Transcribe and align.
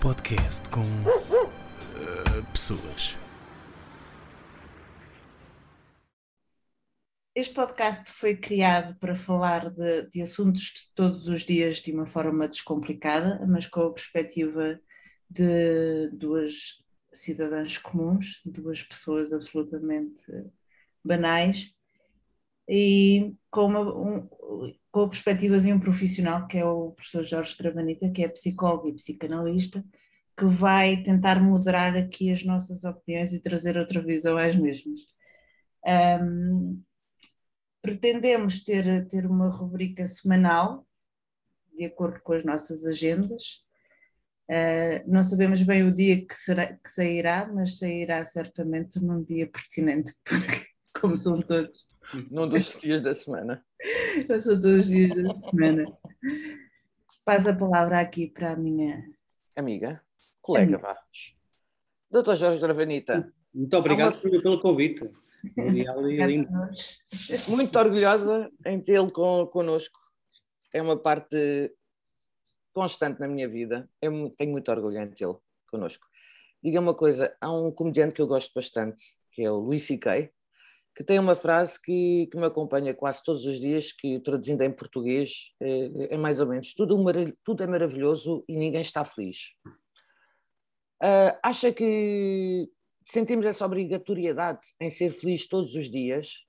podcast 0.00 0.68
com. 0.70 0.82
eh, 0.82 2.42
pessoas. 2.52 3.16
Este 7.34 7.54
podcast 7.54 8.12
foi 8.12 8.36
criado 8.36 8.96
para 8.98 9.16
falar 9.16 9.70
de, 9.70 10.08
de 10.08 10.22
assuntos 10.22 10.62
de 10.62 10.94
todos 10.94 11.26
os 11.28 11.42
dias 11.42 11.76
de 11.76 11.92
uma 11.92 12.06
forma 12.06 12.46
descomplicada, 12.46 13.44
mas 13.46 13.66
com 13.66 13.82
a 13.82 13.92
perspectiva 13.92 14.80
de 15.28 16.08
duas 16.12 16.82
cidadãs 17.12 17.76
comuns, 17.78 18.40
duas 18.44 18.82
pessoas 18.82 19.32
absolutamente 19.32 20.22
banais, 21.04 21.72
e 22.68 23.34
com, 23.50 23.66
uma, 23.66 23.80
um- 23.80 24.28
com 24.90 25.02
a 25.02 25.08
perspectiva 25.08 25.60
de 25.60 25.72
um 25.72 25.80
profissional 25.80 26.46
que 26.46 26.58
é 26.58 26.64
o 26.64 26.92
professor 26.92 27.22
Jorge 27.24 27.56
Travanita, 27.56 28.10
que 28.10 28.24
é 28.24 28.28
psicólogo 28.28 28.88
e 28.88 28.94
psicanalista, 28.94 29.84
que 30.36 30.44
vai 30.46 31.02
tentar 31.02 31.42
moderar 31.42 31.96
aqui 31.96 32.30
as 32.30 32.44
nossas 32.44 32.84
opiniões 32.84 33.32
e 33.32 33.40
trazer 33.40 33.76
outra 33.76 34.00
visão 34.02 34.36
às 34.38 34.54
mesmas. 34.56 35.00
Ahm, 35.86 36.80
pretendemos 37.82 38.62
ter, 38.62 39.06
ter 39.08 39.26
uma 39.26 39.48
rubrica 39.48 40.04
semanal, 40.04 40.86
de 41.76 41.84
acordo 41.86 42.20
com 42.22 42.32
as 42.32 42.44
nossas 42.44 42.84
agendas. 42.86 43.64
Uh, 44.50 45.04
não 45.06 45.22
sabemos 45.22 45.62
bem 45.62 45.82
o 45.84 45.94
dia 45.94 46.24
que, 46.26 46.34
será, 46.34 46.68
que 46.68 46.90
sairá, 46.90 47.46
mas 47.52 47.78
sairá 47.78 48.24
certamente 48.24 48.98
num 49.00 49.22
dia 49.22 49.46
pertinente, 49.50 50.14
porque, 50.24 50.67
como 51.00 51.16
são 51.16 51.40
todos, 51.40 51.86
num 52.30 52.48
dos 52.48 52.76
dias 52.80 53.00
da 53.02 53.14
semana. 53.14 53.64
são 54.40 54.54
todos 54.60 54.80
os 54.80 54.86
dias 54.86 55.14
da 55.14 55.28
semana. 55.28 55.84
Passo 57.24 57.50
a 57.50 57.54
palavra 57.56 58.00
aqui 58.00 58.26
para 58.28 58.52
a 58.52 58.56
minha. 58.56 59.04
Amiga, 59.56 60.00
colega, 60.42 60.78
vá. 60.78 60.96
Doutor 62.10 62.36
Jorge 62.36 62.60
Dravanita, 62.60 63.32
Muito 63.52 63.76
obrigado 63.76 64.20
pelo- 64.20 64.42
pelo 64.42 64.60
convite. 64.60 65.10
Muito 67.48 67.78
orgulhosa 67.78 68.50
em 68.66 68.80
tê-lo 68.80 69.10
con- 69.10 69.46
connosco. 69.46 69.98
É 70.72 70.80
uma 70.82 70.96
parte 70.96 71.72
constante 72.72 73.20
na 73.20 73.28
minha 73.28 73.48
vida. 73.48 73.88
Eu 74.00 74.30
tenho 74.36 74.52
muito 74.52 74.70
orgulho 74.70 74.98
em 75.00 75.10
tê-lo 75.10 75.42
connosco. 75.70 76.06
Diga 76.62 76.80
uma 76.80 76.94
coisa, 76.94 77.36
há 77.40 77.52
um 77.52 77.70
comediante 77.70 78.14
que 78.14 78.22
eu 78.22 78.26
gosto 78.26 78.52
bastante, 78.54 79.02
que 79.30 79.42
é 79.42 79.50
o 79.50 79.56
Louis 79.56 79.82
C.K., 79.84 80.30
que 80.98 81.04
tem 81.04 81.16
uma 81.20 81.36
frase 81.36 81.80
que, 81.80 82.26
que 82.26 82.36
me 82.36 82.44
acompanha 82.44 82.92
quase 82.92 83.22
todos 83.22 83.46
os 83.46 83.60
dias, 83.60 83.92
que 83.92 84.18
traduzindo 84.18 84.62
em 84.62 84.72
português 84.72 85.54
é, 85.60 86.14
é 86.14 86.16
mais 86.16 86.40
ou 86.40 86.48
menos 86.48 86.74
tudo, 86.74 86.96
tudo 87.44 87.62
é 87.62 87.68
maravilhoso 87.68 88.44
e 88.48 88.56
ninguém 88.56 88.80
está 88.80 89.04
feliz. 89.04 89.54
Ah, 91.00 91.38
acha 91.40 91.72
que 91.72 92.68
sentimos 93.06 93.46
essa 93.46 93.64
obrigatoriedade 93.64 94.74
em 94.80 94.90
ser 94.90 95.12
feliz 95.12 95.46
todos 95.46 95.76
os 95.76 95.88
dias? 95.88 96.44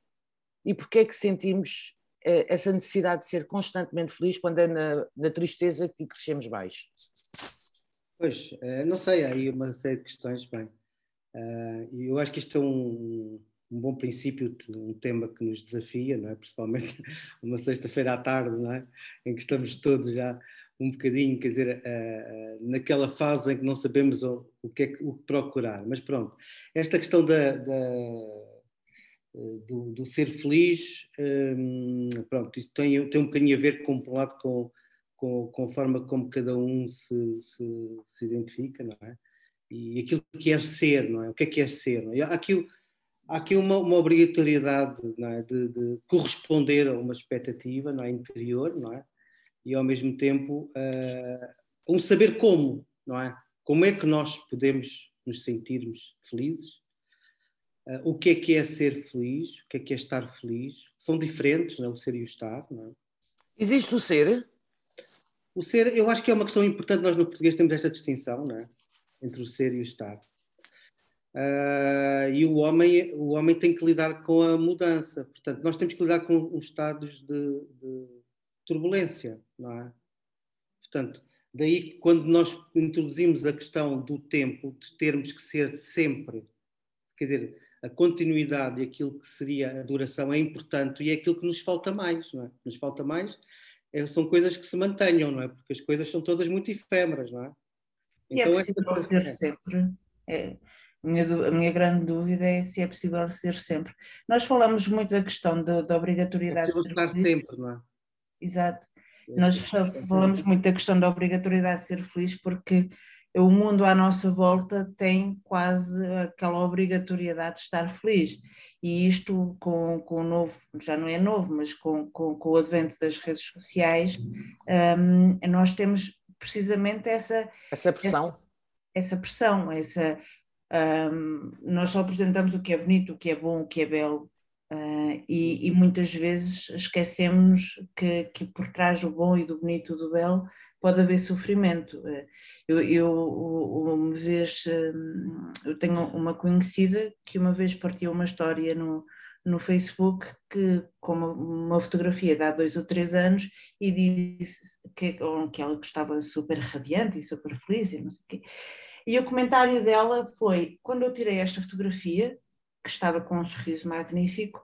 E 0.66 0.74
porquê 0.74 1.00
é 1.00 1.06
que 1.06 1.16
sentimos 1.16 1.96
eh, 2.26 2.52
essa 2.52 2.74
necessidade 2.74 3.22
de 3.22 3.28
ser 3.28 3.46
constantemente 3.46 4.12
feliz 4.12 4.40
quando 4.40 4.58
é 4.58 4.66
na, 4.66 5.06
na 5.16 5.30
tristeza 5.30 5.88
que 5.88 6.08
crescemos 6.08 6.48
mais? 6.48 6.90
Pois, 8.18 8.50
eh, 8.64 8.84
não 8.84 8.98
sei, 8.98 9.26
há 9.26 9.32
aí 9.32 9.48
uma 9.48 9.72
série 9.74 9.98
de 9.98 10.06
questões, 10.06 10.44
bem. 10.46 10.68
E 11.94 12.06
eu 12.06 12.18
acho 12.18 12.32
que 12.32 12.40
isto 12.40 12.58
é 12.58 12.62
um, 12.62 13.40
um 13.72 13.80
bom 13.80 13.96
princípio, 13.96 14.56
um 14.70 14.94
tema 14.94 15.28
que 15.28 15.44
nos 15.44 15.62
desafia, 15.62 16.18
não 16.18 16.30
é? 16.30 16.36
principalmente 16.36 17.02
uma 17.42 17.58
sexta-feira 17.58 18.14
à 18.14 18.18
tarde, 18.18 18.58
não 18.58 18.72
é? 18.72 18.86
em 19.26 19.36
que 19.36 19.42
estamos 19.42 19.76
todos 19.76 20.14
já 20.14 20.40
um 20.80 20.92
bocadinho, 20.92 21.38
quer 21.38 21.50
dizer, 21.50 21.82
eh, 21.84 22.58
naquela 22.62 23.10
fase 23.10 23.52
em 23.52 23.58
que 23.58 23.66
não 23.66 23.76
sabemos 23.76 24.24
o, 24.24 24.50
o 24.64 24.70
que 24.70 24.84
é 24.84 24.88
que 24.88 25.04
o 25.04 25.16
que 25.16 25.24
procurar. 25.24 25.86
Mas 25.86 26.00
pronto, 26.00 26.34
esta 26.74 26.98
questão 26.98 27.24
da, 27.24 27.58
da, 27.58 27.74
eh, 29.36 29.60
do, 29.68 29.92
do 29.92 30.06
ser 30.06 30.28
feliz, 30.28 31.08
hum, 31.20 32.10
pronto, 32.30 32.58
isto 32.58 32.72
tem, 32.74 33.10
tem 33.10 33.22
um 33.22 33.26
bocadinho 33.26 33.58
a 33.58 33.60
ver 33.60 33.84
com, 33.84 34.00
por 34.00 34.14
um 34.14 34.18
lado, 34.18 34.38
com, 34.40 34.72
com, 35.18 35.48
com 35.48 35.66
a 35.66 35.72
forma 35.72 36.08
como 36.08 36.30
cada 36.30 36.58
um 36.58 36.88
se, 36.88 37.42
se, 37.42 37.64
se 38.08 38.26
identifica, 38.26 38.84
não 38.84 38.98
é? 39.02 39.18
E 39.70 40.00
aquilo 40.00 40.24
que 40.40 40.52
é 40.52 40.58
ser, 40.60 41.10
não 41.10 41.24
é? 41.24 41.30
O 41.30 41.34
que 41.34 41.44
é 41.44 41.46
que 41.46 41.62
é 41.62 41.68
ser? 41.68 42.04
Não 42.04 42.14
é? 42.14 42.22
Há 42.22 42.34
aqui, 42.34 42.66
há 43.30 43.38
aqui 43.38 43.56
uma, 43.56 43.78
uma 43.78 43.96
obrigatoriedade 43.96 45.00
é? 45.20 45.44
de, 45.44 45.70
de 45.70 46.00
corresponder 46.08 46.88
a 46.88 47.00
uma 47.00 47.14
expectativa 47.14 47.94
não 47.94 48.04
é? 48.04 48.10
interior, 48.10 48.76
não 48.76 48.92
é? 48.92 49.06
E 49.66 49.76
ao 49.76 49.84
mesmo 49.84 50.18
tempo 50.18 50.72
eh, 50.76 51.54
um 51.88 52.00
saber 52.00 52.38
como, 52.38 52.86
não 53.06 53.20
é? 53.20 53.36
Como 53.64 53.86
é 53.86 53.92
que 53.92 54.06
nós 54.06 54.38
podemos 54.50 55.12
nos 55.26 55.44
sentirmos 55.44 56.16
felizes? 56.24 56.82
Eh, 57.88 58.02
o 58.04 58.18
que 58.18 58.32
é 58.32 58.36
que 58.36 58.56
é 58.56 58.64
ser 58.64 59.04
feliz? 59.10 59.60
O 59.60 59.68
que 59.70 59.78
é 59.78 59.80
que 59.80 59.94
é 59.94 59.96
estar 59.96 60.28
feliz? 60.28 60.86
São 60.98 61.20
diferentes, 61.20 61.78
não 61.78 61.86
é? 61.86 61.90
O 61.90 61.96
ser 61.96 62.16
e 62.16 62.22
o 62.22 62.26
estar, 62.26 62.66
não 62.72 62.88
é? 62.88 62.92
Existe 63.58 63.94
o 63.94 64.00
ser? 64.00 64.50
O 65.54 65.62
ser, 65.62 65.96
eu 65.96 66.10
acho 66.10 66.24
que 66.24 66.32
é 66.32 66.34
uma 66.34 66.46
questão 66.46 66.64
importante, 66.64 67.04
nós 67.04 67.18
no 67.18 67.26
português 67.26 67.56
temos 67.56 67.74
esta 67.74 67.90
distinção, 67.90 68.46
não 68.46 68.58
é? 68.58 68.70
Entre 69.22 69.42
o 69.42 69.46
ser 69.46 69.74
e 69.74 69.80
o 69.80 69.84
estar. 69.84 70.20
Ah, 71.34 72.28
e 72.34 72.44
o 72.46 72.56
homem, 72.56 73.14
o 73.14 73.30
homem 73.30 73.58
tem 73.58 73.76
que 73.76 73.86
lidar 73.86 74.24
com 74.24 74.42
a 74.42 74.58
mudança, 74.58 75.26
portanto, 75.26 75.64
nós 75.64 75.78
temos 75.78 75.94
que 75.94 76.02
lidar 76.02 76.22
com 76.22 76.36
uns 76.38 76.66
estados 76.66 77.22
de, 77.22 77.60
de 77.82 78.08
turbulência, 78.66 79.40
não 79.58 79.72
é? 79.80 79.94
Portanto, 80.80 81.22
daí 81.54 81.94
quando 82.00 82.26
nós 82.26 82.58
introduzimos 82.76 83.46
a 83.46 83.54
questão 83.54 84.02
do 84.02 84.18
tempo, 84.18 84.76
de 84.80 84.98
termos 84.98 85.32
que 85.32 85.42
ser 85.42 85.74
sempre, 85.74 86.48
quer 87.16 87.26
dizer, 87.26 87.62
a 87.84 87.90
continuidade 87.90 88.82
e 88.82 88.84
aquilo 88.86 89.20
que 89.20 89.28
seria 89.28 89.80
a 89.80 89.84
duração 89.84 90.34
é 90.34 90.38
importante 90.38 91.04
e 91.04 91.10
é 91.12 91.14
aquilo 91.14 91.40
que 91.40 91.46
nos 91.46 91.60
falta 91.62 91.92
mais, 91.94 92.32
não 92.34 92.46
é? 92.46 92.52
Nos 92.66 92.76
falta 92.76 93.04
mais 93.04 93.38
é- 93.94 94.06
são 94.06 94.28
coisas 94.28 94.56
que 94.58 94.66
se 94.66 94.76
mantenham, 94.76 95.32
não 95.32 95.42
é? 95.42 95.48
Porque 95.48 95.74
as 95.74 95.82
coisas 95.82 96.10
são 96.10 96.22
todas 96.22 96.48
muito 96.48 96.70
efêmeras, 96.72 97.32
não 97.32 97.46
é? 97.46 97.52
E 98.32 98.42
é 98.42 98.44
esta 98.44 98.74
possível 98.74 98.84
coisa- 98.84 99.08
ser 99.08 99.22
sempre. 99.30 99.92
É, 100.28 100.58
a, 101.04 101.08
minha, 101.08 101.24
a 101.48 101.52
minha 101.52 101.72
grande 101.72 102.06
dúvida 102.06 102.46
é 102.46 102.64
se 102.64 102.82
é 102.82 102.88
possível 102.88 103.30
ser 103.30 103.56
sempre. 103.56 103.94
Nós 104.28 104.44
falamos 104.44 104.88
muito 104.88 105.10
da 105.12 105.24
questão 105.24 105.64
da, 105.64 105.82
da 105.82 105.96
é 105.96 105.98
obrigatoriedade 105.98 106.72
possível 106.74 106.84
de 106.84 106.90
estar 106.90 107.08
ser 107.08 107.22
feliz. 107.22 107.24
sempre, 107.24 107.58
não 107.58 107.70
é? 107.72 107.80
Exato. 108.42 108.86
Nós 109.30 109.58
fa- 109.60 109.92
falamos 110.08 110.42
muito 110.42 110.64
da 110.64 110.74
questão 110.74 111.00
da 111.00 111.08
obrigatoriedade 111.10 111.82
de 111.82 111.88
ser 111.88 112.04
feliz 112.04 112.36
porque 112.42 112.90
o 113.38 113.50
mundo 113.52 113.86
à 113.86 113.94
nossa 113.94 114.32
volta 114.32 114.92
tem 114.98 115.40
quase 115.44 116.04
aquela 116.16 116.58
obrigatoriedade 116.66 117.58
de 117.58 117.62
estar 117.62 117.88
feliz. 117.94 118.38
E 118.82 119.08
isto 119.08 119.56
com, 119.60 120.00
com 120.00 120.22
o 120.22 120.24
novo, 120.24 120.60
já 120.82 120.98
não 120.98 121.08
é 121.08 121.20
novo, 121.20 121.56
mas 121.56 121.74
com, 121.76 122.10
com, 122.10 122.34
com 122.36 122.50
o 122.50 122.58
advento 122.58 122.96
das 123.00 123.20
redes 123.20 123.44
sociais, 123.44 124.18
hum, 124.98 125.38
nós 125.48 125.76
temos 125.76 126.20
precisamente 126.40 127.08
essa, 127.08 127.48
Essa 127.72 127.94
pressão? 127.94 128.36
essa 128.96 129.16
pressão, 129.16 129.72
essa 129.72 130.20
hum, 130.72 131.52
nós 131.62 131.90
só 131.92 132.00
apresentamos 132.02 132.54
o 132.56 132.62
que 132.62 132.74
é 132.74 132.78
bonito, 132.78 133.14
o 133.14 133.18
que 133.18 133.30
é 133.32 133.36
bom, 133.36 133.62
o 133.62 133.68
que 133.68 133.82
é 133.82 133.86
belo, 133.86 134.30
ah, 134.72 134.76
e, 135.28 135.68
e 135.68 135.72
muitas 135.72 136.14
vezes 136.14 136.70
esquecemos 136.70 137.74
que, 137.96 138.26
que 138.26 138.46
por 138.46 138.72
trás 138.72 139.02
do 139.02 139.12
bom 139.12 139.38
e 139.38 139.46
do 139.46 139.60
bonito 139.60 139.96
do 139.96 140.12
belo 140.12 140.46
pode 140.80 141.02
haver 141.02 141.20
sofrimento. 141.20 142.02
Eh, 142.08 142.28
Eu, 142.68 142.82
eu 142.84 143.12
uma 143.12 144.14
vez 144.14 144.64
hum, 144.68 145.52
eu 145.66 145.78
tenho 145.78 146.02
uma 146.16 146.34
conhecida 146.34 147.14
que 147.26 147.38
uma 147.40 147.52
vez 147.52 147.76
partiu 147.76 148.12
uma 148.12 148.26
história 148.26 148.76
no, 148.76 149.06
no 149.46 149.60
Facebook 149.60 150.28
que, 150.50 150.84
com 151.00 151.14
uma, 151.14 151.28
uma 151.34 151.82
fotografia 151.82 152.36
de 152.36 152.44
há 152.44 152.52
dois 152.52 152.76
ou 152.78 152.86
três 152.86 153.14
anos 153.14 153.50
e 153.82 153.92
disse 153.92 154.80
que, 154.96 155.14
que 155.52 155.62
ela 155.62 155.80
estava 155.82 156.22
super 156.22 156.60
radiante 156.60 157.20
e 157.20 157.24
super 157.24 157.56
feliz 157.60 157.92
e 157.94 158.02
não 158.02 158.12
sei 158.12 158.24
o 158.24 158.28
quê. 158.30 158.42
E 159.10 159.18
o 159.18 159.26
comentário 159.26 159.84
dela 159.84 160.32
foi: 160.38 160.78
quando 160.84 161.02
eu 161.02 161.12
tirei 161.12 161.40
esta 161.40 161.60
fotografia, 161.60 162.38
que 162.84 162.92
estava 162.92 163.20
com 163.20 163.40
um 163.40 163.44
sorriso 163.44 163.90
magnífico, 163.90 164.64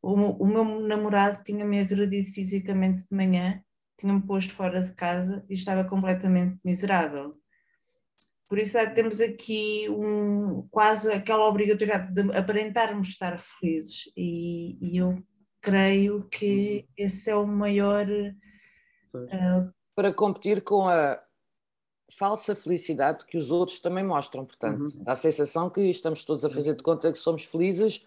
o, 0.00 0.14
o 0.42 0.46
meu 0.46 0.64
namorado 0.80 1.44
tinha-me 1.44 1.78
agredido 1.78 2.32
fisicamente 2.32 3.02
de 3.02 3.14
manhã, 3.14 3.62
tinha-me 4.00 4.26
posto 4.26 4.54
fora 4.54 4.82
de 4.82 4.94
casa 4.94 5.44
e 5.50 5.54
estava 5.54 5.84
completamente 5.84 6.58
miserável. 6.64 7.38
Por 8.48 8.58
isso 8.58 8.78
é 8.78 8.86
que 8.86 8.94
temos 8.94 9.20
aqui 9.20 9.86
um, 9.90 10.66
quase 10.70 11.12
aquela 11.12 11.46
obrigatoriedade 11.46 12.10
de 12.10 12.34
aparentarmos 12.34 13.08
estar 13.08 13.38
felizes. 13.38 14.04
E, 14.16 14.78
e 14.80 14.96
eu 14.96 15.22
creio 15.60 16.26
que 16.30 16.88
esse 16.96 17.28
é 17.28 17.36
o 17.36 17.46
maior 17.46 18.06
ah, 19.30 19.70
Para 19.94 20.10
competir 20.10 20.62
com 20.62 20.88
a 20.88 21.22
falsa 22.10 22.54
felicidade 22.54 23.24
que 23.26 23.36
os 23.36 23.50
outros 23.50 23.80
também 23.80 24.04
mostram. 24.04 24.44
Portanto, 24.44 24.90
dá 24.98 25.12
a 25.12 25.16
sensação 25.16 25.70
que 25.70 25.80
estamos 25.82 26.24
todos 26.24 26.44
a 26.44 26.50
fazer 26.50 26.76
de 26.76 26.82
conta 26.82 27.12
que 27.12 27.18
somos 27.18 27.44
felizes, 27.44 28.04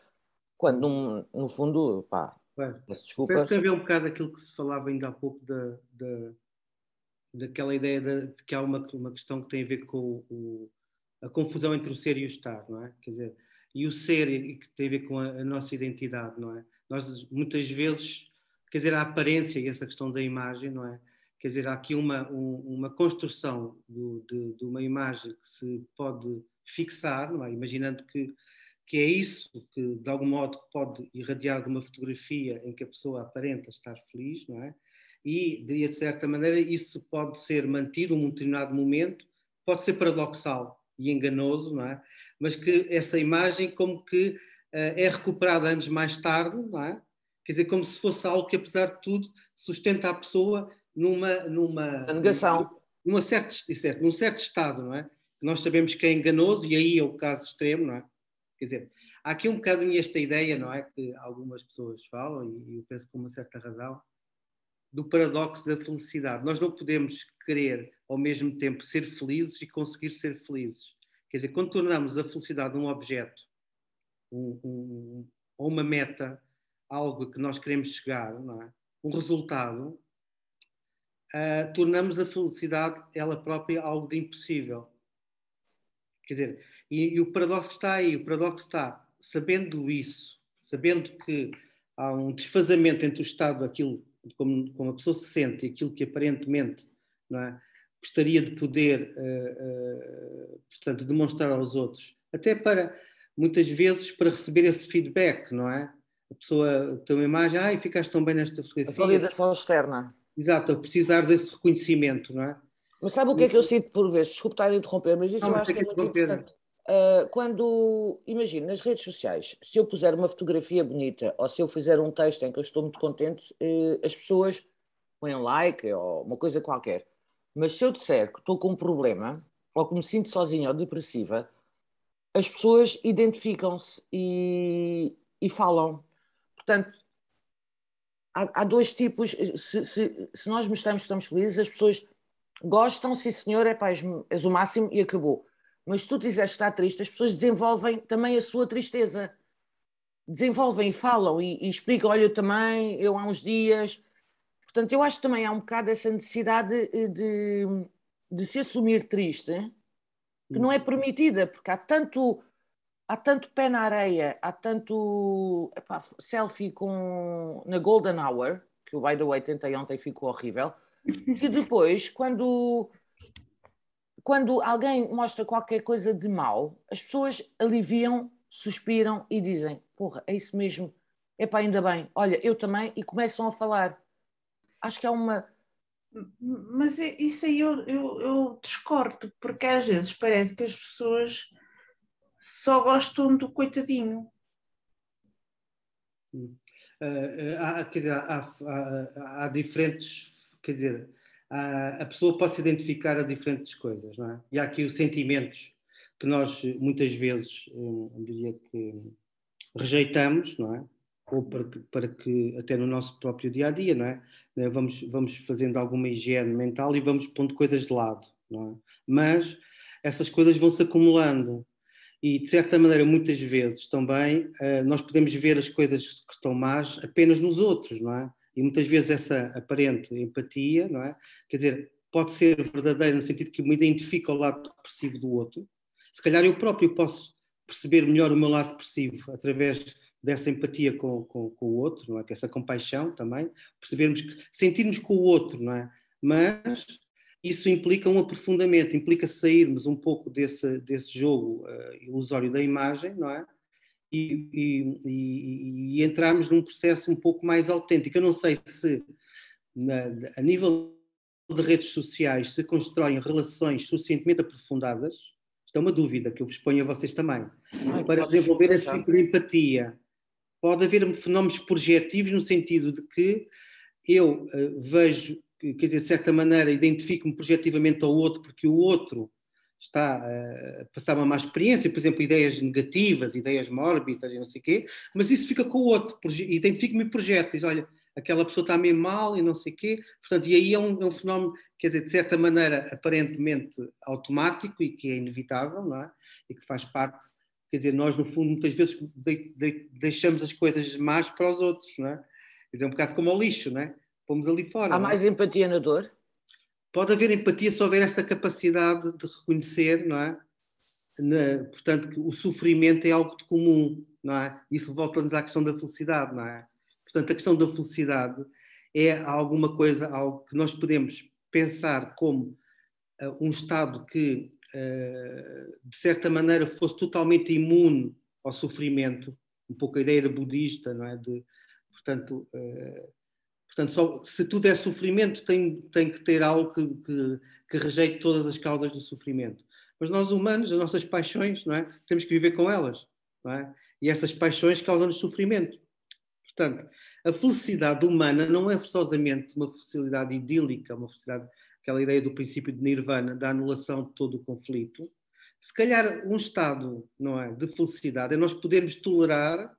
quando 0.58 0.88
no, 0.88 1.26
no 1.34 1.48
fundo, 1.48 2.06
pá, 2.10 2.36
Claro. 2.58 2.82
peço 2.88 3.06
desculpa. 3.06 3.36
Parece 3.36 3.62
que 3.62 3.70
um 3.70 3.78
bocado 3.78 4.08
aquilo 4.08 4.34
que 4.34 4.42
se 4.42 4.56
falava 4.56 4.90
ainda 4.90 5.10
há 5.10 5.12
pouco 5.12 5.46
da, 5.46 5.78
da, 5.92 6.32
daquela 7.32 7.76
ideia 7.76 8.02
de, 8.02 8.28
de, 8.28 8.44
que 8.44 8.56
há 8.56 8.62
uma, 8.62 8.80
uma 8.94 9.12
questão 9.12 9.44
que 9.44 9.50
tem 9.50 9.64
a 9.64 9.68
ver 9.68 9.86
com 9.86 10.26
o, 10.28 10.68
a 11.22 11.30
confusão 11.30 11.76
entre 11.76 11.92
o 11.92 11.96
ser 11.96 12.18
e 12.18 12.24
o 12.24 12.28
estar, 12.28 12.66
não 12.68 12.84
é? 12.84 12.92
Quer 13.00 13.12
dizer, 13.12 13.36
e 13.76 13.86
o 13.86 13.92
ser 13.92 14.26
que 14.58 14.68
tem 14.76 14.88
a 14.88 14.90
ver 14.90 15.00
com 15.02 15.20
a, 15.20 15.28
a, 15.28 15.44
nossa 15.44 15.76
identidade, 15.76 16.42
não 16.42 16.58
é? 16.58 16.66
Nós 16.90 17.30
muitas 17.30 17.70
vezes, 17.70 18.28
quer 18.72 18.80
dizer, 18.80 18.96
a 18.96 19.04
aparência 19.04 19.60
e 19.60 19.68
essa 19.68 19.86
questão 19.86 20.12
da 20.12 20.20
imagem, 20.20 20.72
não 20.72 20.84
é? 20.84 21.00
Quer 21.40 21.50
dizer, 21.50 21.68
há 21.68 21.74
aqui 21.74 21.94
uma, 21.94 22.30
um, 22.32 22.56
uma 22.66 22.90
construção 22.90 23.78
do, 23.88 24.26
de, 24.30 24.54
de, 24.54 24.66
uma 24.66 24.82
imagem 24.82 25.34
que 25.34 25.48
se 25.48 25.86
pode 25.96 26.44
fixar, 26.66 27.32
é? 27.44 27.52
Imaginando 27.52 28.04
que, 28.06 28.34
que 28.86 28.98
é 28.98 29.06
isso 29.06 29.52
que, 29.72 29.96
de 29.96 30.10
algum 30.10 30.26
modo, 30.26 30.60
pode 30.72 31.10
irradiar 31.14 31.62
de 31.62 31.70
uma 31.70 31.82
fotografia 31.82 32.62
em 32.66 32.74
que 32.74 32.84
a 32.84 32.88
pessoa 32.88 33.22
aparenta 33.22 33.70
estar 33.70 33.96
feliz, 34.12 34.48
não 34.48 34.64
é? 34.64 34.74
E, 35.24 35.64
de 35.64 35.94
certa 35.94 36.28
maneira, 36.28 36.60
isso 36.60 37.02
pode 37.12 37.40
ser 37.40 37.68
mantido 37.68 38.16
um 38.16 38.30
determinado 38.30 38.74
momento, 38.74 39.26
pode 39.66 39.84
ser 39.84 39.94
paradoxal 39.94 40.82
e 40.98 41.12
enganoso, 41.12 41.76
não 41.76 41.86
é? 41.86 42.02
Mas 42.40 42.56
que 42.56 42.88
essa 42.90 43.20
imagem 43.20 43.70
como 43.70 44.04
que 44.04 44.30
uh, 44.30 44.96
é 44.96 45.10
recuperada 45.10 45.70
anos 45.70 45.88
mais 45.88 46.18
tarde, 46.18 46.56
não 46.56 46.82
é? 46.82 47.02
Quer 47.46 47.54
dizer, 47.54 47.66
como 47.66 47.84
se 47.84 48.00
fosse 48.00 48.26
algo 48.26 48.48
que, 48.48 48.56
apesar 48.56 48.88
de 48.88 49.02
tudo, 49.02 49.30
sustenta 49.56 50.10
a 50.10 50.14
pessoa 50.14 50.70
numa... 50.98 51.44
numa 51.44 52.10
a 52.10 52.14
negação. 52.14 52.70
Numa 53.06 53.22
certo, 53.22 53.54
certo, 53.74 54.02
num 54.02 54.12
certo 54.12 54.40
estado, 54.40 54.84
não 54.84 54.94
é? 54.94 55.10
Nós 55.42 55.62
sabemos 55.62 55.96
que 55.96 56.06
é 56.06 56.12
enganoso 56.12 56.66
e 56.66 56.76
aí 56.76 56.98
é 56.98 57.04
o 57.04 57.14
caso 57.14 57.46
extremo, 57.46 57.86
não 57.86 57.94
é? 57.94 58.04
Quer 58.58 58.66
dizer, 58.66 58.92
há 59.24 59.32
aqui 59.32 59.48
um 59.48 59.56
bocadinho 59.56 59.98
esta 59.98 60.20
ideia, 60.20 60.58
não 60.58 60.74
é? 60.74 60.82
Que 60.82 61.16
algumas 61.18 61.64
pessoas 61.64 62.06
falam, 62.08 62.50
e 62.68 62.76
eu 62.76 62.86
penso 62.90 63.08
com 63.10 63.20
uma 63.20 63.30
certa 63.30 63.60
razão, 63.60 64.02
do 64.92 65.06
paradoxo 65.06 65.66
da 65.66 65.78
felicidade. 65.78 66.44
Nós 66.44 66.60
não 66.60 66.72
podemos 66.72 67.24
querer, 67.46 67.94
ao 68.10 68.18
mesmo 68.18 68.58
tempo, 68.58 68.84
ser 68.84 69.04
felizes 69.06 69.62
e 69.62 69.68
conseguir 69.68 70.12
ser 70.12 70.42
felizes. 70.46 70.96
Quer 71.30 71.38
dizer, 71.38 71.50
quando 71.50 71.70
tornamos 71.70 72.18
a 72.18 72.24
felicidade 72.24 72.78
um 72.78 72.88
objeto, 72.88 73.42
um, 74.32 74.60
um, 74.64 75.28
uma 75.58 75.84
meta, 75.84 76.42
algo 76.90 77.30
que 77.30 77.40
nós 77.40 77.60
queremos 77.60 77.90
chegar, 77.90 78.34
é? 78.34 78.72
um 79.04 79.12
resultado, 79.12 80.00
uh, 81.34 81.74
tornamos 81.74 82.20
a 82.20 82.26
felicidade 82.26 83.02
ela 83.14 83.42
própria 83.42 83.82
algo 83.82 84.08
de 84.08 84.18
impossível. 84.18 84.88
Quer 86.24 86.34
dizer, 86.34 86.66
e, 86.90 87.16
e 87.16 87.22
o 87.22 87.32
paradoxo 87.32 87.72
está 87.72 87.94
aí, 87.94 88.16
o 88.16 88.24
paradoxo 88.24 88.66
está, 88.66 89.06
sabendo 89.20 89.90
isso, 89.90 90.40
sabendo 90.62 91.12
que 91.26 91.52
há 91.96 92.12
um 92.12 92.32
desfazamento 92.32 93.06
entre 93.06 93.22
o 93.22 93.24
estado 93.24 93.62
daquilo 93.62 94.06
como, 94.36 94.72
como 94.74 94.92
a 94.92 94.94
pessoa 94.94 95.14
se 95.14 95.26
sente 95.26 95.66
e 95.66 95.70
aquilo 95.70 95.94
que 95.94 96.04
aparentemente 96.04 96.86
é, 97.34 97.56
gostaria 98.02 98.42
de 98.42 98.52
poder, 98.52 99.14
uh, 99.18 100.54
uh, 100.54 100.62
portanto, 100.70 101.06
demonstrar 101.06 101.52
aos 101.52 101.76
outros, 101.76 102.16
até 102.34 102.56
para, 102.56 102.96
muitas 103.36 103.68
vezes, 103.68 104.12
para 104.12 104.30
receber 104.30 104.66
esse 104.66 104.88
feedback, 104.88 105.52
não 105.52 105.70
é? 105.70 105.92
A 106.30 106.36
pessoa 106.36 107.02
tem 107.06 107.16
uma 107.16 107.26
imagem, 107.26 107.58
ai, 107.58 107.78
ficaste 107.78 108.12
tão 108.12 108.24
bem 108.24 108.36
nesta 108.36 108.62
fotografia. 108.62 108.94
A 108.94 109.08
validação 109.08 109.52
externa. 109.52 110.16
Exato, 110.38 110.72
a 110.72 110.76
precisar 110.76 111.22
desse 111.22 111.52
reconhecimento, 111.52 112.34
não 112.34 112.44
é? 112.44 112.58
Mas 113.02 113.14
sabe 113.14 113.32
o 113.32 113.36
que 113.36 113.44
é 113.44 113.50
que 113.50 113.58
eu 113.58 113.64
sinto 113.64 113.90
por 113.92 114.12
vezes? 114.12 114.34
Desculpe 114.34 114.54
estar 114.54 114.72
a 114.72 114.76
interromper, 114.76 115.18
mas 115.18 115.32
isso 115.32 115.46
não, 115.46 115.56
eu 115.56 115.62
acho 115.62 115.74
que 115.74 115.80
é 115.80 115.84
muito 115.84 116.04
importante. 116.04 116.56
Uh, 116.90 117.28
quando, 117.32 118.20
imagino, 118.26 118.68
nas 118.68 118.82
redes 118.82 119.04
sociais, 119.04 119.58
se 119.62 119.78
eu 119.78 119.86
puser 119.86 120.14
uma 120.16 120.28
fotografia 120.28 120.84
bonita 120.84 121.36
ou 121.38 121.48
se 121.50 121.62
eu 121.62 121.68
fizer 121.68 122.00
um 122.00 122.10
texto 122.12 122.44
em 122.44 122.52
que 122.52 122.60
eu 122.60 122.62
estou 122.62 122.82
muito 122.82 123.00
contente, 123.00 123.54
uh, 123.62 124.00
as 124.06 124.16
pessoas 124.16 124.64
põem 125.20 125.36
like 125.36 125.92
ou 125.92 126.24
uma 126.24 126.38
coisa 126.38 126.62
qualquer. 126.62 127.06
Mas 127.54 127.74
se 127.74 127.84
eu 127.84 127.92
disser 127.92 128.32
que 128.32 128.40
estou 128.40 128.58
com 128.58 128.70
um 128.70 128.76
problema 128.76 129.44
ou 129.74 129.88
que 129.88 129.94
me 129.94 130.04
sinto 130.04 130.30
sozinha 130.30 130.70
ou 130.70 130.74
depressiva, 130.74 131.50
as 132.34 132.50
pessoas 132.50 133.00
identificam-se 133.04 134.02
e, 134.14 135.16
e 135.42 135.50
falam. 135.50 136.04
Portanto, 136.56 136.94
há, 138.44 138.62
há 138.62 138.64
dois 138.64 138.94
tipos. 138.94 139.32
Se, 139.32 139.86
se, 139.86 140.30
se, 140.34 140.50
nós 140.50 140.68
mostramos 140.68 141.02
que 141.02 141.06
estamos 141.06 141.26
felizes, 141.26 141.60
as 141.60 141.70
pessoas 141.70 142.06
gostam, 142.64 143.16
sim 143.16 143.32
senhor, 143.32 143.66
é 143.66 143.74
pá, 143.74 143.90
és 143.90 144.46
o 144.46 144.52
máximo 144.52 144.90
e 144.92 145.02
acabou 145.02 145.48
mas 145.88 146.02
se 146.02 146.10
tu 146.10 146.20
dizes 146.20 146.38
que 146.38 146.44
está 146.44 146.70
triste, 146.70 147.02
as 147.02 147.10
pessoas 147.10 147.34
desenvolvem 147.34 147.98
também 147.98 148.36
a 148.36 148.42
sua 148.42 148.68
tristeza. 148.68 149.34
Desenvolvem 150.28 150.92
falam 150.92 151.42
e, 151.42 151.58
e 151.62 151.70
explicam: 151.70 152.10
olha, 152.10 152.24
eu 152.24 152.34
também, 152.34 153.02
eu 153.02 153.18
há 153.18 153.26
uns 153.26 153.42
dias. 153.42 154.04
Portanto, 154.64 154.92
eu 154.92 155.02
acho 155.02 155.16
que 155.16 155.22
também 155.22 155.46
há 155.46 155.52
um 155.52 155.62
bocado 155.62 155.90
essa 155.90 156.10
necessidade 156.12 156.90
de, 156.90 157.08
de, 157.08 157.66
de 158.30 158.46
se 158.46 158.60
assumir 158.60 159.08
triste, 159.08 159.54
que 160.52 160.60
não 160.60 160.70
é 160.70 160.78
permitida, 160.78 161.48
porque 161.48 161.72
há 161.72 161.78
tanto, 161.78 162.44
há 163.08 163.16
tanto 163.16 163.50
pé 163.52 163.70
na 163.70 163.82
areia, 163.82 164.38
há 164.42 164.52
tanto 164.52 165.72
epá, 165.76 166.00
selfie 166.20 166.72
com, 166.72 167.64
na 167.66 167.80
Golden 167.80 168.20
Hour, 168.20 168.62
que 168.86 168.96
o 168.96 169.02
by 169.02 169.16
the 169.16 169.24
way 169.24 169.42
tentei 169.42 169.76
ontem 169.76 169.98
ficou 169.98 170.30
horrível, 170.30 170.74
que 171.40 171.48
depois, 171.48 172.10
quando 172.10 172.90
quando 174.28 174.62
alguém 174.62 175.08
mostra 175.08 175.46
qualquer 175.46 175.82
coisa 175.84 176.14
de 176.14 176.28
mal, 176.28 176.78
as 176.92 177.02
pessoas 177.02 177.42
aliviam, 177.58 178.30
suspiram 178.50 179.26
e 179.30 179.40
dizem: 179.40 179.82
Porra, 179.96 180.22
é 180.28 180.36
isso 180.36 180.58
mesmo. 180.58 180.94
Epá, 181.40 181.60
ainda 181.60 181.82
bem. 181.82 182.10
Olha, 182.14 182.38
eu 182.46 182.54
também. 182.54 182.92
E 182.94 183.04
começam 183.04 183.48
a 183.48 183.52
falar. 183.52 183.98
Acho 184.82 185.00
que 185.00 185.08
há 185.08 185.12
uma. 185.12 185.48
Mas 186.42 186.98
isso 186.98 187.46
aí 187.46 187.60
eu, 187.60 187.84
eu, 187.84 188.20
eu 188.20 188.60
discordo, 188.62 189.32
porque 189.40 189.66
às 189.66 189.86
vezes 189.86 190.12
parece 190.12 190.54
que 190.54 190.64
as 190.64 190.76
pessoas 190.76 191.50
só 192.40 192.84
gostam 192.84 193.38
do 193.38 193.50
coitadinho. 193.50 194.30
Uh, 196.34 197.58
há, 197.60 197.86
quer 197.86 198.00
dizer, 198.00 198.12
há, 198.12 198.56
há, 198.66 199.46
há, 199.46 199.50
diferentes, 199.50 200.32
quer 200.62 200.74
dizer, 200.74 201.10
a 201.50 202.06
pessoa 202.06 202.38
pode 202.38 202.56
se 202.56 202.62
identificar 202.62 203.18
a 203.18 203.24
diferentes 203.24 203.76
coisas, 203.76 204.18
não 204.18 204.32
é? 204.32 204.42
E 204.52 204.60
há 204.60 204.64
aqui 204.64 204.84
os 204.84 204.96
sentimentos 204.96 205.74
que 206.20 206.26
nós 206.26 206.64
muitas 206.80 207.14
vezes, 207.14 207.70
eu 207.74 208.12
diria 208.26 208.54
que 208.54 209.02
rejeitamos, 209.76 210.58
não 210.58 210.76
é? 210.76 210.84
Ou 211.28 211.44
para 211.44 211.64
que, 211.66 211.80
para 211.80 212.08
que 212.08 212.58
até 212.58 212.76
no 212.76 212.88
nosso 212.88 213.20
próprio 213.20 213.52
dia 213.52 213.68
a 213.68 213.72
dia, 213.72 213.94
não 213.94 214.06
é? 214.06 214.22
Né, 214.56 214.70
vamos, 214.70 215.02
vamos 215.04 215.38
fazendo 215.38 215.78
alguma 215.78 216.08
higiene 216.08 216.54
mental 216.54 216.96
e 216.96 217.00
vamos 217.00 217.28
pondo 217.28 217.54
coisas 217.54 217.86
de 217.86 217.94
lado, 217.94 218.26
não 218.50 218.72
é? 218.72 218.92
Mas 219.06 219.58
essas 220.04 220.30
coisas 220.30 220.58
vão 220.58 220.72
se 220.72 220.84
acumulando 220.84 221.66
e 222.22 222.40
de 222.40 222.48
certa 222.48 222.80
maneira 222.80 223.06
muitas 223.06 223.40
vezes 223.40 223.88
também 223.88 224.50
eh, 224.60 224.82
nós 224.84 225.02
podemos 225.02 225.34
ver 225.34 225.58
as 225.58 225.70
coisas 225.70 226.22
que 226.28 226.34
estão 226.34 226.54
más 226.54 227.00
apenas 227.04 227.40
nos 227.40 227.60
outros, 227.60 228.00
não 228.02 228.14
é? 228.14 228.30
E 228.56 228.62
muitas 228.62 228.88
vezes 228.88 229.12
essa 229.12 229.52
aparente 229.56 230.14
empatia, 230.16 230.88
não 230.88 231.02
é? 231.04 231.16
Quer 231.48 231.58
dizer, 231.58 231.92
pode 232.12 232.32
ser 232.32 232.56
verdadeira 232.72 233.16
no 233.16 233.22
sentido 233.22 233.52
que 233.52 233.62
me 233.62 233.76
identifica 233.76 234.32
ao 234.32 234.38
lado 234.38 234.64
depressivo 234.64 235.20
do 235.20 235.32
outro. 235.32 235.68
Se 236.12 236.22
calhar 236.22 236.44
eu 236.44 236.56
próprio 236.56 236.96
posso 236.96 237.36
perceber 237.68 238.02
melhor 238.08 238.32
o 238.32 238.36
meu 238.36 238.50
lado 238.50 238.72
depressivo 238.72 239.32
através 239.32 239.96
dessa 240.24 240.50
empatia 240.50 240.98
com, 240.98 241.24
com, 241.26 241.52
com 241.52 241.66
o 241.68 241.76
outro, 241.76 242.12
não 242.12 242.20
é? 242.20 242.24
Que 242.24 242.34
essa 242.34 242.50
compaixão 242.50 243.14
também, 243.14 243.52
percebermos 243.80 244.22
que 244.22 244.36
sentirmos 244.52 244.98
com 244.98 245.14
o 245.14 245.22
outro, 245.22 245.62
não 245.62 245.74
é? 245.74 245.90
Mas 246.20 246.86
isso 247.50 247.70
implica 247.70 248.10
um 248.10 248.20
aprofundamento, 248.20 248.96
implica 248.96 249.28
sairmos 249.28 249.86
um 249.86 249.96
pouco 249.96 250.30
desse, 250.30 250.80
desse 250.80 251.18
jogo 251.18 251.66
uh, 251.66 252.04
ilusório 252.04 252.52
da 252.52 252.62
imagem, 252.62 253.14
não 253.16 253.30
é? 253.30 253.46
e, 254.12 254.50
e, 254.54 256.00
e, 256.00 256.04
entrarmos 256.04 256.50
num 256.50 256.62
processo 256.62 257.12
um 257.12 257.16
pouco 257.16 257.46
mais 257.46 257.70
autêntico. 257.70 258.18
Eu 258.18 258.22
não 258.22 258.34
sei 258.34 258.58
se, 258.66 259.04
na, 259.76 260.06
a 260.36 260.42
nível 260.42 260.96
de 261.50 261.62
redes 261.62 261.90
sociais, 261.90 262.54
se 262.54 262.64
constroem 262.64 263.20
relações 263.20 263.88
suficientemente 263.88 264.42
aprofundadas. 264.42 265.16
Isto 265.66 265.78
é 265.78 265.80
uma 265.80 265.92
dúvida 265.92 266.32
que 266.32 266.42
eu 266.42 266.46
vos 266.46 266.58
ponho 266.58 266.84
a 266.84 266.88
vocês 266.88 267.14
tambem. 267.14 267.46
Ai, 267.94 268.04
para 268.04 268.26
desenvolver 268.26 268.72
esse 268.72 268.90
tipo 268.90 269.12
de 269.12 269.22
empatia. 269.22 269.98
Pode 270.62 270.86
haver 270.86 271.14
fenómenos 271.16 271.60
projetivos 271.60 272.32
no 272.32 272.42
sentido 272.42 272.92
de 272.92 273.02
que 273.04 273.48
eu 274.08 274.44
uh, 274.44 274.82
vejo, 274.82 275.42
quer 275.60 275.74
dizer, 275.74 276.00
de 276.00 276.08
certa 276.08 276.34
maneira, 276.34 276.72
identifico-me 276.72 277.36
projetivamente 277.36 278.04
ao 278.04 278.12
outro 278.12 278.42
porque 278.42 278.68
o 278.68 278.76
outro 278.76 279.32
está 279.80 280.18
a 280.18 280.86
passar 280.94 281.16
uma 281.16 281.26
má 281.26 281.38
experiência, 281.38 281.90
por 281.90 282.00
exemplo, 282.00 282.22
ideias 282.22 282.60
negativas, 282.62 283.36
ideias 283.36 283.70
mórbidas 283.70 284.34
e 284.34 284.40
não 284.40 284.46
sei 284.46 284.60
o 284.60 284.64
quê, 284.64 284.86
mas 285.14 285.30
isso 285.30 285.48
fica 285.48 285.64
com 285.64 285.78
o 285.78 285.86
outro, 285.86 286.18
identifica-me 286.26 287.04
e 287.04 287.10
projeta, 287.10 287.52
diz, 287.52 287.64
olha, 287.64 287.88
aquela 288.16 288.44
pessoa 288.44 288.64
está 288.64 288.78
meio 288.78 288.98
mal 288.98 289.38
e 289.38 289.42
não 289.42 289.54
sei 289.54 289.74
o 289.74 289.76
quê, 289.76 290.00
portanto, 290.22 290.48
e 290.48 290.56
aí 290.56 290.74
é 290.74 290.80
um, 290.80 291.02
é 291.02 291.06
um, 291.06 291.12
fenómeno, 291.12 291.54
quer 291.78 291.88
dizer, 291.88 292.02
de 292.02 292.10
certa 292.10 292.38
maneira, 292.38 292.88
aparentemente 292.92 293.76
automático 294.04 294.82
e 294.82 294.90
que 294.90 295.12
é 295.12 295.16
inevitável, 295.16 295.84
não 295.84 296.02
é? 296.02 296.12
E 296.50 296.56
que 296.56 296.66
faz 296.66 296.86
parte, 296.86 297.24
quer 297.70 297.78
dizer, 297.78 297.94
nós, 297.94 298.18
no 298.18 298.26
fundo, 298.26 298.50
muitas 298.50 298.74
vezes 298.74 298.98
de, 299.16 299.54
de, 299.56 299.90
deixamos 299.94 300.42
as 300.42 300.52
coisas 300.52 300.96
más 300.98 301.30
para 301.30 301.52
os 301.52 301.62
outros, 301.62 301.94
não 302.00 302.08
é? 302.08 302.18
Quer 302.72 302.78
dizer, 302.78 302.86
é 302.86 302.88
um 302.88 302.92
bocado 302.92 303.14
como 303.14 303.30
ao 303.30 303.40
lixo, 303.40 303.70
não 303.70 303.82
é? 303.82 303.96
Pomos 304.28 304.48
ali 304.48 304.70
fora. 304.70 304.94
Há 304.94 305.00
mais 305.00 305.24
é? 305.24 305.30
empatia 305.30 305.68
na 305.68 305.80
dor? 305.80 306.12
pode 306.98 307.14
haver 307.14 307.30
empatia 307.30 307.70
se 307.70 307.84
houver 307.84 308.02
essa 308.02 308.24
capacidade 308.24 309.16
de 309.16 309.28
reconhecer, 309.28 310.08
não 310.08 310.18
é? 310.18 310.36
Na, 311.20 311.64
portanto, 311.66 312.10
que 312.10 312.20
o 312.20 312.32
sofrimento 312.32 313.06
é 313.06 313.12
algo 313.12 313.38
de 313.38 313.44
comum, 313.46 314.04
não 314.24 314.36
é? 314.36 314.60
Isso 314.72 314.96
volta-nos 314.96 315.32
à 315.34 315.44
questão 315.44 315.64
da 315.64 315.78
felicidade, 315.78 316.34
não 316.36 316.44
é? 316.44 316.68
Portanto, 317.04 317.32
a 317.32 317.36
questão 317.36 317.56
da 317.56 317.68
felicidade 317.68 318.44
é 318.96 319.16
alguma 319.20 319.76
coisa, 319.76 320.08
algo 320.08 320.40
que 320.46 320.56
nós 320.56 320.74
podemos 320.74 321.24
pensar 321.52 322.16
como 322.16 322.58
uh, 323.22 323.46
um 323.46 323.52
estado 323.52 324.04
que, 324.08 324.52
uh, 324.74 325.78
de 325.84 325.96
certa 325.96 326.32
maneira, 326.32 326.66
fosse 326.66 326.98
totalmente 326.98 327.54
imune 327.54 328.16
ao 328.44 328.52
sofrimento, 328.52 329.38
um 329.70 329.76
pouco 329.76 330.00
a 330.00 330.02
ideia 330.02 330.28
budista, 330.28 330.96
não 330.96 331.06
é? 331.06 331.16
De, 331.16 331.46
portanto, 331.92 332.48
uh, 332.54 333.14
portanto 333.68 333.92
só, 333.92 334.22
se 334.24 334.46
tudo 334.46 334.66
é 334.68 334.76
sofrimento, 334.76 335.46
tem, 335.46 335.82
tem 335.92 336.10
que 336.10 336.22
ter 336.22 336.42
algo 336.42 336.74
que, 336.74 336.88
que, 336.88 337.40
que 337.70 337.78
rejeite 337.78 338.20
todas 338.20 338.46
as 338.46 338.58
causas 338.58 338.92
do 338.92 339.00
sofrimento. 339.00 339.64
Mas 340.00 340.10
nós 340.10 340.32
humanos, 340.32 340.72
as 340.72 340.80
nossas 340.80 341.04
paixões, 341.04 341.66
não 341.66 341.76
é? 341.76 341.90
Temos 342.06 342.24
que 342.24 342.30
viver 342.30 342.52
com 342.52 342.70
elas, 342.70 343.06
não 343.44 343.52
é? 343.52 343.74
E 344.02 344.10
essas 344.10 344.34
paixões 344.34 344.82
causam-nos 344.82 345.18
sofrimento. 345.18 345.80
Portanto, 346.44 346.88
a 347.26 347.34
felicidade 347.34 348.06
humana 348.06 348.48
não 348.48 348.70
é 348.70 348.78
forçosamente 348.78 349.56
uma 349.56 349.72
felicidade 349.72 350.34
idílica, 350.34 350.96
uma 350.96 351.08
felicidade, 351.08 351.48
aquela 351.82 352.02
ideia 352.02 352.22
do 352.22 352.34
princípio 352.34 352.74
de 352.74 352.82
nirvana, 352.82 353.36
da 353.36 353.50
anulação 353.50 354.04
de 354.04 354.14
todo 354.14 354.38
o 354.38 354.44
conflito. 354.44 355.12
Se 355.60 355.74
calhar 355.74 356.26
um 356.28 356.38
estado 356.38 357.08
não 357.20 357.40
é, 357.40 357.52
de 357.52 357.68
felicidade 357.68 358.34
é 358.34 358.38
nós 358.38 358.54
podermos 358.54 358.96
tolerar 358.96 359.77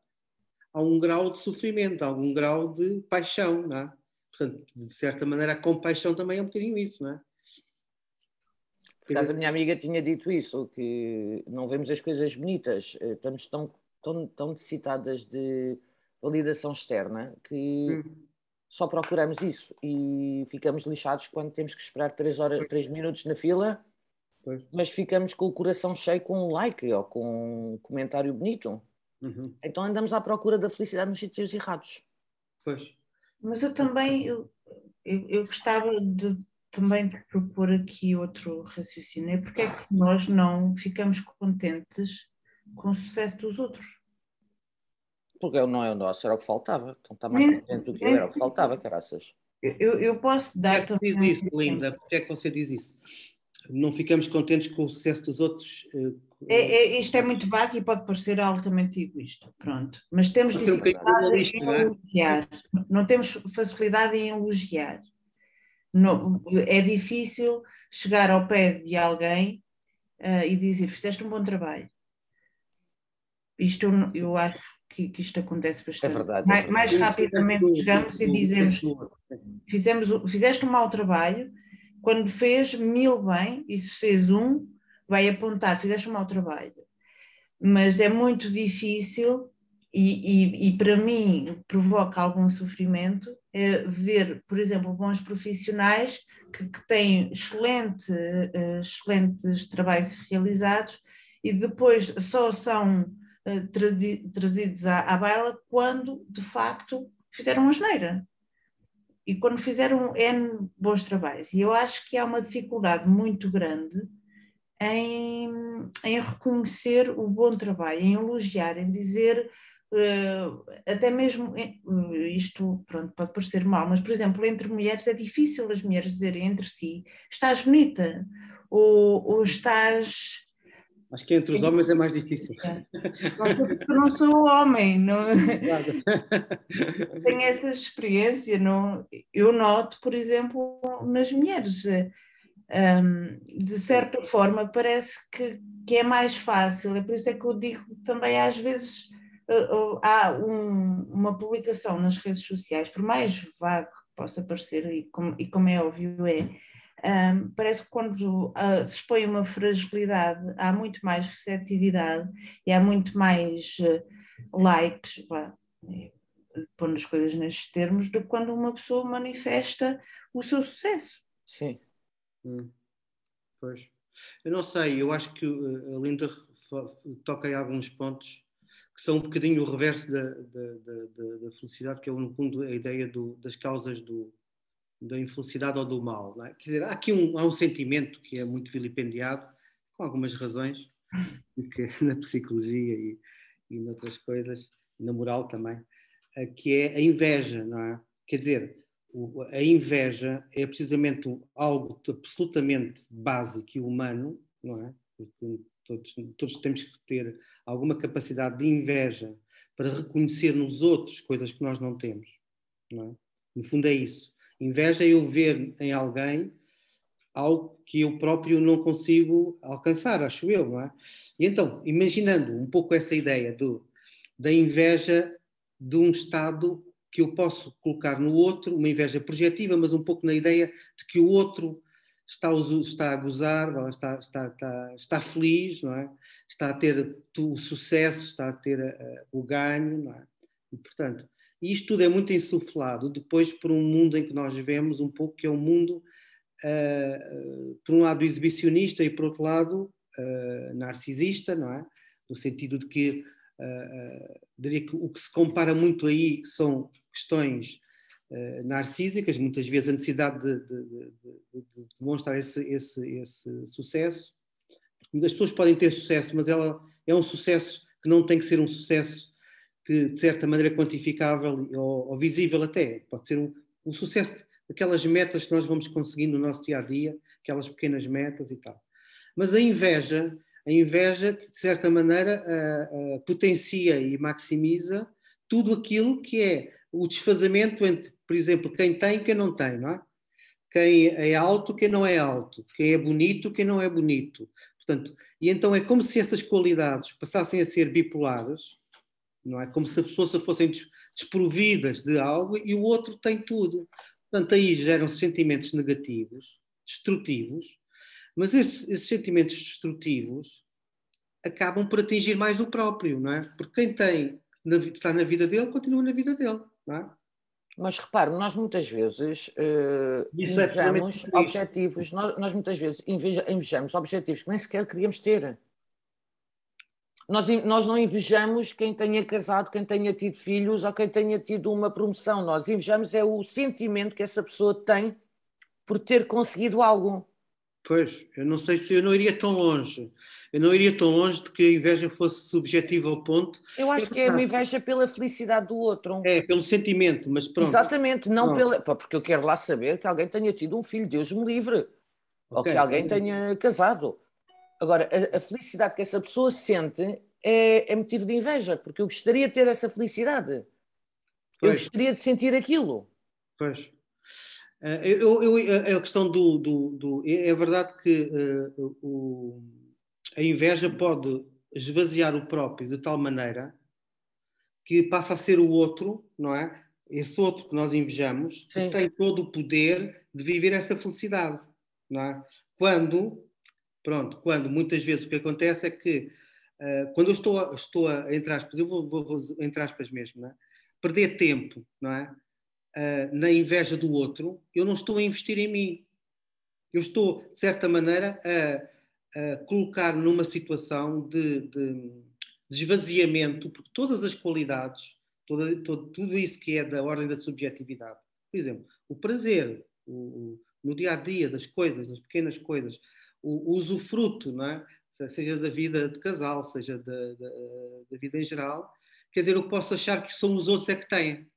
a 0.73 0.83
um 0.83 0.99
grau 0.99 1.31
de 1.31 1.39
sofrimento, 1.39 2.03
algum 2.03 2.33
grau 2.33 2.73
de 2.73 3.01
paixão, 3.09 3.67
não 3.67 3.77
é? 3.77 3.93
Portanto, 4.31 4.65
de 4.75 4.93
certa 4.93 5.27
maneira, 5.27 5.53
a 5.53 5.57
compaixão 5.57 6.15
também 6.15 6.39
é 6.39 6.43
um 6.43 6.47
bocadinho 6.47 6.79
isso, 6.79 7.03
não 7.03 7.13
é? 7.13 7.21
Por 9.05 9.13
acaso 9.13 9.33
a 9.33 9.35
minha 9.35 9.49
amiga 9.49 9.75
tinha 9.75 10.03
dito 10.03 10.31
isso, 10.31 10.67
que 10.67 11.43
não 11.47 11.67
vemos 11.67 11.91
as 11.91 11.99
coisas 11.99 12.37
bonitas, 12.37 12.95
eh, 13.01 13.13
estamos 13.13 13.47
tão, 13.47 13.71
tão, 14.03 14.27
tão 14.27 14.51
necessitadas 14.51 15.25
de 15.25 15.79
validação 16.21 16.73
externa 16.73 17.35
que 17.43 18.03
hum. 18.05 18.17
só 18.69 18.87
procuramos 18.87 19.41
isso 19.41 19.75
e 19.83 20.47
ficamos 20.51 20.85
lixados 20.85 21.27
quando 21.29 21.51
temos 21.51 21.75
que 21.75 21.81
esperar 21.81 22.13
3 22.13 22.39
horas, 22.39 22.67
3 22.67 22.89
minutos 22.89 23.25
na 23.25 23.35
fila, 23.35 23.83
pois. 24.45 24.63
mas 24.71 24.91
ficamos 24.91 25.33
com 25.33 25.47
o 25.47 25.53
coração 25.53 25.95
cheio 25.95 26.21
com 26.21 26.47
um 26.47 26.53
like 26.53 26.93
ou 26.93 27.03
com 27.05 27.75
um 27.75 27.79
comentário 27.79 28.35
bonito. 28.35 28.81
Uhum. 29.21 29.55
Então 29.63 29.85
andamos 29.85 30.13
à 30.13 30.21
procura 30.21 30.59
da 30.59 30.71
felicidade 30.71 31.11
nos 31.11 31.19
sítios 31.19 31.53
errados. 31.53 32.03
Pois. 32.65 32.95
Mas 33.41 33.63
eu 33.63 33.73
também 33.73 34.27
eu, 34.27 34.51
eu, 35.05 35.29
eu 35.29 35.47
gostava 35.47 36.01
de 36.01 36.37
também 36.71 37.09
de 37.09 37.19
propor 37.25 37.71
aqui 37.71 38.15
outro 38.15 38.63
raciocínio. 38.63 39.31
É 39.31 39.37
porque 39.39 39.63
é 39.63 39.71
que 39.71 39.87
nós 39.91 40.29
não 40.29 40.77
ficamos 40.77 41.21
contentes 41.21 42.29
com 42.75 42.91
o 42.91 42.95
sucesso 42.95 43.39
dos 43.39 43.59
outros? 43.59 43.87
Porque 45.41 45.65
não 45.67 45.85
é 45.85 45.93
o 45.93 45.95
nosso, 45.95 46.27
era 46.27 46.35
o 46.35 46.39
que 46.39 46.45
faltava. 46.45 46.97
Então 47.01 47.15
está 47.15 47.29
mais 47.29 47.61
contente 47.61 47.85
do 47.85 47.95
que 47.95 48.05
eu, 48.05 48.09
era 48.09 48.27
o 48.27 48.33
que 48.33 48.39
faltava, 48.39 48.77
caraças. 48.77 49.35
Eu, 49.63 49.99
eu 49.99 50.21
posso 50.21 50.59
dar 50.59 50.87
Porquê 50.87 51.09
é 51.09 51.13
que 51.13 51.21
diz 51.21 51.39
isso, 51.39 51.59
Linda? 51.59 51.93
Porquê 51.93 52.17
é 52.17 52.21
que 52.21 52.29
você 52.29 52.51
diz 52.51 52.71
isso? 52.71 52.97
Não 53.69 53.93
ficamos 53.93 54.29
contentes 54.29 54.69
com 54.69 54.85
o 54.85 54.89
sucesso 54.89 55.25
dos 55.25 55.41
outros? 55.41 55.89
É, 56.47 56.54
é, 56.54 57.00
isto 57.00 57.16
é 57.16 57.23
muito 57.23 57.49
vago 57.49 57.76
e 57.76 57.83
pode 57.83 58.07
parecer 58.07 58.40
altamente 58.40 59.00
egoísta, 59.00 59.52
pronto. 59.59 60.00
Mas 60.11 60.30
temos 60.30 60.57
dificuldade 60.57 61.37
em 61.37 61.64
não 61.64 61.75
é? 61.75 61.80
elogiar. 61.83 62.49
Não 62.88 63.07
temos 63.07 63.33
facilidade 63.54 64.16
em 64.16 64.28
elogiar. 64.28 65.02
Não, 65.92 66.40
é 66.66 66.80
difícil 66.80 67.62
chegar 67.90 68.30
ao 68.30 68.47
pé 68.47 68.75
de 68.75 68.95
alguém 68.95 69.62
uh, 70.21 70.45
e 70.47 70.54
dizer 70.54 70.88
fizeste 70.88 71.25
um 71.25 71.30
bom 71.30 71.42
trabalho. 71.42 71.90
Isto 73.59 73.87
eu, 73.87 74.11
eu 74.14 74.37
acho 74.37 74.62
que, 74.88 75.09
que 75.09 75.21
isto 75.21 75.40
acontece 75.40 75.85
bastante. 75.85 76.12
É 76.12 76.14
verdade. 76.14 76.47
Mais, 76.47 76.64
é 76.66 76.71
mais 76.71 76.92
rapidamente 76.92 77.75
chegamos 77.75 78.21
e 78.21 78.30
dizemos: 78.30 78.80
fizemos, 79.68 80.30
fizeste 80.30 80.64
um 80.64 80.71
mau 80.71 80.88
trabalho, 80.88 81.52
quando 82.00 82.28
fez 82.28 82.75
mil 82.75 83.21
bem 83.23 83.64
e 83.68 83.80
se 83.80 83.90
fez 83.99 84.30
um, 84.30 84.68
vai 85.09 85.29
apontar: 85.29 85.81
fizeste 85.81 86.09
um 86.09 86.12
mau 86.12 86.27
trabalho. 86.27 86.75
Mas 87.61 87.99
é 87.99 88.09
muito 88.09 88.50
difícil 88.53 89.50
e, 89.93 90.45
e, 90.45 90.69
e, 90.69 90.79
para 90.79 90.97
mim 90.97 91.62
provoca 91.67 92.21
algum 92.21 92.49
sofrimento 92.49 93.35
é 93.53 93.79
ver, 93.79 94.45
por 94.47 94.59
exemplo, 94.61 94.93
bons 94.93 95.21
profissionais 95.21 96.21
que, 96.53 96.69
que 96.69 96.87
têm 96.87 97.33
excelente, 97.33 98.12
uh, 98.12 98.81
excelentes 98.81 99.67
trabalhos 99.69 100.15
realizados 100.31 101.00
e 101.43 101.53
depois 101.53 102.15
só 102.21 102.53
são 102.53 103.11
eh, 103.45 103.61
trazidos 104.35 104.85
à, 104.85 105.00
à 105.00 105.17
baila 105.17 105.59
quando, 105.69 106.27
de 106.29 106.43
facto, 106.43 107.11
fizeram 107.31 107.62
uma 107.62 107.73
geneira. 107.73 108.27
E 109.27 109.35
quando 109.37 109.57
fizeram 109.57 110.15
N 110.17 110.69
bons 110.77 111.03
trabalhos. 111.03 111.53
E 111.53 111.61
eu 111.61 111.73
acho 111.73 112.09
que 112.09 112.17
há 112.17 112.25
uma 112.25 112.43
dificuldade 112.43 113.09
muito 113.09 113.50
grande 113.50 114.07
em, 114.80 115.49
em 116.04 116.20
reconhecer 116.20 117.11
o 117.11 117.28
bom 117.28 117.56
trabalho, 117.56 118.00
em 118.00 118.14
elogiar, 118.14 118.78
em 118.78 118.90
dizer. 118.90 119.50
Uh, 119.90 120.62
até 120.87 121.11
mesmo 121.11 121.54
uh, 121.54 122.14
isto 122.14 122.85
pronto, 122.87 123.11
pode 123.16 123.32
parecer 123.32 123.64
mal, 123.64 123.88
mas 123.88 124.00
por 124.00 124.11
exemplo, 124.11 124.44
entre 124.44 124.68
mulheres 124.68 125.06
é 125.06 125.14
difícil 125.14 125.70
as 125.73 125.82
mulheres 125.82 126.12
dizerem 126.12 126.44
entre 126.47 126.68
si 126.68 127.04
estás 127.32 127.62
bonita 127.62 128.23
ou, 128.70 129.25
ou 129.26 129.42
estás 129.42 130.47
Acho 131.11 131.25
que 131.25 131.35
entre 131.35 131.54
os 131.54 131.62
homens 131.62 131.88
é 131.88 131.94
mais 131.94 132.12
difícil. 132.12 132.54
Eu 133.88 133.94
não 133.94 134.11
sou 134.11 134.47
homem, 134.47 134.99
não... 134.99 135.28
tenho 137.25 137.40
essa 137.40 137.70
experiência. 137.70 138.58
Não... 138.58 139.06
Eu 139.32 139.50
noto, 139.50 139.99
por 140.02 140.12
exemplo, 140.12 140.78
nas 141.06 141.32
mulheres, 141.32 141.82
um, 142.71 143.39
de 143.47 143.79
certa 143.79 144.21
forma, 144.23 144.69
parece 144.69 145.19
que, 145.31 145.61
que 145.87 145.97
é 145.97 146.03
mais 146.03 146.37
fácil. 146.37 146.95
É 146.97 147.03
por 147.03 147.15
isso 147.15 147.29
é 147.29 147.35
que 147.35 147.45
eu 147.45 147.59
digo 147.59 147.85
também, 148.05 148.41
às 148.41 148.59
vezes, 148.59 149.09
uh, 149.51 149.99
há 150.03 150.33
um, 150.33 151.11
uma 151.13 151.39
publicação 151.39 152.01
nas 152.01 152.17
redes 152.19 152.45
sociais, 152.45 152.89
por 152.89 153.03
mais 153.03 153.47
vago 153.59 153.89
que 153.89 154.17
possa 154.17 154.43
parecer, 154.43 154.87
e 154.93 155.05
como, 155.11 155.35
e 155.39 155.49
como 155.49 155.69
é 155.69 155.83
óbvio, 155.83 156.27
é 156.27 156.49
um, 157.05 157.51
parece 157.51 157.85
que 157.85 157.91
quando 157.91 158.49
uh, 158.49 158.85
se 158.85 158.95
expõe 158.95 159.25
uma 159.25 159.45
fragilidade 159.45 160.53
há 160.59 160.73
muito 160.73 160.99
mais 161.05 161.27
receptividade 161.27 162.29
e 162.67 162.73
há 162.73 162.81
muito 162.81 163.17
mais 163.17 163.77
uh, 163.79 164.61
likes, 164.61 165.25
pondo 166.77 166.97
as 166.97 167.05
coisas 167.05 167.35
nestes 167.35 167.71
termos, 167.71 168.11
do 168.11 168.21
que 168.21 168.27
quando 168.27 168.53
uma 168.53 168.75
pessoa 168.75 169.05
manifesta 169.05 170.03
o 170.35 170.43
seu 170.43 170.61
sucesso. 170.61 171.21
Sim. 171.47 171.79
Hum. 172.49 172.71
Pois. 173.61 173.87
Eu 174.45 174.50
não 174.50 174.62
sei, 174.62 175.00
eu 175.02 175.12
acho 175.12 175.33
que 175.35 175.47
uh, 175.47 175.97
a 175.97 176.00
Linda 176.00 176.28
toca 177.25 177.49
em 177.49 177.55
alguns 177.55 177.88
pontos 177.88 178.43
que 178.95 179.02
são 179.02 179.19
um 179.19 179.21
bocadinho 179.21 179.62
o 179.62 179.71
reverso 179.71 180.11
da, 180.11 180.25
da, 180.25 180.75
da, 180.85 181.37
da 181.43 181.50
felicidade, 181.52 182.00
que 182.00 182.11
é 182.11 182.12
no 182.12 182.35
fundo 182.35 182.62
a 182.62 182.71
ideia 182.71 183.07
do, 183.07 183.37
das 183.37 183.55
causas 183.55 184.00
do, 184.00 184.35
da 185.00 185.19
infelicidade 185.19 185.78
ou 185.78 185.85
do 185.85 186.02
mal. 186.02 186.35
É? 186.45 186.55
Quer 186.55 186.64
dizer, 186.64 186.83
há 186.83 186.90
aqui 186.90 187.12
um, 187.12 187.38
há 187.38 187.47
um 187.47 187.50
sentimento 187.50 188.19
que 188.21 188.38
é 188.38 188.45
muito 188.45 188.73
vilipendiado, 188.73 189.47
com 189.97 190.02
algumas 190.02 190.35
razões, 190.35 190.90
que, 191.75 192.05
na 192.05 192.17
psicologia 192.17 192.95
e, 192.95 193.19
e 193.71 193.78
noutras 193.78 194.19
coisas, 194.19 194.71
na 194.99 195.12
moral 195.12 195.47
também, 195.47 195.81
eh, 196.37 196.47
que 196.47 196.75
é 196.75 196.97
a 196.97 197.00
inveja, 197.00 197.64
não 197.64 197.81
é? 197.81 198.00
Quer 198.26 198.38
dizer, 198.38 198.76
a 199.50 199.62
inveja 199.62 200.45
é 200.55 200.67
precisamente 200.67 201.29
algo 201.55 202.00
absolutamente 202.09 203.03
básico 203.11 203.77
e 203.77 203.81
humano, 203.81 204.41
não 204.62 204.87
é? 204.87 204.95
Todos, 205.85 206.15
todos 206.37 206.57
temos 206.57 206.83
que 206.83 206.99
ter 207.07 207.41
alguma 207.65 207.97
capacidade 207.97 208.59
de 208.59 208.67
inveja 208.67 209.35
para 209.75 209.95
reconhecer 209.95 210.55
nos 210.55 210.83
outros 210.83 211.21
coisas 211.21 211.50
que 211.50 211.62
nós 211.62 211.79
não 211.79 211.97
temos, 211.97 212.29
não 212.93 213.11
é? 213.11 213.15
No 213.57 213.62
fundo 213.62 213.88
é 213.88 213.93
isso. 213.93 214.33
Inveja 214.61 215.05
é 215.05 215.09
eu 215.09 215.29
ver 215.29 215.75
em 215.81 215.93
alguém 215.93 216.53
algo 217.33 217.81
que 217.87 218.00
eu 218.00 218.19
próprio 218.19 218.61
não 218.61 218.83
consigo 218.83 219.59
alcançar, 219.62 220.23
acho 220.23 220.50
eu, 220.50 220.69
não 220.69 220.81
é? 220.81 220.93
E 221.38 221.47
então, 221.47 221.81
imaginando 221.85 222.53
um 222.53 222.67
pouco 222.67 222.95
essa 222.95 223.15
ideia 223.15 223.53
do, 223.53 223.87
da 224.38 224.53
inveja 224.53 225.35
de 225.81 225.97
um 225.97 226.11
estado 226.11 226.85
que 227.11 227.21
eu 227.23 227.35
posso 227.35 227.75
colocar 227.81 228.21
no 228.21 228.33
outro, 228.33 228.77
uma 228.77 228.88
inveja 228.88 229.21
projetiva, 229.21 229.77
mas 229.77 229.93
um 229.93 230.03
pouco 230.03 230.27
na 230.27 230.35
ideia 230.35 230.67
de 230.67 231.07
que 231.07 231.19
o 231.19 231.27
outro 231.27 231.83
está, 232.27 232.53
está 232.53 233.12
a 233.12 233.17
gozar, 233.17 233.88
está, 233.88 234.19
está, 234.19 234.47
está, 234.47 234.95
está 234.95 235.21
feliz, 235.21 235.83
não 235.83 235.95
é? 235.95 236.11
está 236.49 236.71
a 236.71 236.75
ter 236.75 237.17
o 237.38 237.57
sucesso, 237.57 238.27
está 238.27 238.50
a 238.50 238.53
ter 238.53 238.79
uh, 238.79 239.27
o 239.33 239.43
ganho, 239.43 240.05
não 240.05 240.15
é? 240.15 240.27
E, 240.71 240.77
portanto, 240.77 241.27
isto 241.61 241.88
tudo 241.88 242.03
é 242.03 242.09
muito 242.09 242.33
insuflado 242.33 243.09
depois 243.09 243.53
por 243.53 243.73
um 243.73 243.83
mundo 243.83 244.17
em 244.17 244.27
que 244.27 244.35
nós 244.35 244.55
vivemos 244.55 245.00
um 245.00 245.09
pouco 245.09 245.35
que 245.35 245.47
é 245.47 245.50
um 245.50 245.57
mundo 245.57 246.03
uh, 246.65 247.75
por 247.85 247.95
um 247.95 248.00
lado, 248.00 248.25
exibicionista 248.25 249.03
e, 249.03 249.11
por 249.11 249.25
outro 249.25 249.43
lado, 249.43 249.93
uh, 250.19 250.75
narcisista, 250.75 251.55
não 251.55 251.73
é? 251.73 251.85
No 252.29 252.37
sentido 252.37 252.79
de 252.79 252.87
que, 252.87 253.25
diria 254.59 254.87
que 254.87 254.95
o 254.95 255.09
que 255.09 255.21
se 255.21 255.31
compara 255.31 255.75
muito 255.75 256.07
aí 256.07 256.45
são 256.45 256.91
questões 257.12 257.81
narcísicas, 258.65 259.38
muitas 259.38 259.67
vezes 259.67 259.88
a 259.88 259.93
necessidade 259.93 260.41
de, 260.41 260.67
de, 260.67 260.85
de, 260.85 261.62
de 261.75 261.87
demonstrar 261.99 262.38
esse, 262.38 262.62
esse, 262.65 263.00
esse 263.19 263.67
sucesso. 263.67 264.35
As 265.15 265.33
pessoas 265.33 265.53
podem 265.53 265.75
ter 265.75 265.91
sucesso, 265.91 266.37
mas 266.37 266.47
ela 266.47 266.79
é 267.07 267.15
um 267.15 267.23
sucesso 267.23 267.81
que 268.03 268.09
não 268.09 268.25
tem 268.25 268.38
que 268.38 268.45
ser 268.45 268.61
um 268.61 268.69
sucesso 268.69 269.33
que, 269.85 270.11
de 270.11 270.21
certa 270.21 270.47
maneira, 270.47 270.75
quantificável 270.75 271.69
ou, 271.75 272.11
ou 272.11 272.19
visível 272.19 272.62
até. 272.62 273.07
Pode 273.11 273.27
ser 273.27 273.38
um, 273.38 273.55
um 273.87 273.93
sucesso 273.93 274.47
aquelas 274.71 275.05
metas 275.07 275.47
que 275.47 275.53
nós 275.53 275.65
vamos 275.65 275.88
conseguindo 275.88 276.38
no 276.38 276.47
nosso 276.47 276.62
dia 276.62 276.79
a 276.79 276.83
dia, 276.83 277.17
aquelas 277.43 277.69
pequenas 277.69 278.07
metas 278.07 278.50
e 278.50 278.57
tal. 278.57 278.81
Mas 279.35 279.55
a 279.55 279.61
inveja, 279.61 280.37
a 280.69 280.73
inveja, 280.73 281.33
de 281.33 281.57
certa 281.57 281.89
maneira, 281.89 282.45
potencia 283.27 283.99
e 283.99 284.19
maximiza 284.19 285.09
tudo 285.49 285.73
aquilo 285.73 286.21
que 286.21 286.43
é 286.43 286.75
o 286.93 287.09
desfazamento 287.09 287.87
entre, 287.87 288.13
por 288.27 288.37
exemplo, 288.37 288.71
quem 288.71 288.93
tem 288.93 289.17
e 289.17 289.25
quem 289.25 289.35
não 289.35 289.57
tem, 289.57 289.79
não 289.79 289.91
é? 289.91 290.03
Quem 290.71 291.07
é 291.07 291.35
alto, 291.35 291.75
quem 291.75 291.89
não 291.89 292.05
é 292.05 292.19
alto, 292.19 292.63
quem 292.77 292.93
é 292.93 292.99
bonito, 292.99 293.51
quem 293.51 293.65
não 293.65 293.81
é 293.81 293.89
bonito. 293.89 294.47
Portanto, 294.77 295.17
e 295.41 295.49
então 295.49 295.75
é 295.75 295.81
como 295.81 296.03
se 296.03 296.21
essas 296.21 296.43
qualidades 296.43 297.13
passassem 297.13 297.63
a 297.63 297.67
ser 297.67 297.91
bipolares, 297.91 298.77
não 299.43 299.59
é? 299.59 299.67
Como 299.67 299.87
se 299.87 299.99
as 300.01 300.07
pessoas 300.07 300.45
fossem 300.45 300.71
desprovidas 301.17 302.01
de 302.03 302.19
algo 302.19 302.59
e 302.59 302.75
o 302.75 302.83
outro 302.83 303.17
tem 303.17 303.39
tudo. 303.39 303.89
Portanto, 304.31 304.55
aí 304.55 304.75
geram-se 304.75 305.17
sentimentos 305.17 305.73
negativos, 305.73 306.61
destrutivos, 306.87 307.77
mas 308.38 308.54
esses, 308.54 308.88
esses, 308.88 309.09
sentimentos 309.09 309.57
destrutivos 309.57 310.62
acabam 311.45 311.88
por 311.88 311.99
atingir 311.99 312.37
mais 312.37 312.61
o 312.61 312.66
próprio, 312.66 313.18
não 313.18 313.33
é? 313.33 313.52
Porque 313.57 313.75
quem 313.75 313.92
tem, 313.92 314.40
na, 314.64 314.76
está 314.76 315.12
na 315.12 315.25
vida 315.25 315.47
dele, 315.47 315.73
continua 315.73 316.02
na 316.02 316.12
vida 316.12 316.35
dele, 316.35 316.61
não 316.87 316.97
é? 316.97 317.11
Mas 317.76 317.99
repare, 317.99 318.30
nós 318.30 318.57
muitas 318.57 318.88
vezes 318.88 319.49
uh, 319.49 320.28
invejamos 320.33 321.25
é 321.33 321.37
objetivos, 321.37 322.12
nós, 322.12 322.38
nós, 322.38 322.54
muitas 322.54 322.78
vezes 322.78 323.02
invejamos 323.07 323.95
objetivos 323.95 324.42
que 324.42 324.49
nem 324.49 324.59
sequer 324.59 324.87
queríamos 324.87 325.21
ter. 325.21 325.59
Nós, 327.28 327.47
nós 327.64 327.87
não 327.87 327.99
invejamos 327.99 328.73
quem 328.73 328.95
tenha 328.95 329.25
casado, 329.25 329.71
quem 329.71 329.85
tenha 329.85 330.12
tido 330.14 330.37
filhos 330.37 330.83
ou 330.83 330.92
quem 330.92 331.09
tenha 331.09 331.38
tido 331.38 331.73
uma 331.73 331.90
promoção. 331.90 332.45
Nós 332.45 332.68
invejamos 332.68 333.14
é 333.14 333.23
o 333.23 333.42
sentimento 333.45 334.14
que 334.14 334.23
essa 334.23 334.42
pessoa 334.42 334.75
tem 334.75 335.16
por 335.85 335.99
ter 335.99 336.26
conseguido 336.26 336.83
algo. 336.83 337.27
Pois, 337.88 338.23
eu 338.37 338.45
não 338.45 338.59
sei 338.59 338.76
se 338.76 338.92
eu 338.92 339.02
não 339.02 339.14
iria 339.14 339.33
tão 339.33 339.52
longe. 339.52 340.12
Eu 340.52 340.61
não 340.61 340.75
iria 340.75 340.95
tão 340.95 341.09
longe 341.09 341.42
de 341.42 341.50
que 341.50 341.66
a 341.66 341.73
inveja 341.73 342.11
fosse 342.11 342.47
subjetiva 342.50 343.09
ao 343.09 343.25
ponto. 343.25 343.62
Eu 343.78 343.90
acho 343.90 344.11
que 344.11 344.21
é 344.21 344.28
uma 344.28 344.42
inveja 344.42 344.78
pela 344.78 345.09
felicidade 345.09 345.68
do 345.68 345.76
outro. 345.78 346.21
É, 346.26 346.42
pelo 346.42 346.61
sentimento, 346.61 347.30
mas 347.30 347.49
pronto. 347.49 347.66
Exatamente, 347.66 348.28
não 348.28 348.52
pela. 348.52 348.78
Porque 348.78 349.16
eu 349.16 349.23
quero 349.23 349.47
lá 349.47 349.57
saber 349.57 349.97
que 349.97 350.07
alguém 350.07 350.28
tenha 350.28 350.52
tido 350.52 350.78
um 350.78 350.82
filho, 350.82 351.08
Deus 351.08 351.32
me 351.32 351.43
livre. 351.47 351.78
Okay. 351.78 351.91
Ou 352.50 352.63
que 352.63 352.76
alguém 352.76 353.06
tenha 353.06 353.56
casado. 353.56 354.21
Agora, 354.78 355.08
a, 355.10 355.39
a, 355.39 355.41
felicidade 355.41 355.95
que 355.95 356.02
essa 356.02 356.21
pessoa 356.21 356.50
sente 356.50 357.02
é, 357.43 357.91
é, 357.91 357.97
motivo 357.97 358.26
de 358.26 358.34
inveja, 358.34 358.76
porque 358.76 359.00
eu 359.00 359.06
gostaria 359.06 359.49
de 359.49 359.54
ter 359.54 359.67
essa 359.67 359.89
felicidade. 359.89 360.63
Pois. 361.58 361.63
Eu 361.63 361.71
gostaria 361.71 362.13
de 362.13 362.19
sentir 362.19 362.54
aquilo. 362.54 363.08
Pois. 363.56 363.91
Uh, 364.82 365.02
eu, 365.04 365.43
eu, 365.43 365.97
a 365.97 366.00
questão 366.00 366.30
do. 366.30 366.58
do, 366.58 366.91
do 366.91 367.23
é, 367.26 367.49
é 367.49 367.54
verdade 367.54 367.97
que 368.02 368.30
uh, 368.78 368.97
o, 369.02 369.62
a 370.36 370.43
inveja 370.43 370.88
pode 370.88 371.45
esvaziar 371.73 372.34
o 372.34 372.47
próprio 372.47 372.88
de 372.88 372.99
tal 372.99 373.19
maneira 373.19 373.75
que 374.84 375.02
passa 375.02 375.34
a 375.34 375.36
ser 375.36 375.58
o 375.58 375.69
outro, 375.69 376.25
não 376.38 376.54
é? 376.54 376.84
Esse 377.10 377.41
outro 377.41 377.69
que 377.69 377.75
nós 377.75 377.93
invejamos, 377.93 378.67
Sim. 378.71 378.86
que 378.86 378.91
tem 378.91 379.10
todo 379.10 379.43
o 379.43 379.52
poder 379.52 380.26
de 380.32 380.45
viver 380.45 380.73
essa 380.73 380.97
felicidade, 380.97 381.62
não 382.08 382.21
é? 382.21 382.43
Quando 382.78 383.49
Pronto, 384.08 384.38
quando 384.38 384.71
muitas 384.71 385.04
vezes 385.04 385.26
o 385.26 385.28
que 385.28 385.36
acontece 385.36 385.86
é 385.86 385.91
que 385.91 386.32
uh, 386.80 387.12
quando 387.12 387.28
eu 387.28 387.34
estou, 387.34 387.58
a, 387.58 387.75
estou 387.75 388.08
a, 388.08 388.34
entre 388.34 388.50
aspas, 388.52 388.78
eu 388.78 388.86
vou, 388.86 389.06
vou, 389.06 389.23
vou 389.23 389.56
entre 389.60 389.82
aspas 389.82 390.10
mesmo, 390.10 390.47
é? 390.47 390.54
perder 390.99 391.36
tempo, 391.36 391.86
não 392.00 392.10
é? 392.10 392.34
Uh, 392.99 393.32
na 393.32 393.49
inveja 393.49 393.97
do 393.97 394.11
outro, 394.11 394.61
eu 394.75 394.84
não 394.84 394.95
estou 394.95 395.19
a 395.19 395.23
investir 395.23 395.56
em 395.56 395.69
mim. 395.69 396.04
Eu 396.93 397.00
estou, 397.00 397.45
de 397.54 397.61
certa 397.61 397.89
maneira, 397.89 398.41
a, 398.45 399.52
a 399.52 399.56
colocar 399.58 400.17
numa 400.17 400.43
situação 400.43 401.28
de, 401.28 401.61
de, 401.69 401.95
de, 402.69 402.82
esvaziamento, 402.82 403.71
porque 403.71 403.91
todas 403.95 404.25
as 404.25 404.34
qualidades, 404.34 405.15
toda, 405.47 405.76
todo, 405.82 406.08
tudo 406.08 406.37
isso 406.37 406.58
que 406.58 406.76
é 406.76 406.84
da 406.84 407.00
ordem 407.00 407.28
da 407.28 407.37
subjetividade, 407.37 408.19
por 408.50 408.58
exemplo, 408.58 408.84
o 409.08 409.15
prazer, 409.15 409.87
o, 410.04 410.13
o, 410.13 410.61
no 410.82 410.97
dia 410.97 411.13
a 411.13 411.17
dia 411.17 411.49
das 411.49 411.67
coisas, 411.67 412.08
das 412.08 412.19
pequenas 412.19 412.58
coisas, 412.58 412.99
o 413.41 413.76
usufruto, 413.76 414.50
não 414.50 414.65
é? 414.65 414.87
seja 415.28 415.56
da 415.56 415.69
vida 415.69 416.08
de 416.08 416.19
casal, 416.19 416.65
seja 416.65 416.99
da, 416.99 417.32
da, 417.34 417.50
da, 418.11 418.19
vida 418.19 418.39
em 418.39 418.45
geral, 418.45 418.93
quer 419.32 419.41
dizer, 419.41 419.56
eu 419.56 419.69
posso 419.69 419.95
achar 419.95 420.25
que 420.25 420.32
são 420.34 420.54
os 420.54 420.69
outros 420.69 420.89
é 420.89 420.97
que 420.97 421.08
têm, 421.08 421.49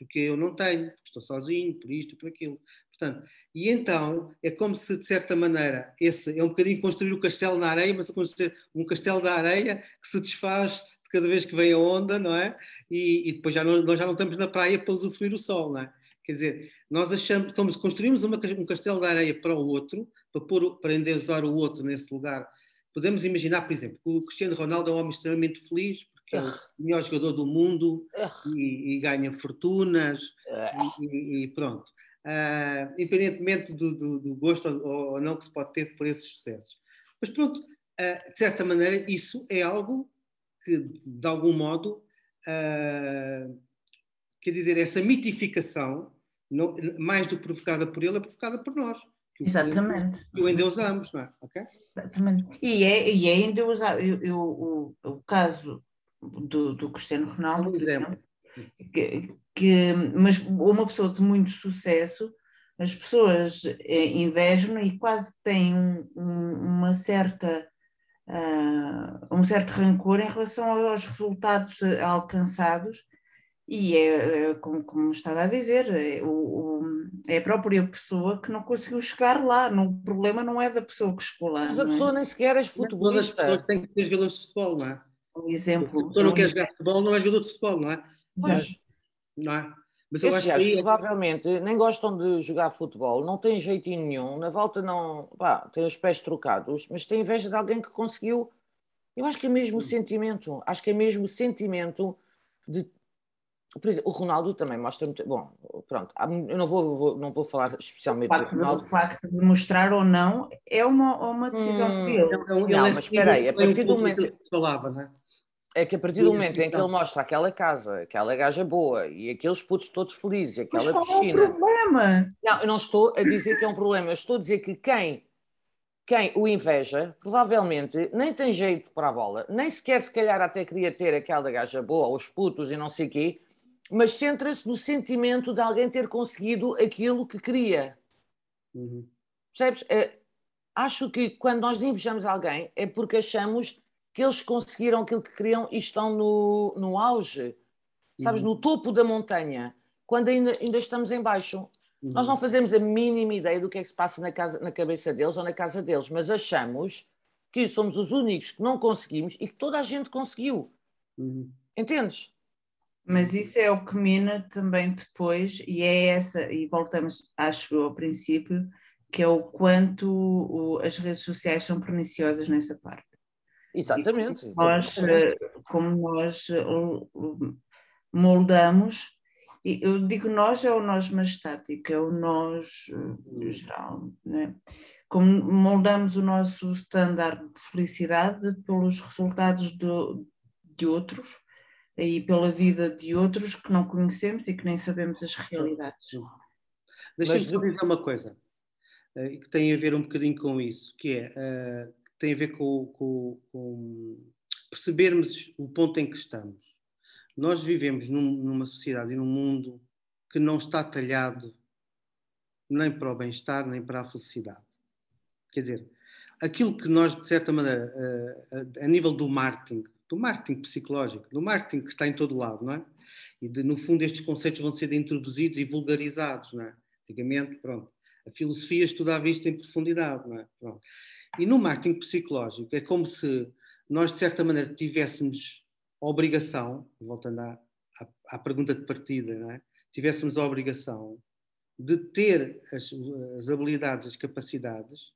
porque 0.00 0.18
eu 0.18 0.34
não 0.34 0.56
tenho, 0.56 0.90
estou 1.04 1.20
sozinho, 1.20 1.74
por 1.74 1.92
isto, 1.92 2.16
por 2.16 2.30
aquilo. 2.30 2.58
Portanto, 2.88 3.22
e 3.54 3.68
então 3.68 4.34
é 4.42 4.50
como 4.50 4.74
se, 4.74 4.96
de 4.96 5.04
certa 5.04 5.36
maneira, 5.36 5.94
esse 6.00 6.38
é 6.38 6.42
um 6.42 6.48
bocadinho 6.48 6.80
construir 6.80 7.12
o 7.12 7.20
castelo 7.20 7.58
na 7.58 7.68
areia, 7.68 7.92
mas 7.92 8.08
é 8.08 8.12
construir 8.14 8.54
um 8.74 8.82
castelo 8.86 9.20
da 9.20 9.34
areia 9.34 9.84
que 10.00 10.08
se 10.08 10.18
desfaz 10.18 10.76
de 11.04 11.10
cada 11.10 11.28
vez 11.28 11.44
que 11.44 11.54
vem 11.54 11.74
a 11.74 11.78
onda, 11.78 12.18
não 12.18 12.34
é? 12.34 12.56
E, 12.90 13.28
e 13.28 13.32
depois 13.34 13.54
já 13.54 13.62
não, 13.62 13.82
nós 13.82 13.98
já 13.98 14.06
não 14.06 14.12
estamos 14.12 14.38
na 14.38 14.48
praia 14.48 14.78
para 14.78 14.94
usufruir 14.94 15.34
o 15.34 15.38
sol, 15.38 15.74
não 15.74 15.82
é? 15.82 15.92
Quer 16.24 16.32
dizer, 16.32 16.72
nós 16.90 17.12
achamos, 17.12 17.48
estamos, 17.48 17.76
construímos 17.76 18.24
uma, 18.24 18.40
um 18.58 18.64
castelo 18.64 19.00
de 19.00 19.06
areia 19.06 19.38
para 19.38 19.54
o 19.54 19.66
outro, 19.66 20.08
para, 20.32 20.40
pôr, 20.40 20.80
para 20.80 20.94
endeusar 20.94 21.44
o 21.44 21.54
outro 21.54 21.84
nesse 21.84 22.12
lugar. 22.12 22.48
Podemos 22.94 23.22
imaginar, 23.22 23.62
por 23.62 23.72
exemplo, 23.74 23.98
que 24.02 24.10
o 24.10 24.24
Cristiano 24.24 24.56
Ronaldo 24.56 24.90
é 24.90 24.94
um 24.94 24.96
homem 24.96 25.10
extremamente 25.10 25.60
feliz, 25.68 26.06
é 26.36 26.40
o 26.42 26.54
melhor 26.78 27.02
jogador 27.02 27.32
do 27.32 27.46
mundo 27.46 28.06
e, 28.46 28.96
e 28.96 29.00
ganha 29.00 29.32
fortunas 29.32 30.20
e, 31.00 31.44
e, 31.44 31.48
pronto. 31.48 31.90
Uh, 32.24 32.92
independentemente 32.98 33.72
do, 33.72 33.96
do, 33.96 34.20
do, 34.20 34.34
gosto 34.34 34.68
ou, 34.68 35.12
ou 35.12 35.20
não 35.20 35.36
que 35.36 35.44
se 35.44 35.50
pode 35.50 35.72
ter 35.72 35.96
por 35.96 36.06
esses 36.06 36.24
sucessos. 36.24 36.78
Mas 37.20 37.30
pronto, 37.30 37.58
uh, 37.60 38.32
de 38.32 38.38
certa 38.38 38.64
maneira, 38.64 39.10
isso 39.10 39.46
é 39.48 39.62
algo 39.62 40.10
que, 40.62 40.78
de 41.06 41.26
algum 41.26 41.52
modo, 41.52 42.04
uh, 42.46 43.58
quer 44.40 44.50
dizer, 44.50 44.76
essa 44.76 45.00
mitificação, 45.00 46.12
não, 46.50 46.76
mais 46.98 47.26
do 47.26 47.38
que 47.38 47.42
provocada 47.42 47.86
por 47.86 48.04
ele, 48.04 48.18
é 48.18 48.20
provocada 48.20 48.62
por 48.62 48.76
nós. 48.76 48.98
Exatamente. 49.40 50.26
E 50.34 50.40
o 50.42 50.48
endeusamos, 50.48 51.10
não 51.12 51.22
é? 51.22 51.32
Okay? 51.40 51.62
Exatamente. 51.96 52.58
E 52.60 52.84
é, 52.84 53.10
e 53.10 53.28
é 53.28 53.36
endeusado. 53.36 53.98
Eu, 54.00 54.22
eu, 54.22 54.38
o, 54.38 54.96
o 55.02 55.22
caso 55.22 55.82
do, 56.22 56.74
do 56.74 56.90
Cristiano 56.90 57.30
Ronaldo, 57.32 57.70
por 57.70 57.80
exemplo, 57.80 58.18
que, 58.92 59.34
que, 59.54 59.92
mas 60.14 60.38
uma 60.38 60.86
pessoa 60.86 61.08
de 61.08 61.20
muito 61.22 61.50
sucesso, 61.50 62.32
as 62.78 62.94
pessoas 62.94 63.62
eh, 63.64 64.06
invejam 64.06 64.78
e 64.78 64.98
quase 64.98 65.32
têm 65.42 65.74
um, 65.74 66.08
um, 66.16 66.52
uma 66.66 66.94
certa. 66.94 67.66
Uh, 68.28 69.34
um 69.34 69.42
certo 69.42 69.70
rancor 69.70 70.20
em 70.20 70.28
relação 70.28 70.70
aos 70.86 71.04
resultados 71.04 71.82
alcançados 72.00 73.04
e 73.70 73.96
é, 73.96 74.50
é, 74.50 74.54
como, 74.54 74.82
como, 74.82 75.12
estava 75.12 75.44
a 75.44 75.46
dizer, 75.46 75.94
é, 75.94 76.20
o, 76.24 76.80
é, 77.28 77.36
a 77.36 77.40
própria 77.40 77.86
pessoa 77.86 78.42
que 78.42 78.50
não 78.50 78.64
conseguiu 78.64 79.00
chegar 79.00 79.44
lá. 79.44 79.70
No, 79.70 79.84
o 79.84 80.02
problema 80.02 80.42
não 80.42 80.60
é 80.60 80.68
da 80.68 80.82
pessoa 80.82 81.16
que 81.16 81.22
chegou 81.22 81.50
lá. 81.50 81.66
Mas 81.66 81.78
a 81.78 81.84
é? 81.84 81.86
pessoa 81.86 82.10
é? 82.10 82.14
nem 82.14 82.24
sequer 82.24 82.56
é 82.56 82.64
futebolista. 82.64 83.42
As 83.42 83.48
pessoas 83.48 83.66
têm 83.66 83.82
que 83.82 83.92
ser 83.94 84.04
jogadores 84.06 84.34
de 84.34 84.40
futebol, 84.40 84.78
não 84.78 84.86
é? 84.86 85.00
Um 85.36 85.48
exemplo. 85.48 86.08
Pessoa 86.08 86.24
não 86.24 86.34
quer 86.34 86.48
jogar 86.48 86.68
futebol, 86.68 87.00
não 87.00 87.14
é 87.14 87.18
jogador 87.18 87.40
de 87.40 87.46
futebol, 87.46 87.80
não 87.80 87.90
é? 87.90 88.04
Pois. 88.40 88.80
Não 89.36 89.52
é? 89.52 89.74
Mas 90.10 90.24
eu 90.24 90.34
acho 90.34 90.58
que... 90.58 90.72
provavelmente 90.82 91.60
nem 91.60 91.76
gostam 91.76 92.16
de 92.16 92.42
jogar 92.42 92.70
futebol, 92.70 93.24
não 93.24 93.38
têm 93.38 93.60
jeitinho 93.60 94.04
nenhum, 94.04 94.38
na 94.38 94.50
volta 94.50 94.82
não, 94.82 95.28
pá, 95.38 95.60
têm 95.72 95.86
os 95.86 95.96
pés 95.96 96.20
trocados, 96.20 96.88
mas 96.90 97.06
têm 97.06 97.20
inveja 97.20 97.48
de 97.48 97.54
alguém 97.54 97.80
que 97.80 97.90
conseguiu. 97.90 98.50
Eu 99.16 99.24
acho 99.24 99.38
que 99.38 99.46
é 99.46 99.48
mesmo 99.48 99.78
o 99.78 99.80
sentimento, 99.80 100.60
acho 100.66 100.82
que 100.82 100.90
é 100.90 100.92
mesmo 100.92 101.24
o 101.24 101.28
sentimento 101.28 102.16
de 102.66 102.90
por 103.78 103.88
exemplo, 103.88 104.10
o 104.10 104.12
Ronaldo 104.12 104.52
também 104.52 104.76
mostra 104.76 105.06
muito. 105.06 105.24
Bom, 105.26 105.52
pronto, 105.86 106.12
eu 106.48 106.58
não 106.58 106.66
vou, 106.66 106.96
vou 106.96 107.16
não 107.16 107.32
vou 107.32 107.44
falar 107.44 107.76
especialmente 107.78 108.28
do 108.28 108.44
Ronaldo. 108.44 108.82
O 108.82 108.86
facto 108.86 109.28
de 109.28 109.44
mostrar 109.44 109.92
ou 109.92 110.04
não 110.04 110.48
é 110.68 110.84
uma, 110.84 111.16
uma 111.30 111.50
decisão 111.50 111.88
hum, 111.88 112.04
dele. 112.06 112.30
Não, 112.30 112.60
não, 112.60 112.68
não 112.68 112.80
mas 112.80 112.98
espera 112.98 113.34
aí, 113.34 113.48
a 113.48 113.52
partir 113.52 113.84
do 113.84 113.94
momento. 113.94 114.22
Que 114.22 114.42
se 114.42 114.50
falava, 114.50 114.90
não 114.90 115.02
é? 115.02 115.10
É 115.72 115.86
que 115.86 115.94
a 115.94 115.98
partir 116.00 116.24
do 116.24 116.32
momento 116.32 116.60
em 116.60 116.68
que 116.68 116.76
ele 116.76 116.88
mostra 116.88 117.22
aquela 117.22 117.52
casa, 117.52 118.00
aquela 118.00 118.34
gaja 118.34 118.64
boa 118.64 119.06
e 119.06 119.30
aqueles 119.30 119.62
putos 119.62 119.86
todos 119.86 120.12
felizes, 120.14 120.58
aquela 120.58 120.92
Mas 120.92 121.06
piscina. 121.06 121.42
é 121.42 121.44
o 121.44 121.54
problema? 121.54 122.34
Não, 122.42 122.60
eu 122.60 122.66
não 122.66 122.76
estou 122.76 123.12
a 123.16 123.22
dizer 123.22 123.56
que 123.56 123.64
é 123.64 123.68
um 123.68 123.74
problema, 123.74 124.08
eu 124.08 124.14
estou 124.14 124.34
a 124.34 124.40
dizer 124.40 124.58
que 124.58 124.74
quem, 124.74 125.24
quem 126.04 126.32
o 126.34 126.48
inveja, 126.48 127.16
provavelmente 127.20 128.10
nem 128.12 128.34
tem 128.34 128.50
jeito 128.50 128.90
para 128.90 129.10
a 129.10 129.12
bola, 129.12 129.46
nem 129.48 129.70
sequer 129.70 130.02
se 130.02 130.12
calhar 130.12 130.40
até 130.40 130.64
queria 130.64 130.90
ter 130.90 131.14
aquela 131.14 131.48
gaja 131.52 131.80
boa, 131.80 132.08
os 132.08 132.26
putos 132.26 132.72
e 132.72 132.76
não 132.76 132.88
sei 132.88 133.06
o 133.06 133.10
quê, 133.10 133.40
mas 133.90 134.12
centra-se 134.12 134.66
no 134.68 134.76
sentimento 134.76 135.52
de 135.52 135.60
alguém 135.60 135.90
ter 135.90 136.08
conseguido 136.08 136.74
aquilo 136.76 137.26
que 137.26 137.38
queria. 137.40 137.98
Uhum. 138.74 139.04
Percebes? 139.52 139.84
Eh, 139.88 140.12
acho 140.74 141.10
que 141.10 141.30
quando 141.30 141.60
nós 141.60 141.82
invejamos 141.82 142.24
alguém 142.24 142.70
é 142.76 142.86
porque 142.86 143.16
achamos 143.16 143.82
que 144.12 144.22
eles 144.22 144.42
conseguiram 144.42 145.02
aquilo 145.02 145.22
que 145.22 145.34
queriam 145.34 145.68
e 145.70 145.78
estão 145.78 146.14
no, 146.14 146.74
no 146.76 146.98
auge, 146.98 147.56
sabes, 148.18 148.42
Uhum. 148.42 148.48
no 148.48 148.56
topo 148.56 148.92
da 148.92 149.02
montanha, 149.02 149.74
quando 150.06 150.28
ainda, 150.28 150.52
ainda 150.60 150.78
estamos 150.78 151.10
em 151.10 151.20
baixo. 151.20 151.68
Uhum. 152.02 152.12
Nós 152.12 152.28
não 152.28 152.36
fazemos 152.36 152.72
a 152.72 152.78
mínima 152.78 153.34
ideia 153.34 153.58
do 153.60 153.68
que 153.68 153.78
é 153.78 153.82
que 153.82 153.88
se 153.88 153.94
passa 153.94 154.20
na, 154.20 154.32
casa, 154.32 154.58
na 154.60 154.70
cabeça 154.72 155.12
deles 155.12 155.36
ou 155.36 155.44
na 155.44 155.52
casa 155.52 155.82
deles, 155.82 156.08
mas 156.08 156.30
achamos 156.30 157.06
que 157.52 157.68
somos 157.68 157.96
os 157.96 158.12
únicos 158.12 158.52
que 158.52 158.62
não 158.62 158.78
conseguimos 158.78 159.36
e 159.40 159.48
que 159.48 159.54
toda 159.54 159.78
a 159.78 159.82
gente 159.82 160.08
conseguiu. 160.10 160.70
Uhum. 161.18 161.50
Entendes? 161.76 162.32
Mas 163.12 163.34
isso 163.34 163.58
é 163.58 163.70
o 163.70 163.84
que 163.84 163.96
mina 163.96 164.46
também 164.50 164.92
depois, 164.92 165.60
e 165.66 165.82
é 165.82 166.06
essa, 166.06 166.50
e 166.52 166.66
voltamos, 166.68 167.32
acho 167.36 167.74
eu, 167.74 167.82
ao 167.84 167.94
princípio, 167.94 168.68
que 169.12 169.22
é 169.22 169.26
o 169.26 169.42
quanto 169.42 170.08
o- 170.08 170.78
as 170.78 170.96
redes 170.96 171.22
sociais 171.22 171.64
são 171.64 171.80
perniciosas 171.80 172.48
nessa 172.48 172.76
parte. 172.78 173.04
Exatamente. 173.74 174.52
Nós, 174.56 174.96
eh, 174.98 175.34
como 175.64 175.96
nós 175.96 176.46
moldamos, 178.12 179.06
e 179.64 179.80
eu 179.82 180.06
digo 180.06 180.28
nós 180.28 180.64
é 180.64 180.70
o 180.72 180.80
nós 180.82 181.10
majestático, 181.10 181.92
é 181.92 181.98
o 182.00 182.10
nós 182.10 182.86
eh, 183.42 183.50
geral, 183.50 184.10
né? 184.24 184.54
como 185.08 185.42
moldamos 185.52 186.16
o 186.16 186.22
nosso 186.22 186.70
standard 186.72 187.40
de 187.52 187.60
felicidade 187.70 188.54
pelos 188.64 189.00
resultados 189.00 189.76
do- 189.76 190.24
de 190.64 190.86
outros 190.86 191.39
e 192.00 192.20
pela 192.20 192.50
vida 192.50 192.88
de 192.90 193.14
outros 193.14 193.54
que 193.54 193.72
não 193.72 193.86
conhecemos 193.86 194.42
e 194.46 194.54
que 194.54 194.64
nem 194.64 194.78
sabemos 194.78 195.22
as 195.22 195.34
realidades. 195.34 196.08
Deixa-me 196.10 196.26
Mas 197.18 197.28
só 197.28 197.58
dizer 197.60 197.82
uma 197.82 198.02
coisa, 198.02 198.36
eh, 199.16 199.36
que 199.36 199.50
tem 199.50 199.72
a 199.72 199.76
ver 199.76 199.94
um 199.94 200.02
bocadinho 200.02 200.36
com 200.38 200.60
isso, 200.60 200.94
que 200.96 201.10
é, 201.18 201.32
eh, 201.36 201.92
tem 202.18 202.32
a 202.32 202.36
ver 202.36 202.48
com, 202.48 202.86
com- 202.86 203.40
com 203.52 204.18
percebermos 204.70 205.52
o 205.58 205.68
ponto 205.68 205.98
em 205.98 206.08
que 206.08 206.16
estamos. 206.16 206.60
Nós 207.36 207.62
vivemos 207.62 208.08
num- 208.08 208.42
numa 208.44 208.66
sociedade 208.66 209.12
e 209.12 209.16
num 209.16 209.26
mundo 209.26 209.80
que 210.30 210.38
não 210.38 210.56
está 210.58 210.82
talhado 210.84 211.54
nem 212.68 212.90
para 212.90 213.12
o 213.12 213.16
bem-estar, 213.16 213.66
nem 213.66 213.82
para 213.84 214.00
a 214.00 214.04
felicidade. 214.04 214.62
Quer 215.52 215.60
dizer, 215.60 215.90
aquilo 216.40 216.76
que 216.76 216.88
nós, 216.88 217.16
de 217.16 217.26
certa 217.26 217.52
maneira, 217.52 217.92
eh, 217.96 218.46
a, 218.80 218.84
a 218.84 218.88
nível 218.88 219.12
do 219.12 219.28
marketing, 219.28 219.82
do 220.10 220.18
marketing 220.18 220.62
psicológico, 220.62 221.24
do 221.30 221.40
marketing 221.40 221.84
que 221.84 221.90
está 221.90 222.06
em 222.06 222.12
todo 222.12 222.36
lado, 222.36 222.64
não 222.64 222.74
é? 222.74 222.84
E 223.40 223.48
de, 223.48 223.62
no 223.62 223.76
fundo 223.76 224.02
estes 224.02 224.20
conceitos 224.20 224.60
vão 224.60 224.74
ser 224.74 224.92
introduzidos 224.92 225.56
e 225.56 225.64
vulgarizados, 225.64 226.52
não 226.52 226.64
é? 226.64 226.74
Antigamente, 227.04 227.54
pronto, 227.56 227.90
a 228.26 228.30
filosofia 228.32 228.84
estudava 228.84 229.28
isto 229.28 229.48
em 229.48 229.56
profundidade, 229.56 230.28
não 230.28 230.38
é? 230.38 230.46
Pronto. 230.58 230.80
E 231.38 231.46
no 231.46 231.58
marketing 231.58 232.00
psicológico 232.00 232.74
é 232.74 232.80
como 232.80 233.06
se 233.06 233.48
nós, 233.88 234.12
de 234.12 234.18
certa 234.18 234.42
maneira, 234.42 234.74
tivéssemos 234.74 235.64
a 236.02 236.06
obrigação, 236.06 236.88
voltando 237.00 237.40
à, 237.40 237.58
à, 238.00 238.08
à 238.30 238.38
pergunta 238.38 238.74
de 238.74 238.84
partida, 238.84 239.38
não 239.38 239.52
é? 239.52 239.62
tivéssemos 239.92 240.36
a 240.36 240.44
obrigação 240.44 241.18
de 241.78 241.96
ter 241.96 242.60
as, 242.72 242.92
as 243.38 243.48
habilidades, 243.48 244.08
as 244.08 244.16
capacidades, 244.16 245.12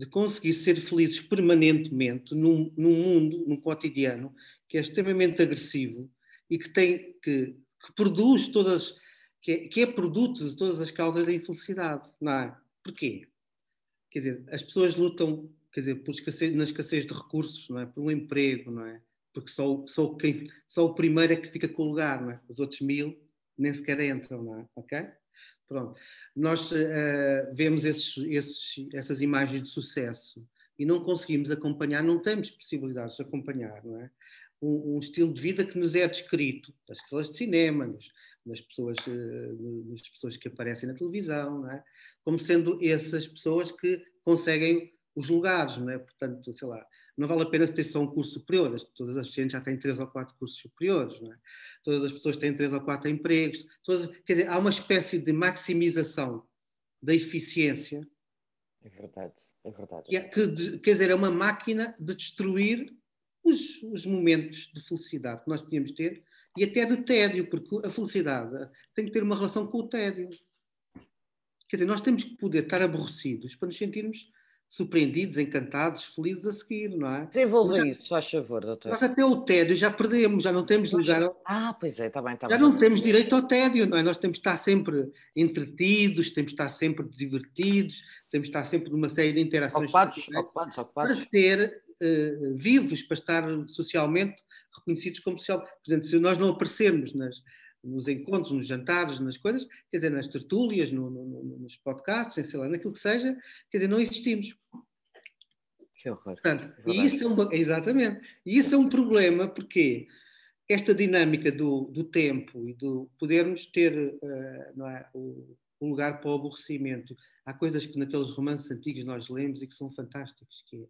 de 0.00 0.06
conseguir 0.06 0.54
ser 0.54 0.80
felizes 0.80 1.20
permanentemente 1.20 2.34
num, 2.34 2.72
num 2.74 2.90
mundo, 2.90 3.44
num 3.46 3.60
cotidiano, 3.60 4.34
que 4.66 4.78
é 4.78 4.80
extremamente 4.80 5.42
agressivo 5.42 6.10
e 6.48 6.58
que 6.58 6.70
tem 6.70 7.12
que, 7.22 7.54
que 7.84 7.92
produz 7.94 8.48
todas, 8.48 8.96
que 9.42 9.52
é, 9.52 9.68
que 9.68 9.82
é 9.82 9.86
produto 9.86 10.48
de 10.48 10.56
todas 10.56 10.80
as 10.80 10.90
causas 10.90 11.26
da 11.26 11.32
infelicidade, 11.34 12.10
não 12.18 12.32
é? 12.32 12.56
Porquê? 12.82 13.28
Quer 14.10 14.20
dizer, 14.20 14.44
as 14.50 14.62
pessoas 14.62 14.96
lutam, 14.96 15.52
quer 15.70 15.80
dizer, 15.80 15.96
por 15.96 16.14
escassez, 16.14 16.54
na 16.54 16.64
escassez 16.64 17.04
de 17.04 17.12
recursos, 17.12 17.68
não 17.68 17.80
é? 17.80 17.84
Por 17.84 18.02
um 18.02 18.10
emprego, 18.10 18.70
não 18.70 18.86
é? 18.86 19.02
Porque 19.34 19.50
só, 19.50 19.84
só, 19.86 20.14
quem, 20.14 20.50
só 20.66 20.86
o 20.86 20.94
primeiro 20.94 21.34
é 21.34 21.36
que 21.36 21.50
fica 21.50 21.68
com 21.68 21.82
o 21.82 21.88
lugar, 21.88 22.22
não 22.22 22.30
é? 22.30 22.40
Os 22.48 22.58
outros 22.58 22.80
mil 22.80 23.20
nem 23.58 23.74
sequer 23.74 24.00
entram, 24.00 24.42
não 24.42 24.60
é? 24.60 24.66
Ok? 24.74 24.98
Pronto. 25.70 26.00
Nós 26.34 26.72
uh, 26.72 27.54
vemos 27.54 27.84
esses, 27.84 28.16
esses, 28.26 28.88
essas 28.92 29.22
imagens 29.22 29.62
de 29.62 29.68
sucesso 29.68 30.44
e 30.76 30.84
não 30.84 31.04
conseguimos 31.04 31.48
acompanhar, 31.48 32.02
não 32.02 32.20
temos 32.20 32.50
possibilidades 32.50 33.14
de 33.14 33.22
acompanhar, 33.22 33.84
não 33.84 34.00
é? 34.00 34.10
Um, 34.60 34.96
um, 34.96 34.98
estilo 34.98 35.32
de 35.32 35.40
vida 35.40 35.64
que 35.64 35.78
nos 35.78 35.94
é 35.94 36.08
descrito 36.08 36.74
das 36.88 36.98
estrelas 36.98 37.30
de 37.30 37.36
cinema, 37.36 37.86
nos, 37.86 38.10
nas, 38.44 38.60
pessoas, 38.60 38.98
uh, 39.06 39.86
nas 39.88 40.02
pessoas 40.08 40.36
que 40.36 40.48
aparecem 40.48 40.88
na 40.88 40.94
televisão, 40.94 41.60
não 41.60 41.70
é? 41.70 41.84
como 42.24 42.40
sendo 42.40 42.76
essas 42.82 43.28
pessoas 43.28 43.70
que 43.70 44.02
conseguem 44.24 44.92
os 45.14 45.28
lugares, 45.28 45.76
não 45.76 45.90
é? 45.90 45.98
Portanto, 45.98 46.52
sei 46.52 46.68
lá, 46.68 46.84
não 47.16 47.26
vale 47.26 47.42
a 47.42 47.46
pena 47.46 47.66
ter 47.66 47.84
só 47.84 48.00
um 48.00 48.06
curso 48.06 48.34
superior, 48.34 48.74
todas 48.94 49.16
as 49.16 49.28
pessoas 49.28 49.52
já 49.52 49.60
têm 49.60 49.78
três 49.78 49.98
ou 49.98 50.06
quatro 50.06 50.34
cursos 50.36 50.58
superiores, 50.58 51.20
não 51.20 51.32
é? 51.32 51.36
Todas 51.82 52.04
as 52.04 52.12
pessoas 52.12 52.36
têm 52.36 52.56
três 52.56 52.72
ou 52.72 52.80
quatro 52.80 53.10
empregos, 53.10 53.64
todas, 53.84 54.06
quer 54.24 54.34
dizer, 54.34 54.48
há 54.48 54.58
uma 54.58 54.70
espécie 54.70 55.18
de 55.18 55.32
maximização 55.32 56.46
da 57.02 57.14
eficiência. 57.14 58.06
É 58.82 58.88
verdade, 58.88 59.34
é 59.64 59.70
verdade. 59.70 60.02
Que, 60.04 60.16
é, 60.16 60.20
que 60.22 60.78
quer 60.78 60.92
dizer, 60.92 61.10
é 61.10 61.14
uma 61.14 61.30
máquina 61.30 61.94
de 61.98 62.14
destruir 62.14 62.94
os, 63.42 63.82
os, 63.82 64.06
momentos 64.06 64.70
de 64.72 64.80
felicidade 64.82 65.42
que 65.42 65.48
nós 65.48 65.62
podíamos 65.62 65.92
ter 65.92 66.22
e 66.56 66.64
até 66.64 66.84
de 66.84 66.98
tédio, 66.98 67.48
porque 67.48 67.86
a 67.86 67.90
felicidade 67.90 68.70
tem 68.94 69.06
que 69.06 69.10
ter 69.10 69.22
uma 69.22 69.36
relação 69.36 69.66
com 69.66 69.78
o 69.78 69.88
tédio. 69.88 70.28
Quer 71.68 71.76
dizer, 71.76 71.86
nós 71.86 72.00
temos 72.00 72.24
que 72.24 72.36
poder 72.36 72.64
estar 72.64 72.82
aborrecidos 72.82 73.54
para 73.54 73.68
nos 73.68 73.76
sentirmos 73.76 74.30
surpreendidos, 74.70 75.36
encantados, 75.36 76.04
felizes 76.14 76.46
a 76.46 76.52
seguir, 76.52 76.90
não 76.90 77.12
é? 77.12 77.26
Desenvolva 77.26 77.78
já, 77.78 77.86
isso, 77.88 78.08
faz 78.08 78.30
favor, 78.30 78.64
doutor. 78.64 78.90
Nós 78.90 79.02
até 79.02 79.24
o 79.24 79.42
tédio 79.42 79.74
já 79.74 79.90
perdemos, 79.90 80.44
já 80.44 80.52
não 80.52 80.64
temos 80.64 80.92
lugar. 80.92 81.24
Ao... 81.24 81.42
Ah, 81.44 81.76
pois 81.78 81.98
é, 81.98 82.06
está 82.06 82.22
bem, 82.22 82.34
está 82.34 82.48
Já 82.48 82.56
bem. 82.56 82.68
não 82.68 82.78
temos 82.78 83.00
direito 83.00 83.34
ao 83.34 83.42
tédio, 83.42 83.84
não 83.84 83.98
é? 83.98 84.02
Nós 84.04 84.16
temos 84.16 84.38
que 84.38 84.40
estar 84.40 84.56
sempre 84.56 85.10
entretidos, 85.34 86.30
temos 86.30 86.52
que 86.52 86.54
estar 86.54 86.68
sempre 86.68 87.04
divertidos, 87.08 88.04
temos 88.30 88.46
que 88.46 88.56
estar 88.56 88.62
sempre 88.64 88.90
numa 88.92 89.08
série 89.08 89.32
de 89.32 89.40
interações. 89.40 89.90
Ocupados, 89.90 90.28
ocupados, 90.28 90.78
ocupados. 90.78 91.24
Para 91.24 91.30
ser 91.30 91.82
uh, 92.00 92.56
vivos, 92.56 93.02
para 93.02 93.14
estar 93.14 93.44
socialmente 93.66 94.40
reconhecidos 94.72 95.18
como 95.18 95.36
social. 95.36 95.66
Portanto, 95.84 96.06
se 96.06 96.16
nós 96.20 96.38
não 96.38 96.50
aparecermos 96.50 97.12
nas, 97.12 97.42
nos 97.82 98.08
encontros, 98.08 98.52
nos 98.52 98.66
jantares, 98.66 99.20
nas 99.20 99.36
coisas, 99.36 99.66
quer 99.90 99.98
dizer, 99.98 100.10
nas 100.10 100.28
tertúlias, 100.28 100.90
no, 100.90 101.10
no, 101.10 101.58
nos 101.58 101.76
podcasts, 101.76 102.48
sei 102.48 102.60
lá, 102.60 102.68
naquilo 102.68 102.92
que 102.92 102.98
seja, 102.98 103.36
quer 103.70 103.78
dizer, 103.78 103.88
não 103.88 104.00
existimos. 104.00 104.54
Que 105.94 106.08
horror. 106.08 106.34
Portanto, 106.34 106.72
e 106.86 107.04
isso 107.04 107.22
é 107.22 107.26
um, 107.26 107.52
exatamente. 107.52 108.38
E 108.44 108.58
isso 108.58 108.74
é 108.74 108.78
um 108.78 108.88
problema 108.88 109.46
porque 109.48 110.06
esta 110.68 110.94
dinâmica 110.94 111.52
do, 111.52 111.86
do 111.86 112.04
tempo 112.04 112.68
e 112.68 112.72
do 112.74 113.10
podermos 113.18 113.66
ter 113.66 113.92
uh, 114.22 114.76
não 114.76 114.88
é, 114.88 115.06
o, 115.12 115.56
o, 115.80 115.88
lugar 115.88 116.20
para 116.20 116.30
o 116.30 116.34
aborrecimento. 116.34 117.14
Há 117.44 117.52
coisas 117.52 117.84
que 117.84 117.98
naqueles 117.98 118.30
romances 118.30 118.70
antigos 118.70 119.04
nós 119.04 119.28
lemos 119.28 119.60
e 119.60 119.66
que 119.66 119.74
são 119.74 119.90
fantásticos, 119.90 120.64
que 120.68 120.88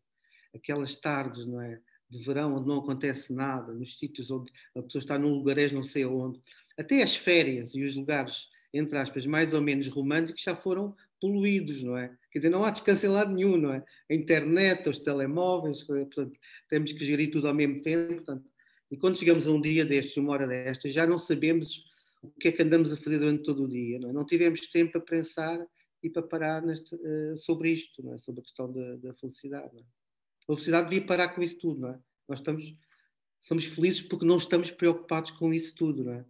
é 0.54 0.58
aquelas 0.58 0.94
tardes, 0.96 1.46
não 1.46 1.60
é? 1.60 1.80
De 2.08 2.18
verão 2.18 2.56
onde 2.56 2.68
não 2.68 2.78
acontece 2.78 3.32
nada, 3.32 3.72
nos 3.72 3.98
sítios 3.98 4.30
onde 4.30 4.52
a 4.76 4.82
pessoa 4.82 5.00
está 5.00 5.18
num 5.18 5.32
lugarejo 5.34 5.74
não 5.74 5.82
sei 5.82 6.02
aonde. 6.02 6.40
Até 6.80 7.02
as 7.02 7.14
férias 7.14 7.74
e 7.74 7.84
os 7.84 7.94
lugares, 7.94 8.48
entre 8.72 8.96
aspas, 8.96 9.26
mais 9.26 9.52
ou 9.52 9.60
menos 9.60 9.86
românticos 9.88 10.42
já 10.42 10.56
foram 10.56 10.96
poluídos, 11.20 11.82
não 11.82 11.94
é? 11.94 12.16
Quer 12.32 12.38
dizer, 12.38 12.48
não 12.48 12.64
há 12.64 12.70
descanso 12.70 13.04
em 13.04 13.10
lado 13.10 13.34
nenhum, 13.34 13.58
não 13.58 13.74
é? 13.74 13.84
A 14.10 14.14
internet, 14.14 14.88
os 14.88 14.98
telemóveis, 14.98 15.84
portanto, 15.84 16.32
temos 16.70 16.90
que 16.92 17.04
gerir 17.04 17.30
tudo 17.30 17.48
ao 17.48 17.54
mesmo 17.54 17.82
tempo. 17.82 18.14
Portanto, 18.14 18.48
e 18.90 18.96
quando 18.96 19.18
chegamos 19.18 19.46
a 19.46 19.50
um 19.50 19.60
dia 19.60 19.84
destes, 19.84 20.16
uma 20.16 20.32
hora 20.32 20.46
destas, 20.46 20.94
já 20.94 21.06
não 21.06 21.18
sabemos 21.18 21.84
o 22.22 22.30
que 22.40 22.48
é 22.48 22.52
que 22.52 22.62
andamos 22.62 22.90
a 22.90 22.96
fazer 22.96 23.18
durante 23.18 23.42
todo 23.42 23.64
o 23.64 23.68
dia, 23.68 23.98
não 23.98 24.08
é? 24.08 24.12
Não 24.14 24.24
tivemos 24.24 24.62
tempo 24.68 24.92
para 24.92 25.00
pensar 25.02 25.66
e 26.02 26.08
para 26.08 26.22
parar 26.22 26.62
neste, 26.62 26.94
uh, 26.94 27.36
sobre 27.36 27.72
isto, 27.72 28.02
não 28.02 28.14
é? 28.14 28.18
Sobre 28.18 28.40
a 28.40 28.44
questão 28.44 28.72
da, 28.72 28.96
da 28.96 29.14
felicidade, 29.14 29.76
é? 29.76 29.80
A 29.80 30.46
felicidade 30.46 30.88
devia 30.88 31.06
parar 31.06 31.28
com 31.28 31.42
isso 31.42 31.58
tudo, 31.58 31.80
não 31.82 31.90
é? 31.90 31.98
Nós 32.26 32.38
estamos, 32.38 32.74
somos 33.42 33.66
felizes 33.66 34.00
porque 34.00 34.24
não 34.24 34.38
estamos 34.38 34.70
preocupados 34.70 35.30
com 35.32 35.52
isso 35.52 35.74
tudo, 35.74 36.04
não 36.04 36.14
é? 36.14 36.24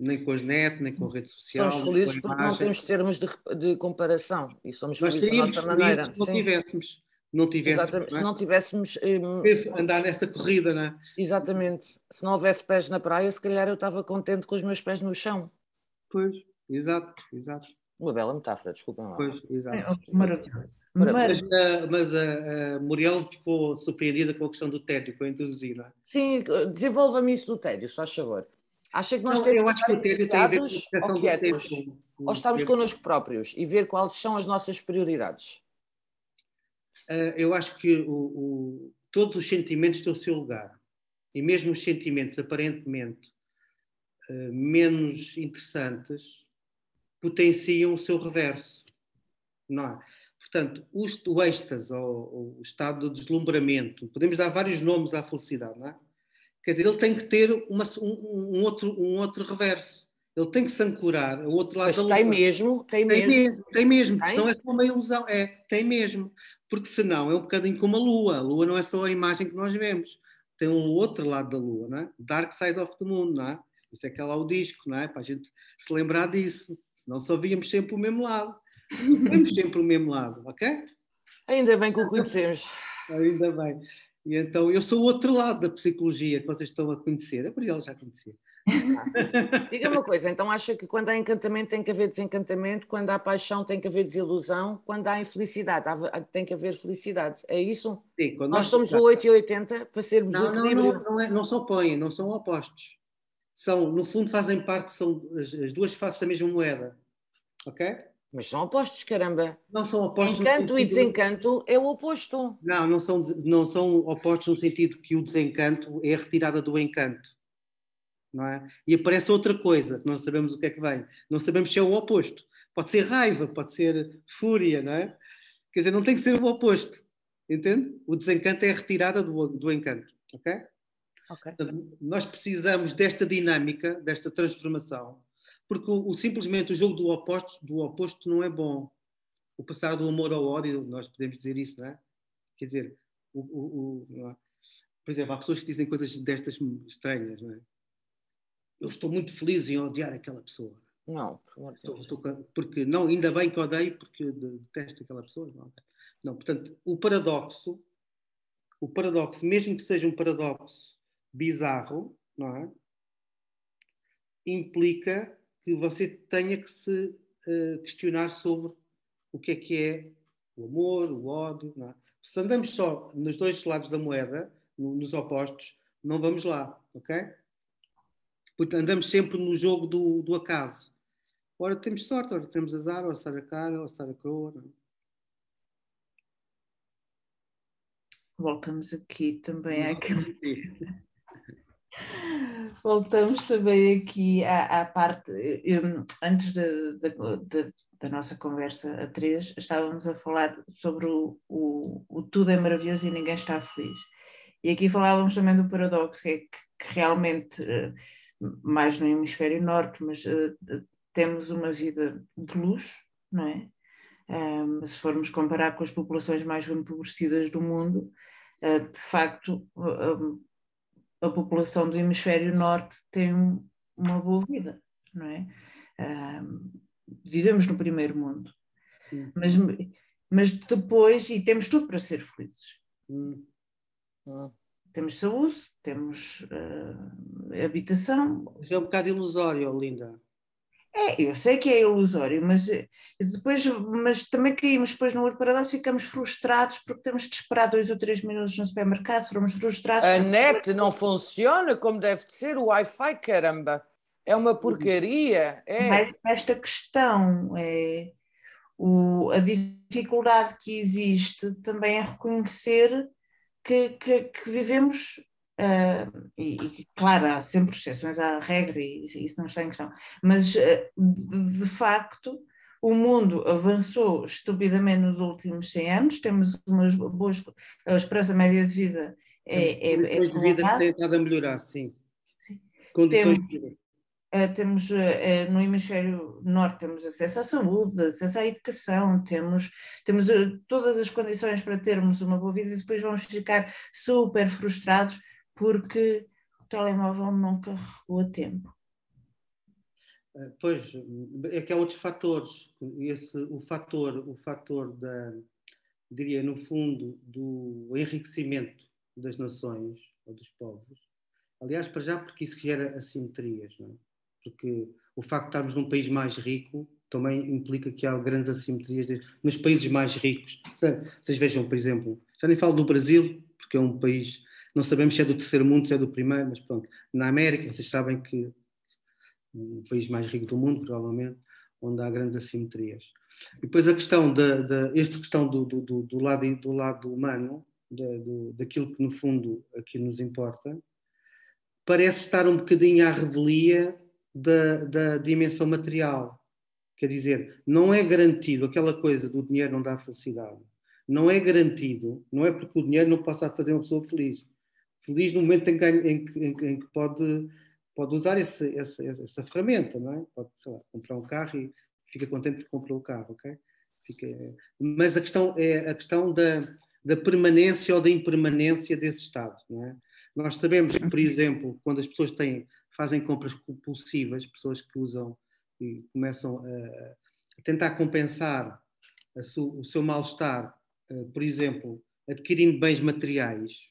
Nem 0.00 0.24
com 0.24 0.32
a 0.32 0.36
net, 0.36 0.82
nem 0.82 0.94
com 0.94 1.06
a 1.08 1.12
rede 1.12 1.30
social. 1.30 1.70
Somos 1.70 1.86
felizes 1.86 2.20
porque 2.20 2.42
não 2.42 2.56
temos 2.56 2.82
termos 2.82 3.18
de, 3.18 3.26
de, 3.58 3.76
comparação 3.76 4.48
e 4.64 4.72
somos 4.72 5.00
Nós 5.00 5.14
felizes 5.14 5.30
da 5.30 5.36
nossa 5.36 5.66
maneira. 5.66 6.04
Se 6.12 6.18
não 6.18 6.26
tivéssemos. 6.26 7.02
não 7.32 7.48
tivéssemos, 7.48 7.82
Exatamente. 7.88 8.10
não 8.12 8.16
é? 8.16 8.20
Se 8.20 8.24
não 8.24 8.34
tivéssemos. 8.34 8.98
hum, 9.02 9.78
andar 9.78 10.02
nessa 10.02 10.26
corrida, 10.26 10.72
não 10.74 10.82
é? 10.82 10.94
Exatamente. 11.18 12.00
Se 12.10 12.24
não 12.24 12.32
houvesse 12.32 12.64
pés 12.64 12.88
na 12.88 12.98
praia, 12.98 13.30
se 13.30 13.40
calhar 13.40 13.68
eu 13.68 13.74
estava 13.74 14.02
contente 14.02 14.46
com 14.46 14.54
os 14.54 14.62
meus 14.62 14.80
pés 14.80 15.00
no 15.00 15.14
chão. 15.14 15.50
Pois, 16.08 16.34
exato, 16.68 17.14
exato, 17.32 17.68
Uma 17.98 18.12
bela 18.12 18.32
metáfora, 18.34 18.72
desculpem 18.72 19.04
lá. 19.04 19.14
pois, 19.16 19.42
exato. 19.50 19.76
É 19.76 20.12
maravilhoso. 20.16 20.80
Maravilhoso. 20.94 21.48
Mas, 21.50 21.60
a- 21.60 21.86
mas 21.86 22.14
a, 22.14 22.76
a 22.76 22.80
Muriel 22.80 23.28
ficou 23.30 23.76
surpreendida 23.76 24.32
com 24.34 24.46
a 24.46 24.48
questão 24.48 24.68
do 24.70 24.80
tédio 24.80 25.14
que 25.16 25.22
eu 25.22 25.28
introduzi, 25.28 25.74
não 25.74 25.84
é? 25.84 25.92
Sim, 26.02 26.42
desenvolva-me 26.72 27.32
isso 27.34 27.46
do 27.46 27.58
tédio, 27.58 27.88
se 27.88 27.94
faz 27.94 28.12
favor. 28.14 28.46
Acha 28.92 29.16
que 29.18 29.24
nós 29.24 29.38
Não, 29.38 29.44
temos 29.44 29.60
eu 29.60 29.64
que 29.64 29.70
acho 29.70 29.84
que 29.84 29.92
o 29.92 29.94
estar 29.94 30.02
tédio 30.02 30.28
tem 30.28 30.40
a 30.40 30.46
ver 30.48 30.58
com 30.58 30.64
a 30.64 30.66
entediados 30.66 30.88
percepção 30.90 31.14
ou 31.14 31.20
quietos? 31.20 31.68
tempo. 31.68 31.98
Ou 32.18 32.32
estamos 32.32 32.64
connosco 32.64 33.00
próprios 33.00 33.54
e 33.56 33.64
ver 33.64 33.86
quais 33.86 34.12
são 34.14 34.36
as 34.36 34.46
nossas 34.46 34.80
prioridades? 34.80 35.60
Eh, 37.08 37.34
eu 37.38 37.54
acho 37.54 37.76
que 37.78 37.96
o- 38.00 38.10
o- 38.12 38.94
todos 39.12 39.36
os 39.36 39.48
sentimentos 39.48 40.02
têm 40.02 40.12
o 40.12 40.16
seu 40.16 40.34
lugar. 40.34 40.78
E 41.34 41.40
mesmo 41.40 41.70
os 41.72 41.82
sentimentos 41.82 42.38
aparentemente 42.38 43.32
eh, 44.28 44.48
menos 44.52 45.36
interessantes 45.38 46.44
potenciam 47.20 47.94
o 47.94 47.98
seu 47.98 48.16
reverso. 48.18 48.84
Não 49.68 49.86
é? 49.86 49.98
Portanto, 50.38 50.86
o, 50.92 51.04
o 51.28 51.42
êxtase 51.42 51.92
ou, 51.92 52.56
o 52.58 52.62
estado 52.62 53.08
de 53.10 53.20
deslumbramento, 53.20 54.08
podemos 54.08 54.36
dar 54.36 54.48
vários 54.48 54.80
nomes 54.80 55.14
à 55.14 55.22
felicidade, 55.22 55.78
não 55.78 55.86
é? 55.88 55.96
Quer 56.62 56.72
dizer, 56.72 56.86
ele 56.86 56.96
tem 56.98 57.14
que 57.14 57.24
ter 57.24 57.50
uma- 57.68 57.84
um, 58.00 58.56
um 58.58 58.62
outro, 58.62 58.90
um 59.00 59.18
outro 59.18 59.44
reverso. 59.44 60.06
Ele 60.36 60.46
tem 60.50 60.64
que 60.64 60.70
se 60.70 60.82
ancorar 60.82 61.40
ao 61.42 61.50
outro 61.50 61.78
lado 61.78 61.88
Mas 61.88 61.96
da 61.96 62.14
tem 62.14 62.24
lua. 62.24 62.30
mesmo, 62.34 62.84
tem 62.84 63.06
Tem 63.06 63.26
mesmo. 63.26 63.30
mesmo, 63.42 63.64
tem 63.72 63.84
mesmo, 63.86 64.18
Tem? 64.20 64.28
senão 64.30 64.48
é 64.48 64.54
só 64.54 64.70
uma 64.70 64.84
ilusão. 64.84 65.24
É, 65.28 65.46
tem 65.68 65.82
mesmo. 65.84 66.32
Porque 66.68 66.86
senão 66.86 67.30
é 67.30 67.34
um 67.34 67.40
bocadinho 67.42 67.76
como 67.78 67.96
a 67.96 67.98
Lua. 67.98 68.36
A 68.38 68.40
Lua 68.40 68.64
não 68.64 68.78
é 68.78 68.82
só 68.82 69.04
a 69.04 69.10
imagem 69.10 69.48
que 69.48 69.56
nós 69.56 69.74
vemos. 69.74 70.20
Tem 70.56 70.68
um 70.68 70.90
outro 70.92 71.26
lado 71.26 71.50
da 71.50 71.58
Lua, 71.58 71.88
não 71.88 71.98
é? 71.98 72.10
Dark 72.18 72.52
Side 72.52 72.78
of 72.78 72.96
the 72.98 73.04
Moon, 73.04 73.32
não 73.32 73.48
é? 73.48 73.58
Isso 73.92 74.06
é 74.06 74.10
que 74.10 74.20
é 74.20 74.24
lá 74.24 74.36
o 74.36 74.46
disco, 74.46 74.88
não 74.88 74.98
é? 74.98 75.08
Para 75.08 75.20
a 75.20 75.24
gente 75.24 75.50
se 75.78 75.92
lembrar 75.92 76.28
disso. 76.30 76.78
Senão 76.94 77.18
só 77.18 77.36
víamos 77.36 77.68
sempre 77.68 77.94
o 77.94 77.98
mesmo 77.98 78.22
lado. 78.22 78.54
Vemos 78.92 79.52
sempre 79.54 79.80
o 79.80 79.82
mesmo 79.84 80.10
lado, 80.12 80.42
ok? 80.46 80.68
Ainda 81.48 81.76
bem 81.76 81.92
que 81.92 82.00
o 82.00 82.08
conhecemos. 82.08 82.68
Ainda 83.08 83.50
bem. 83.50 83.80
E 84.30 84.36
então 84.36 84.70
eu 84.70 84.80
sou 84.80 85.00
o 85.00 85.02
outro 85.02 85.32
lado 85.32 85.62
da 85.62 85.68
psicologia 85.68 86.38
que 86.40 86.46
vocês 86.46 86.70
estão 86.70 86.88
a 86.92 86.96
conhecer. 86.96 87.44
A 87.44 87.50
Muriel 87.50 87.80
já 87.82 87.96
conhecia. 87.96 88.32
Diga 89.72 89.90
uma 89.90 90.04
coisa, 90.04 90.30
então 90.30 90.48
acha 90.48 90.76
que 90.76 90.86
quando 90.86 91.08
há 91.08 91.16
encantamento 91.16 91.70
tem 91.70 91.82
que 91.82 91.90
haver 91.90 92.06
desencantamento, 92.08 92.86
quando 92.86 93.10
há 93.10 93.18
paixão 93.18 93.64
tem 93.64 93.80
que 93.80 93.88
haver 93.88 94.04
desilusão, 94.04 94.80
quando 94.84 95.08
há 95.08 95.18
infelicidade 95.18 95.88
há- 95.88 96.20
tem 96.20 96.44
que 96.44 96.54
haver 96.54 96.76
felicidade. 96.76 97.42
É 97.48 97.60
isso? 97.60 98.00
Sim, 98.16 98.36
quando 98.36 98.52
Nós 98.52 98.66
somos 98.66 98.92
o 98.92 99.02
8 99.02 99.26
e 99.26 99.30
80 99.30 99.86
para 99.86 100.00
sermos 100.02 100.38
o 100.38 100.44
Não, 100.44 100.52
não, 100.52 100.74
não, 100.74 101.02
não, 101.02 101.20
é, 101.20 101.28
não 101.28 101.44
se 101.44 101.52
opõem, 101.52 101.96
não 101.96 102.12
são 102.12 102.28
opostos. 102.28 103.00
São, 103.52 103.90
no 103.90 104.04
fundo, 104.04 104.30
fazem 104.30 104.64
parte, 104.64 104.92
são 104.92 105.28
as, 105.34 105.52
as 105.52 105.72
duas 105.72 105.92
faces 105.92 106.20
da 106.20 106.26
mesma 106.28 106.46
moeda. 106.46 106.96
Ok? 107.66 107.84
Mas 108.32 108.48
são 108.48 108.62
opostos, 108.62 109.02
caramba. 109.02 109.58
Não 109.72 109.84
são 109.84 110.04
opostos. 110.04 110.40
Encanto 110.40 110.78
e 110.78 110.84
desencanto 110.84 111.64
é 111.66 111.78
o 111.78 111.86
oposto. 111.86 112.56
Não, 112.62 112.86
não 112.86 113.00
são, 113.00 113.22
não 113.44 113.66
são 113.66 113.98
opostos 114.06 114.46
no 114.46 114.56
sentido 114.56 114.98
que 114.98 115.16
o 115.16 115.22
desencanto 115.22 116.00
é 116.04 116.14
a 116.14 116.18
retirada 116.18 116.62
do 116.62 116.78
encanto. 116.78 117.28
Não 118.32 118.46
é? 118.46 118.64
E 118.86 118.94
aparece 118.94 119.32
outra 119.32 119.58
coisa, 119.58 119.98
que 119.98 120.06
não 120.06 120.16
sabemos 120.16 120.54
o 120.54 120.58
que 120.58 120.66
é 120.66 120.70
que 120.70 120.80
vem. 120.80 121.04
Não 121.28 121.40
sabemos 121.40 121.72
se 121.72 121.80
é 121.80 121.82
o 121.82 121.92
oposto. 121.92 122.44
Pode 122.72 122.90
ser 122.90 123.00
raiva, 123.00 123.48
pode 123.48 123.72
ser 123.72 124.20
fúria, 124.38 124.80
não 124.80 124.92
é? 124.92 125.16
Quer 125.72 125.80
dizer, 125.80 125.90
não 125.90 126.02
tem 126.02 126.14
que 126.14 126.22
ser 126.22 126.40
o 126.40 126.46
oposto. 126.46 127.02
Entende? 127.48 128.00
O 128.06 128.14
desencanto 128.14 128.64
é 128.64 128.70
a 128.70 128.74
retirada 128.74 129.24
do, 129.24 129.48
do 129.48 129.72
encanto. 129.72 130.06
Ok? 130.32 130.52
Ok. 131.30 131.52
Portanto, 131.52 131.98
nós 132.00 132.24
precisamos 132.24 132.94
desta 132.94 133.26
dinâmica, 133.26 133.94
desta 133.94 134.30
transformação, 134.30 135.20
porque 135.70 135.88
o, 135.88 136.08
o- 136.08 136.14
simplesmente 136.14 136.72
o 136.72 136.74
jogo 136.74 136.96
do 136.96 137.06
oposto, 137.10 137.64
do 137.64 137.78
oposto 137.78 138.28
não 138.28 138.42
é 138.42 138.50
bom. 138.50 138.90
O 139.56 139.62
passar 139.62 139.94
do 139.94 140.08
amor 140.08 140.32
ao 140.32 140.44
ódio, 140.44 140.82
nós 140.82 141.06
podemos 141.06 141.36
dizer 141.36 141.56
isso, 141.56 141.80
não 141.80 141.86
é? 141.86 141.98
Quer 142.56 142.66
dizer, 142.66 142.98
o, 143.32 143.40
o- 143.40 144.06
o- 144.10 144.28
é? 144.30 144.36
por 145.04 145.12
exemplo, 145.12 145.32
há 145.32 145.36
pessoas 145.38 145.60
que 145.60 145.66
dizem 145.66 145.86
coisas 145.86 146.16
destas 146.18 146.58
estranhas, 146.88 147.40
não 147.40 147.52
é? 147.52 147.60
Eu 148.80 148.88
estou 148.88 149.08
muito 149.12 149.30
feliz 149.32 149.68
em 149.68 149.78
odiar 149.78 150.12
aquela 150.12 150.42
pessoa. 150.42 150.74
Não, 151.06 151.36
por 151.38 151.54
favor. 151.54 151.74
Estou- 151.74 152.00
estou 152.00 152.44
porque 152.52 152.84
não, 152.84 153.06
ainda 153.06 153.30
bem 153.30 153.48
que 153.48 153.60
odeio, 153.60 153.96
porque 153.96 154.32
detesto 154.32 155.04
aquela 155.04 155.20
pessoa. 155.22 155.46
Não, 155.54 155.72
não, 156.24 156.34
portanto, 156.34 156.76
o 156.84 156.96
paradoxo, 156.96 157.80
o 158.80 158.88
paradoxo, 158.88 159.46
mesmo 159.46 159.76
que 159.76 159.84
seja 159.84 160.08
um 160.08 160.16
paradoxo 160.16 160.98
bizarro, 161.32 162.18
não 162.36 162.56
é? 162.56 162.72
Implica 164.44 165.38
que 165.62 165.74
você 165.74 166.08
tenha 166.08 166.56
que 166.60 166.70
se 166.70 167.14
eh, 167.46 167.78
questionar 167.78 168.28
sobre 168.30 168.72
o 169.32 169.38
que 169.38 169.52
é 169.52 169.56
que 169.56 169.76
é 169.76 170.10
o 170.56 170.64
amor, 170.64 171.10
o 171.10 171.26
ódio, 171.26 171.72
é? 171.78 171.94
Se 172.22 172.38
andamos 172.40 172.70
só 172.70 173.12
nos 173.14 173.36
dois 173.36 173.64
lados 173.64 173.88
da 173.88 173.98
moeda, 173.98 174.52
no- 174.76 174.94
nos 174.94 175.14
opostos, 175.14 175.78
não 176.02 176.20
vamos 176.20 176.44
lá, 176.44 176.78
ok? 176.92 177.14
Portanto, 178.56 178.82
andamos 178.82 179.08
sempre 179.08 179.38
no 179.38 179.54
jogo 179.54 179.86
do, 179.86 180.22
do 180.22 180.34
acaso. 180.34 180.92
Ora 181.58 181.76
temos 181.76 182.04
sorte, 182.06 182.34
ora 182.34 182.46
temos 182.46 182.74
azar, 182.74 183.04
ora 183.04 183.12
estar 183.14 183.34
a 183.36 183.42
cara, 183.42 183.76
ora 183.78 183.86
estar 183.86 184.08
a 184.08 184.14
coroa. 184.14 184.52
não 184.54 184.62
é? 184.62 184.80
Voltamos 188.38 188.92
aqui 188.94 189.34
também 189.34 189.86
àquele. 189.86 190.38
Voltamos 192.82 193.44
também 193.44 193.98
aqui 193.98 194.44
à, 194.44 194.80
à 194.80 194.84
parte. 194.84 195.30
eu, 195.64 196.06
antes 196.22 196.52
da, 196.52 196.62
da, 198.00 198.08
nossa 198.08 198.36
conversa 198.36 198.94
a 198.94 199.06
três, 199.06 199.52
estávamos 199.58 200.06
a 200.06 200.14
falar 200.14 200.56
sobre 200.74 201.06
o, 201.06 201.38
o, 201.48 202.04
o 202.08 202.22
tudo 202.22 202.50
é 202.50 202.56
maravilhoso 202.56 203.06
e 203.06 203.10
ninguém 203.10 203.34
está 203.34 203.60
feliz. 203.60 203.98
E 204.62 204.70
aqui 204.70 204.88
falávamos 204.88 205.34
também 205.34 205.56
do 205.56 205.68
paradoxo, 205.68 206.22
que 206.22 206.28
é 206.28 206.38
que, 206.38 206.48
que 206.78 206.94
realmente, 206.94 207.62
eh, 207.62 207.92
mais 208.62 208.98
no 208.98 209.06
hemisfério 209.06 209.62
norte, 209.62 210.02
mas 210.02 210.24
eh, 210.26 210.54
temos 211.12 211.50
uma 211.50 211.72
vida 211.72 212.22
de 212.36 212.58
luxo, 212.58 212.96
não 213.30 213.46
é? 213.46 213.68
Se 214.86 214.96
formos 214.98 215.28
comparar 215.28 215.72
com 215.72 215.82
as 215.82 215.90
populações 215.90 216.44
mais 216.44 216.68
empobrecidas 216.68 217.50
do 217.50 217.60
mundo, 217.60 218.12
eh, 218.60 218.78
de 218.78 218.98
facto, 218.98 219.66
a 221.20 221.28
população 221.28 221.88
do 221.88 221.96
hemisfério 221.96 222.54
norte 222.56 222.96
tem 223.10 223.34
um- 223.34 223.66
uma 223.96 224.20
boa 224.20 224.44
vida, 224.46 224.82
não 225.12 225.26
é? 225.26 225.46
Vivemos 227.24 227.66
no 227.66 227.76
primeiro 227.76 228.16
mundo, 228.16 228.52
mas, 229.34 229.52
mas 230.30 230.50
depois, 230.50 231.28
e 231.28 231.40
temos 231.44 231.68
tudo 231.68 231.86
para 231.86 231.98
ser 231.98 232.20
felizes. 232.20 232.78
Hum. 233.08 233.44
Temos 234.92 235.18
saúde, 235.18 235.56
temos 235.82 236.46
ah, 236.50 237.64
habitação. 237.64 238.56
Isso 238.60 238.74
é 238.74 238.78
um 238.78 238.82
bocado 238.82 239.08
ilusório, 239.08 239.78
Linda. 239.78 240.20
É, 240.94 241.22
eu 241.22 241.36
sei 241.36 241.56
que 241.56 241.72
é 241.72 241.82
ilusório, 241.82 242.44
mas 242.44 242.68
eh, 242.68 242.88
depois, 243.20 243.64
mas 243.64 244.28
também 244.28 244.54
caímos 244.56 244.90
depois 244.92 245.14
no 245.14 245.22
outro 245.22 245.38
paradoxo 245.38 245.74
e 245.74 245.78
ficamos 245.78 246.04
frustrados 246.04 246.78
porque 246.78 247.02
temos 247.02 247.22
de 247.28 247.34
esperar 247.36 247.68
dois 247.68 247.88
ou 247.90 247.98
três 247.98 248.22
minutos 248.22 248.58
no 248.58 248.66
supermercado, 248.66 249.28
fomos 249.28 249.52
frustrados. 249.52 250.04
A 250.04 250.14
porque- 250.16 250.28
net 250.28 250.74
não 250.74 250.90
funciona 250.90 251.76
como 251.76 252.00
deve 252.00 252.26
de 252.26 252.32
ser, 252.32 252.58
o 252.58 252.66
Wi-Fi, 252.66 253.14
caramba. 253.20 253.82
É 254.26 254.34
uma 254.34 254.54
porcaria. 254.54 255.62
É. 255.66 255.88
mais 255.88 256.12
esta 256.26 256.54
questão 256.54 257.56
é 257.56 258.10
o, 258.76 259.30
a 259.30 259.38
dificuldade 259.38 260.56
que 260.60 260.78
existe 260.78 261.54
também 261.62 261.98
é 261.98 262.02
reconhecer 262.02 263.08
que, 263.64 263.90
que, 263.90 264.24
que 264.24 264.50
vivemos 264.50 265.20
ah, 265.60 266.10
e, 266.38 266.56
e, 266.56 266.88
claro 266.96 267.26
há 267.26 267.40
sempre 267.40 267.76
exceções 267.76 268.18
à 268.18 268.38
regra 268.38 268.80
e 268.80 269.04
isso, 269.04 269.38
não 269.38 269.46
está 269.46 269.62
em 269.62 269.68
questão 269.68 269.92
mas 270.22 270.56
ah, 270.56 270.90
de, 270.96 271.58
de 271.58 271.66
facto 271.66 272.38
o 272.82 272.94
mundo 272.94 273.46
avançou 273.46 274.24
estupidamente 274.24 275.00
nos 275.00 275.20
últimos 275.20 275.70
100 275.70 275.92
anos 275.92 276.20
temos 276.20 276.60
umas 276.66 276.94
boas 276.94 277.42
a 277.86 277.96
esperança 277.96 278.34
média 278.34 278.66
de 278.66 278.72
vida 278.72 279.16
é, 279.46 279.90
é, 279.90 279.92
é 279.94 280.28
de 280.28 280.40
vida 280.40 280.62
que 280.62 280.78
têm 280.78 280.90
estado 280.90 281.16
a 281.16 281.18
melhorar, 281.18 281.58
sim. 281.58 281.92
Sim. 282.38 282.60
Condições 282.92 283.24
Temos- 283.24 283.48
de 283.48 283.58
vida. 283.58 283.76
Uh, 284.32 284.54
temos 284.54 284.90
uh, 284.90 284.94
uh, 284.94 285.50
no 285.50 285.60
hemisfério 285.60 286.40
norte 286.44 286.78
temos 286.78 287.04
acesso 287.04 287.40
à 287.40 287.42
saúde, 287.42 288.00
acesso 288.00 288.38
à 288.38 288.46
educação, 288.46 289.24
temos, 289.24 289.72
temos 290.04 290.28
uh, 290.28 290.56
todas 290.68 290.96
as 290.98 291.10
condições 291.10 291.62
para 291.62 291.76
termos 291.76 292.20
uma 292.20 292.38
boa 292.38 292.52
vida 292.52 292.72
e 292.72 292.76
depois 292.76 293.02
vamos 293.02 293.24
ficar 293.24 293.74
super 293.92 294.48
frustrados 294.48 295.20
porque 295.54 296.26
o 296.60 296.64
telemóvel 296.64 297.32
não 297.32 297.60
carregou 297.60 298.20
a 298.20 298.30
tempo. 298.30 298.74
Eh, 300.36 300.52
Pois, 300.60 300.92
é 301.50 301.60
que 301.60 301.72
há 301.72 301.76
outros 301.76 301.98
fatores. 301.98 302.74
Esse, 302.98 303.38
o 303.38 303.60
fator, 303.60 304.28
o 304.28 304.36
fator 304.36 304.92
da, 304.96 305.34
diria, 306.10 306.42
no 306.42 306.56
fundo, 306.56 307.18
do 307.22 307.92
enriquecimento 307.96 308.84
das 309.16 309.36
nações 309.36 310.00
ou 310.26 310.34
dos 310.34 310.48
povos. 310.50 310.98
Aliás, 311.60 311.88
para 311.88 312.00
já, 312.00 312.18
porque 312.18 312.44
isso 312.44 312.58
gera 312.58 312.96
assimetrias, 312.96 313.74
não 313.78 313.90
é? 313.90 313.94
Porque 314.42 314.88
o 315.14 315.22
facto 315.22 315.44
de 315.44 315.48
estarmos 315.50 315.74
num 315.74 315.88
país 315.88 316.08
mais 316.08 316.36
rico 316.36 316.88
também 317.10 317.54
implica 317.54 317.90
que 317.92 318.06
há 318.06 318.16
grandes 318.16 318.48
assimetrias 318.48 319.20
nos 319.42 319.56
países 319.56 319.90
mais 319.90 320.14
ricos. 320.16 320.62
Vocês 321.20 321.36
vejam, 321.36 321.68
por 321.68 321.76
exemplo, 321.76 322.22
já 322.40 322.48
nem 322.48 322.56
falo 322.56 322.72
do 322.72 322.84
Brasil, 322.84 323.42
porque 323.58 323.76
é 323.76 323.80
um 323.80 323.98
país, 323.98 324.42
não 324.74 324.82
sabemos 324.82 325.14
se 325.14 325.22
é 325.22 325.24
do 325.24 325.34
terceiro 325.34 325.64
mundo, 325.64 325.86
se 325.86 325.94
é 325.94 325.98
do 325.98 326.08
primeiro, 326.08 326.48
mas 326.48 326.60
pronto. 326.60 326.88
Na 327.12 327.28
América, 327.28 327.72
vocês 327.72 327.88
sabem 327.88 328.20
que 328.20 328.52
o 329.52 329.82
país 329.88 330.08
mais 330.08 330.28
rico 330.28 330.46
do 330.46 330.56
mundo, 330.56 330.80
provavelmente, 330.82 331.38
onde 331.80 332.02
há 332.02 332.10
grandes 332.10 332.36
assimetrias. 332.36 333.04
E 333.58 333.62
depois 333.62 333.88
a 333.88 333.94
questão 333.94 334.32
da, 334.32 334.92
esta 334.94 335.18
questão 335.18 335.48
do, 335.48 335.64
do, 335.64 336.02
do, 336.02 336.18
lado, 336.18 336.56
do 336.56 336.72
lado 336.72 337.12
humano, 337.12 337.64
do, 337.90 338.52
daquilo 338.52 338.94
que 338.94 339.02
no 339.02 339.10
fundo 339.10 339.64
aqui 339.76 339.98
nos 339.98 340.20
importa, 340.20 340.78
parece 341.84 342.26
estar 342.26 342.46
um 342.46 342.58
bocadinho 342.58 343.06
à 343.06 343.10
revelia 343.10 343.98
da, 344.34 344.84
da 344.84 345.18
dimensão 345.18 345.66
material. 345.66 346.38
Quer 346.96 347.08
dizer, 347.08 347.62
não 347.66 347.92
é 347.92 348.02
garantido 348.02 348.66
aquela 348.66 348.92
coisa 349.00 349.28
do 349.28 349.42
dinheiro 349.42 349.72
não 349.72 349.82
dá 349.82 349.98
felicidade. 349.98 350.60
Não 351.08 351.30
é 351.30 351.40
garantido, 351.40 352.24
não 352.30 352.46
é 352.46 352.52
porque 352.52 352.78
o 352.78 352.82
dinheiro 352.84 353.10
não 353.10 353.22
possa 353.22 353.50
fazer 353.50 353.72
uma 353.72 353.80
pessoa 353.80 354.04
feliz. 354.04 354.46
Feliz 355.02 355.32
no 355.32 355.42
momento 355.42 355.68
em 355.68 355.78
que, 355.78 355.86
em 355.86 356.24
que, 356.24 356.38
em 356.40 356.80
que, 356.80 356.86
pode, 356.92 357.48
pode 357.94 358.14
usar 358.14 358.38
esse, 358.38 358.76
essa, 358.78 359.04
essa 359.04 359.44
ferramenta, 359.44 359.98
não 359.98 360.12
é? 360.12 360.24
Pode, 360.34 360.50
sei 360.58 360.72
lá, 360.72 360.80
comprar 360.92 361.16
um 361.16 361.26
carro 361.26 361.58
e 361.58 361.74
fica 362.06 362.26
contente 362.26 362.64
que 362.64 362.70
comprou 362.70 362.98
o 362.98 363.02
carro, 363.02 363.26
ok? 363.30 363.56
Fica... 364.00 364.26
Mas 364.78 365.16
a 365.16 365.20
questão 365.20 365.54
é 365.58 365.90
a 365.90 365.94
questão 365.94 366.32
da, 366.32 366.74
da 367.04 367.16
permanência 367.16 367.94
ou 367.94 368.00
da 368.00 368.10
impermanência 368.10 368.96
desse 368.96 369.20
estado, 369.20 369.56
não 369.68 369.84
é? 369.84 369.96
Nós 370.34 370.56
sabemos 370.56 370.96
que, 370.96 371.10
por 371.10 371.18
exemplo, 371.18 371.80
quando 371.82 371.98
as 371.98 372.06
pessoas 372.06 372.30
têm, 372.30 372.66
fazem 372.90 373.20
compras 373.20 373.54
compulsivas, 373.54 374.46
pessoas 374.46 374.80
que 374.80 374.98
usam 374.98 375.36
e 375.80 376.04
começam 376.12 376.64
a, 376.64 377.14
a 377.58 377.62
tentar 377.64 377.96
compensar 377.96 378.80
a 379.36 379.42
su, 379.42 379.78
o 379.78 379.84
seu 379.84 380.02
mal-estar, 380.02 380.74
uh, 381.10 381.24
por 381.32 381.42
exemplo, 381.42 382.02
adquirindo 382.28 382.78
bens 382.78 383.00
materiais, 383.00 383.90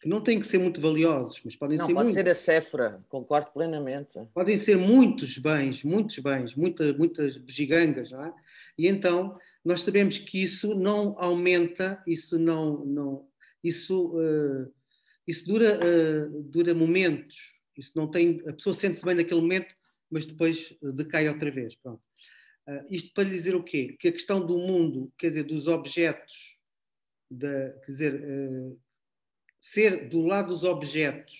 que 0.00 0.08
não 0.08 0.22
têm 0.22 0.40
que 0.40 0.46
ser 0.46 0.58
muito 0.58 0.80
valiosos, 0.80 1.42
mas 1.44 1.54
podem 1.54 1.76
não, 1.76 1.86
ser. 1.86 1.92
Pode 1.92 2.04
muito, 2.06 2.14
ser 2.14 2.28
a 2.28 2.34
Cefra, 2.34 3.04
concordo 3.08 3.50
plenamente. 3.52 4.18
Podem 4.32 4.56
ser 4.56 4.76
muitos 4.76 5.36
bens, 5.36 5.84
muitos 5.84 6.18
bens, 6.18 6.54
muita, 6.54 6.94
muitas 6.94 7.34
gigangas, 7.46 8.10
não 8.10 8.24
é? 8.24 8.34
E 8.78 8.88
então 8.88 9.38
nós 9.62 9.82
sabemos 9.82 10.16
que 10.16 10.42
isso 10.42 10.74
não 10.74 11.14
aumenta, 11.18 12.02
isso 12.06 12.38
não. 12.38 12.84
não 12.86 13.28
isso, 13.62 14.16
uh, 14.16 14.72
isso 15.26 15.44
dura, 15.44 15.78
uh, 15.78 16.42
dura 16.44 16.74
momentos, 16.74 17.60
isso 17.76 17.92
não 17.94 18.10
tem. 18.10 18.42
A 18.46 18.54
pessoa 18.54 18.74
sente-se 18.74 19.04
bem 19.04 19.14
naquele 19.14 19.42
momento, 19.42 19.74
mas 20.10 20.24
depois 20.24 20.74
decai 20.94 21.28
outra 21.28 21.50
vez. 21.50 21.76
Pronto. 21.76 22.02
Uh, 22.66 22.86
isto 22.90 23.12
para 23.12 23.24
lhe 23.24 23.36
dizer 23.36 23.54
o 23.54 23.62
quê? 23.62 23.96
Que 24.00 24.08
a 24.08 24.12
questão 24.12 24.44
do 24.46 24.56
mundo, 24.56 25.12
quer 25.18 25.28
dizer, 25.28 25.42
dos 25.42 25.66
objetos, 25.66 26.56
da, 27.30 27.70
quer 27.84 27.92
dizer, 27.92 28.78
ser 29.60 30.08
do 30.08 30.22
lado 30.22 30.48
dos 30.48 30.64
objetos, 30.64 31.38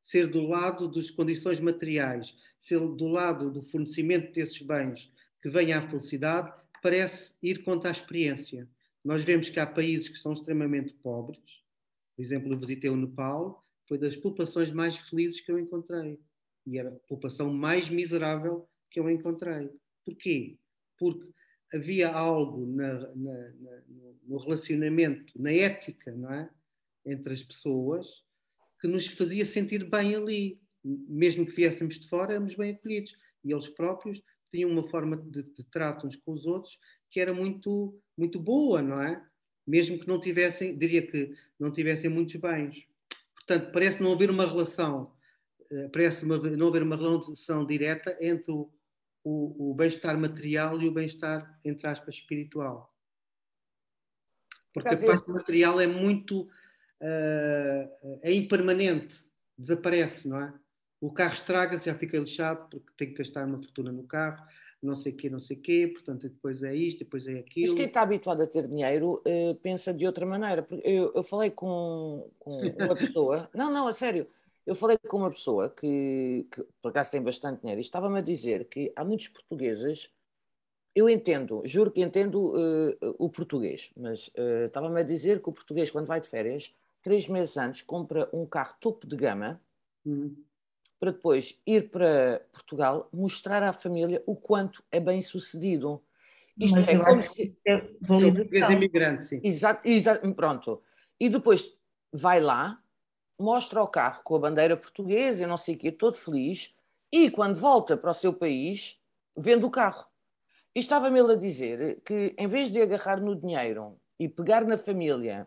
ser 0.00 0.28
do 0.28 0.46
lado 0.46 0.88
das 0.88 1.10
condições 1.10 1.58
materiais, 1.58 2.36
ser 2.60 2.78
do 2.78 3.06
lado 3.08 3.50
do 3.50 3.62
fornecimento 3.62 4.32
desses 4.32 4.62
bens 4.62 5.12
que 5.42 5.50
venha 5.50 5.78
à 5.78 5.88
felicidade, 5.88 6.52
parece 6.82 7.34
ir 7.42 7.64
contra 7.64 7.90
a 7.90 7.92
experiência. 7.92 8.68
Nós 9.04 9.22
vemos 9.22 9.48
que 9.48 9.60
há 9.60 9.66
países 9.66 10.08
que 10.08 10.18
são 10.18 10.32
extremamente 10.32 10.92
pobres. 10.94 11.40
Por 12.14 12.22
exemplo, 12.22 12.52
eu 12.52 12.58
visitei 12.58 12.88
o 12.90 12.96
Nepal, 12.96 13.64
foi 13.86 13.98
das 13.98 14.16
populações 14.16 14.70
mais 14.70 14.96
felizes 14.96 15.40
que 15.40 15.50
eu 15.50 15.58
encontrei. 15.58 16.18
E 16.66 16.78
era 16.78 16.88
a 16.88 17.08
população 17.08 17.52
mais 17.52 17.88
miserável 17.88 18.68
que 18.90 18.98
eu 18.98 19.08
encontrei. 19.10 19.70
Porquê? 20.04 20.58
Porque 20.98 21.28
havia 21.72 22.10
algo 22.10 22.66
na, 22.66 22.94
na, 23.14 23.50
na, 23.54 23.82
no 24.24 24.38
relacionamento, 24.38 25.32
na 25.40 25.52
ética, 25.52 26.12
não 26.12 26.32
é? 26.32 26.50
Entre 27.06 27.32
as 27.32 27.42
pessoas 27.42 28.06
que 28.80 28.88
nos 28.88 29.06
fazia 29.06 29.46
sentir 29.46 29.88
bem 29.88 30.14
ali. 30.14 30.60
Mesmo 30.84 31.46
que 31.46 31.54
viéssemos 31.54 31.98
de 31.98 32.08
fora, 32.08 32.32
éramos 32.32 32.54
bem 32.54 32.72
acolhidos. 32.72 33.16
E 33.44 33.52
eles 33.52 33.68
próprios 33.68 34.22
tinham 34.52 34.70
uma 34.70 34.86
forma 34.86 35.16
de, 35.16 35.42
de 35.42 35.64
trato 35.70 36.06
uns 36.06 36.16
com 36.16 36.32
os 36.32 36.46
outros 36.46 36.78
que 37.10 37.20
era 37.20 37.32
muito, 37.32 37.98
muito 38.16 38.38
boa, 38.38 38.82
não 38.82 39.00
é? 39.00 39.24
Mesmo 39.66 39.98
que 39.98 40.06
não 40.06 40.20
tivessem, 40.20 40.76
diria 40.76 41.06
que 41.06 41.32
não 41.58 41.72
tivessem 41.72 42.10
muitos 42.10 42.36
bens. 42.36 42.86
Portanto, 43.34 43.72
parece 43.72 44.02
não 44.02 44.12
haver 44.12 44.30
uma 44.30 44.46
relação, 44.46 45.12
eh, 45.70 45.88
parece 45.88 46.24
uma, 46.24 46.36
não 46.38 46.68
haver 46.68 46.82
uma 46.82 46.96
relação 46.96 47.64
direta 47.64 48.16
entre 48.20 48.52
o, 48.52 48.70
o, 49.24 49.70
o 49.70 49.74
bem-estar 49.74 50.18
material 50.18 50.80
e 50.80 50.88
o 50.88 50.92
bem-estar, 50.92 51.58
entre 51.64 51.86
aspas, 51.86 52.16
espiritual. 52.16 52.92
Porque 54.72 54.90
a 54.90 54.98
parte 54.98 55.30
material 55.30 55.80
é 55.80 55.86
muito 55.86 56.48
uh, 57.02 58.18
é 58.22 58.32
impermanente, 58.32 59.18
desaparece, 59.56 60.28
não 60.28 60.40
é? 60.40 60.52
O 61.00 61.10
carro 61.10 61.34
estraga-se, 61.34 61.86
já 61.86 61.94
fica 61.94 62.18
lixado 62.18 62.68
porque 62.70 62.92
tem 62.96 63.08
que 63.08 63.18
gastar 63.18 63.46
uma 63.46 63.58
fortuna 63.58 63.92
no 63.92 64.04
carro, 64.04 64.44
não 64.82 64.94
sei 64.94 65.12
o 65.12 65.16
quê, 65.16 65.28
não 65.28 65.40
sei 65.40 65.56
o 65.56 65.60
quê, 65.60 65.90
portanto 65.92 66.28
depois 66.28 66.62
é 66.62 66.74
isto, 66.74 67.00
depois 67.00 67.26
é 67.26 67.38
aquilo. 67.38 67.68
Mas 67.68 67.76
quem 67.76 67.86
está 67.86 68.02
habituado 68.02 68.42
a 68.42 68.46
ter 68.46 68.66
dinheiro 68.66 69.22
uh, 69.26 69.54
pensa 69.56 69.92
de 69.92 70.06
outra 70.06 70.24
maneira. 70.24 70.66
Eu, 70.84 71.12
eu 71.14 71.22
falei 71.22 71.50
com, 71.50 72.30
com 72.38 72.58
uma 72.58 72.96
pessoa, 72.96 73.50
não, 73.54 73.70
não, 73.70 73.88
a 73.88 73.92
sério, 73.92 74.26
eu 74.66 74.74
falei 74.74 74.96
com 74.98 75.18
uma 75.18 75.30
pessoa 75.30 75.70
que, 75.70 76.46
que 76.50 76.62
por 76.82 76.88
acaso 76.88 77.10
tem 77.10 77.22
bastante 77.22 77.60
dinheiro 77.60 77.80
e 77.80 77.82
estava-me 77.82 78.18
a 78.18 78.22
dizer 78.22 78.64
que 78.66 78.92
há 78.96 79.04
muitos 79.04 79.28
portugueses 79.28 80.10
eu 80.96 81.10
entendo, 81.10 81.60
juro 81.66 81.90
que 81.90 82.00
entendo 82.00 82.54
uh, 82.56 83.14
o 83.18 83.28
português, 83.28 83.92
mas 83.94 84.28
uh, 84.28 84.64
estava-me 84.66 84.98
a 84.98 85.04
dizer 85.04 85.42
que 85.42 85.48
o 85.50 85.52
português, 85.52 85.90
quando 85.90 86.06
vai 86.06 86.22
de 86.22 86.26
férias, 86.26 86.74
três 87.06 87.28
meses 87.28 87.56
antes, 87.56 87.82
compra 87.82 88.28
um 88.32 88.44
carro 88.44 88.74
topo 88.80 89.06
de 89.06 89.14
gama 89.14 89.62
uhum. 90.04 90.34
para 90.98 91.12
depois 91.12 91.62
ir 91.64 91.88
para 91.88 92.44
Portugal 92.50 93.08
mostrar 93.12 93.62
à 93.62 93.72
família 93.72 94.20
o 94.26 94.34
quanto 94.34 94.82
é 94.90 94.98
bem 94.98 95.20
sucedido. 95.20 96.02
Isto 96.58 96.74
Mas 96.74 96.88
é 96.88 96.98
como 96.98 97.22
se. 97.22 97.56
É 97.64 97.76
português 97.78 98.70
imigrante, 98.70 99.24
sim. 99.24 99.40
Exato, 99.44 99.86
exato, 99.86 100.34
pronto. 100.34 100.82
E 101.20 101.28
depois 101.28 101.78
vai 102.12 102.40
lá, 102.40 102.82
mostra 103.38 103.80
o 103.80 103.86
carro 103.86 104.24
com 104.24 104.34
a 104.34 104.40
bandeira 104.40 104.76
portuguesa 104.76 105.44
e 105.44 105.46
não 105.46 105.56
sei 105.56 105.76
o 105.76 105.78
quê, 105.78 105.92
todo 105.92 106.14
feliz, 106.14 106.74
e 107.12 107.30
quando 107.30 107.54
volta 107.54 107.96
para 107.96 108.10
o 108.10 108.14
seu 108.14 108.32
país, 108.32 109.00
vende 109.36 109.64
o 109.64 109.70
carro. 109.70 110.08
E 110.74 110.80
estava-me 110.80 111.20
ele 111.20 111.34
a 111.34 111.36
dizer 111.36 112.00
que, 112.04 112.34
em 112.36 112.48
vez 112.48 112.68
de 112.68 112.82
agarrar 112.82 113.20
no 113.20 113.36
dinheiro 113.36 113.96
e 114.18 114.28
pegar 114.28 114.64
na 114.64 114.76
família 114.76 115.46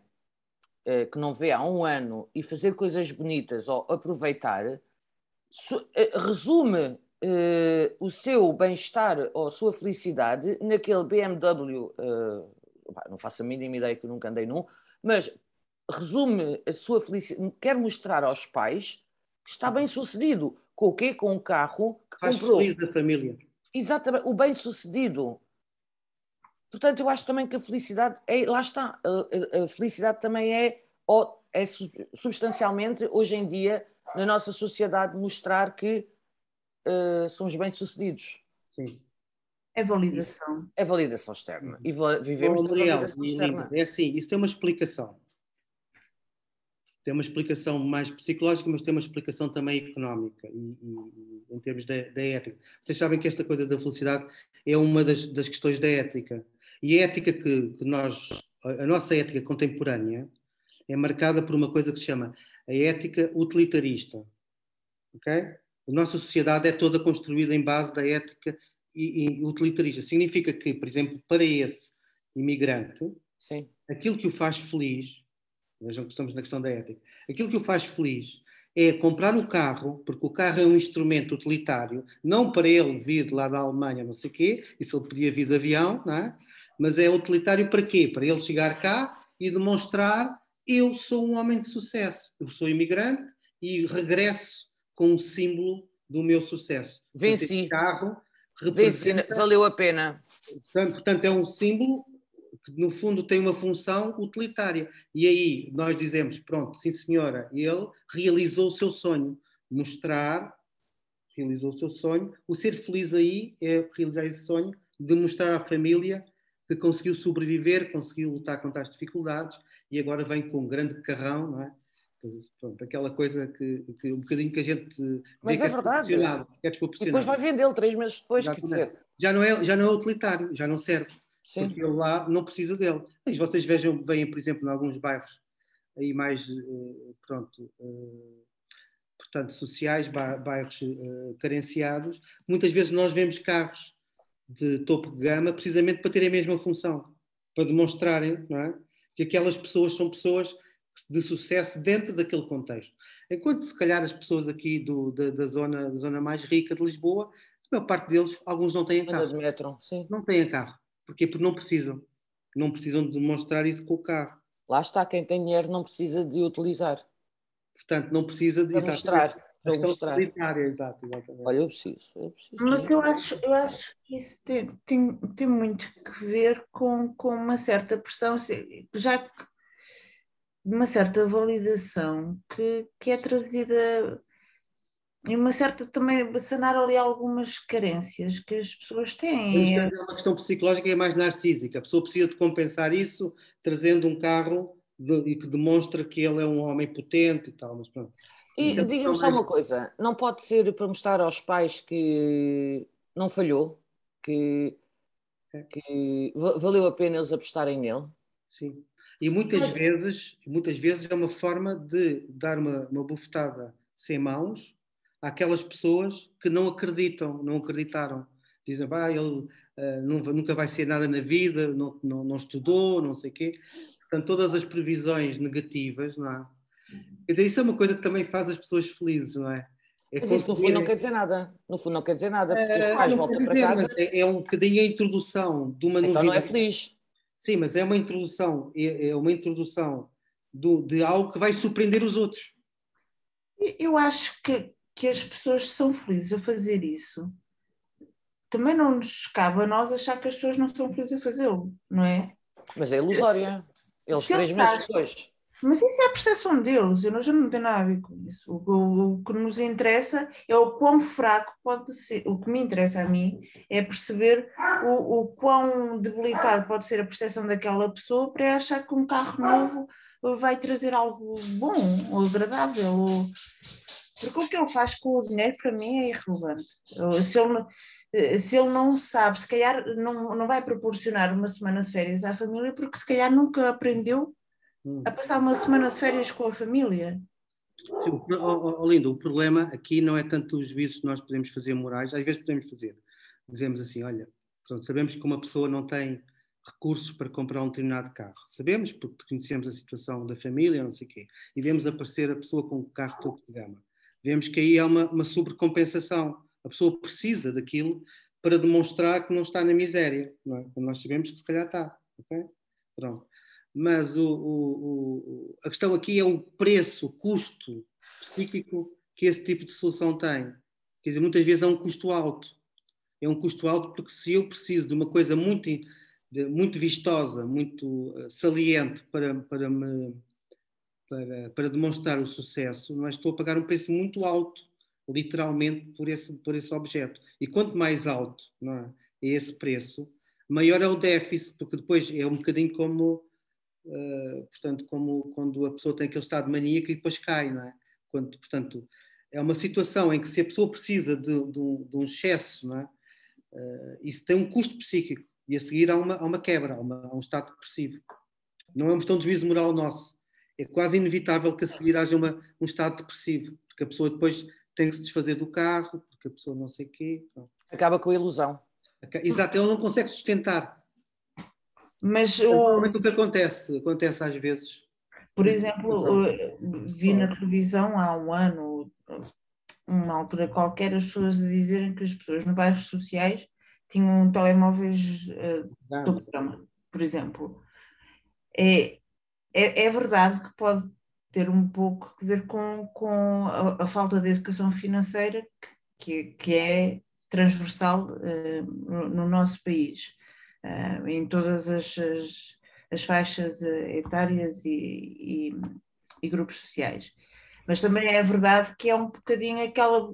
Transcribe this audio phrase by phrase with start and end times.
[1.11, 4.65] que não vê há um ano e fazer coisas bonitas ou aproveitar,
[5.95, 12.55] eh, resume uh, o seu bem-estar ou a sua felicidade naquele BMW, uh,
[13.09, 14.65] não faço a mínima ideia que eu nunca andei num,
[15.01, 15.31] mas
[15.89, 19.03] resume a sua felicidade, quer mostrar aos pais
[19.43, 20.55] que está bem sucedido.
[20.75, 21.13] Com o quê?
[21.13, 22.59] Com um carro que Faz comprou.
[22.59, 23.37] feliz da família.
[23.73, 25.39] Exatamente, o bem sucedido.
[26.69, 30.83] Portanto, eu acho também que a felicidade, é, lá está, a, a felicidade também é,
[31.51, 31.65] é
[32.15, 36.07] substancialmente, hoje em dia, na nossa sociedade, mostrar que
[36.87, 38.41] uh, somos bem-sucedidos.
[38.69, 39.01] Sim.
[39.73, 40.69] É validação.
[40.75, 41.79] É validação externa.
[41.83, 41.91] E
[42.21, 43.69] vivemos Bom, Mariel, validação externa.
[43.71, 45.19] É assim, isso tem uma explicação.
[47.03, 51.85] Tem uma explicação mais psicológica, mas tem uma explicação também económica e, e em termos
[51.85, 52.57] da, da, ética.
[52.81, 54.31] Vocês sabem que esta coisa da felicidade
[54.65, 56.45] é uma das, das questões da ética.
[56.81, 58.29] E a ética que, que nós,
[58.63, 60.29] a nossa ética contemporânea,
[60.87, 62.33] é marcada por uma coisa que se chama
[62.67, 64.25] a ética utilitarista.
[65.13, 65.31] Ok?
[65.31, 68.57] A nossa sociedade é toda construída em base da ética
[68.95, 70.01] e, e utilitarista.
[70.01, 71.91] Significa que, por exemplo, para esse
[72.35, 73.67] imigrante, Sim.
[73.89, 75.23] aquilo que o faz feliz,
[75.81, 76.99] vejam que estamos na questão da ética,
[77.29, 78.41] aquilo que o faz feliz
[78.75, 83.25] é comprar o carro, porque o carro é um instrumento utilitário, não para ele vir
[83.25, 86.13] de lá da Alemanha, não sei o quê, isso ele podia vir de avião, não
[86.13, 86.35] é?
[86.79, 88.07] mas é utilitário para quê?
[88.07, 93.23] Para ele chegar cá e demonstrar eu sou um homem de sucesso, eu sou imigrante
[93.61, 97.01] e regresso com um símbolo do meu sucesso.
[97.13, 97.67] Venci.
[97.67, 98.15] carro
[98.73, 100.21] Venci, valeu a pena.
[100.73, 102.05] Portanto, é um símbolo
[102.73, 104.89] que no fundo tem uma função utilitária.
[105.13, 109.39] E aí nós dizemos, pronto, sim senhora, ele realizou o seu sonho,
[109.69, 110.55] mostrar,
[111.35, 116.25] realizou o seu sonho, o ser feliz aí é realizar esse sonho, demonstrar à família
[116.67, 119.57] que conseguiu sobreviver, conseguiu lutar contra as dificuldades
[119.89, 121.71] e agora vem com um grande carrão, não é?
[122.59, 126.67] Pronto, aquela coisa que, que, um bocadinho que a gente mas é, é verdade é
[126.67, 128.93] e depois vai vendê-lo três meses depois quer dizer.
[129.17, 131.13] já não é já não é utilitário já não serve
[131.49, 131.65] Sim.
[131.65, 135.41] porque ele lá não precisa dele mas vocês vejam veem por exemplo em alguns bairros
[135.97, 138.45] aí mais uh, pronto uh,
[139.17, 143.95] portanto sociais bairros uh, carenciados muitas vezes nós vemos carros
[144.47, 147.15] de topo de gama precisamente para terem a mesma função
[147.55, 148.73] para demonstrarem não é?
[149.15, 150.55] que aquelas pessoas são pessoas
[151.09, 152.93] de sucesso dentro daquele contexto.
[153.29, 156.83] Enquanto, se calhar, as pessoas aqui do, da, da, zona, da zona mais rica de
[156.83, 157.29] Lisboa,
[157.71, 159.37] a maior parte deles, alguns não têm carro.
[159.37, 160.07] Metro, sim.
[160.09, 160.77] Não têm carro.
[161.09, 161.25] Porquê?
[161.25, 162.03] Porque não precisam.
[162.55, 164.39] Não precisam de demonstrar isso com o carro.
[164.69, 167.03] Lá está, quem tem dinheiro não precisa de utilizar.
[167.73, 168.73] Portanto, não precisa de...
[168.73, 169.45] Para mostrar.
[169.63, 170.19] Para mostrar.
[170.19, 171.41] Exato, exatamente.
[171.43, 172.63] Olha, eu preciso, eu preciso.
[172.63, 177.29] Mas eu acho, eu acho que isso tem, tem, tem muito que ver com, com
[177.29, 178.37] uma certa pressão,
[178.93, 179.47] já que
[180.63, 184.21] uma certa validação que, que é trazida
[185.27, 189.77] e uma certa também sanar ali algumas carências que as pessoas têm.
[189.77, 191.79] É uma questão psicológica e é mais narcísica.
[191.79, 196.41] A pessoa precisa de compensar isso trazendo um carro de, e que demonstra que ele
[196.41, 197.75] é um homem potente e tal.
[197.75, 198.13] Mas pronto.
[198.57, 199.35] E então, diga-me só mais...
[199.35, 203.77] uma coisa: não pode ser para mostrar aos pais que não falhou,
[204.23, 204.77] que,
[205.53, 205.63] é.
[205.63, 208.05] que valeu a pena eles apostarem nele?
[208.49, 208.85] Sim.
[209.19, 214.78] E muitas vezes, muitas vezes é uma forma de dar uma, uma bufetada sem mãos
[215.21, 218.25] àquelas pessoas que não acreditam, não acreditaram.
[218.65, 223.13] Dizem, ah, ele uh, nunca vai ser nada na vida, não, não, não estudou, não
[223.13, 223.59] sei o quê.
[224.01, 226.41] Portanto, todas as previsões negativas, não é?
[227.27, 229.67] Quer dizer, isso é uma coisa que também faz as pessoas felizes, não é?
[230.11, 231.53] é mas isso no fundo não quer dizer nada.
[231.67, 233.87] No fundo não quer dizer nada, porque os eh, pais voltam para casa.
[233.97, 236.17] É, é, um bocadinho a introdução de uma então novidade.
[236.17, 236.97] Então não é feliz.
[237.37, 240.09] Sim, mas é uma introdução, é, é uma introdução
[240.53, 242.53] do, de algo que vai surpreender os outros.
[243.77, 247.31] Eu acho que, que as pessoas são felizes a fazer isso.
[248.49, 251.73] Também não nos cabe a nós achar que as pessoas não são felizes a fazê-lo,
[251.89, 252.25] não é?
[252.75, 253.65] Mas é ilusória.
[254.05, 255.29] Eles três meses depois.
[255.63, 258.51] Mas isso é a percepção deles, eu já não tenho nada a ver com isso.
[258.51, 262.59] O, o, o, que nos interessa é o quão fraco pode ser, o que me
[262.59, 263.39] interessa a mim
[263.69, 264.51] é perceber
[264.83, 269.41] o, o quão debilitado pode ser a percepção daquela pessoa para achar que um carro
[269.41, 269.87] novo
[270.37, 272.93] vai trazer algo bom ou agradável.
[272.93, 273.27] Ou...
[274.19, 276.67] Porque o que ele faz com o dinheiro para mim é irrelevante.
[277.23, 281.91] Se ele, se ele não sabe, se calhar não, não vai proporcionar uma semana de
[281.91, 284.35] férias à família porque se calhar nunca aprendeu
[284.85, 285.03] Hum.
[285.05, 287.21] a passar uma semana de férias com a família.
[287.77, 291.49] Sim, oh, oh, Lindo, o problema aqui não é tanto os juízos que nós podemos
[291.49, 292.97] fazer morais, às vezes podemos fazer.
[293.47, 294.27] Dizemos assim: olha,
[294.67, 296.21] pronto, sabemos que uma pessoa não tem
[296.65, 298.35] recursos para comprar um determinado carro.
[298.47, 302.35] Sabemos, porque conhecemos a situação da família, não sei o quê, e vemos aparecer a
[302.35, 303.83] pessoa com um carro topo de gama.
[304.23, 306.43] Vemos que aí há uma, uma sobrecompensação.
[306.63, 308.03] A pessoa precisa daquilo
[308.41, 310.65] para demonstrar que não está na miséria, não é?
[310.73, 311.97] Quando nós sabemos que se calhar está.
[312.19, 312.45] Okay?
[312.95, 313.29] Pronto
[313.73, 317.85] mas o, o, o, a questão aqui é o preço, o custo
[318.21, 320.53] psíquico que esse tipo de solução tem.
[321.03, 322.49] Quer dizer, muitas vezes é um custo alto.
[323.21, 325.69] É um custo alto porque se eu preciso de uma coisa muito,
[326.49, 330.13] muito vistosa, muito eh, saliente para, para, me,
[331.09, 334.61] para, para demonstrar o sucesso, mas estou a pagar um preço muito alto,
[335.09, 337.19] literalmente, por esse, por esse objeto.
[337.41, 338.93] E quanto mais alto não é,
[339.23, 340.07] é esse preço,
[340.47, 343.27] maior é o déficit, porque depois é um bocadinho como
[343.85, 347.73] uh, portanto, como quando a pessoa tem aquele estado maníaco e depois cai, não é?
[348.11, 348.87] Quando, portanto,
[349.31, 352.67] é uma situação em que se a pessoa precisa de, de, um, de um, excesso,
[352.67, 352.89] não é?
[353.51, 356.79] Uh, isso tem um custo psíquico e a seguir há uma, há uma quebra, há,
[356.79, 357.99] uma, há um estado depressivo.
[358.75, 360.18] Não é uma questão de juízo moral nosso.
[360.59, 364.45] É quase inevitável que a seguir haja uma, um estado depressivo, porque a pessoa depois
[364.75, 367.25] tem que se desfazer do carro, porque a pessoa não sei o quê.
[367.71, 368.59] Acaba com a ilusão.
[369.23, 370.83] Exato, ela não consegue sustentar
[372.03, 372.79] Mas o...
[372.81, 374.81] o que acontece, acontece às vezes.
[375.33, 376.25] Por exemplo,
[376.59, 378.91] vi na televisão há um ano,
[379.87, 383.47] uma altura qualquer, as pessoas dizerem que as pessoas nos bairros sociais
[383.89, 387.63] tinham telemóveis uh, do programa, por exemplo.
[388.57, 388.98] É,
[389.53, 390.89] é, é, verdade que pode
[391.31, 395.45] ter um pouco a ver com, com a, a falta de educação financeira
[395.97, 400.15] que, que é transversal uh, no, no, nosso país,
[400.65, 402.57] uh, em todas as, as,
[402.91, 405.61] as faixas etárias e, e,
[406.23, 407.11] e grupos sociais.
[407.67, 410.11] Mas também é verdade que é um bocadinho aquela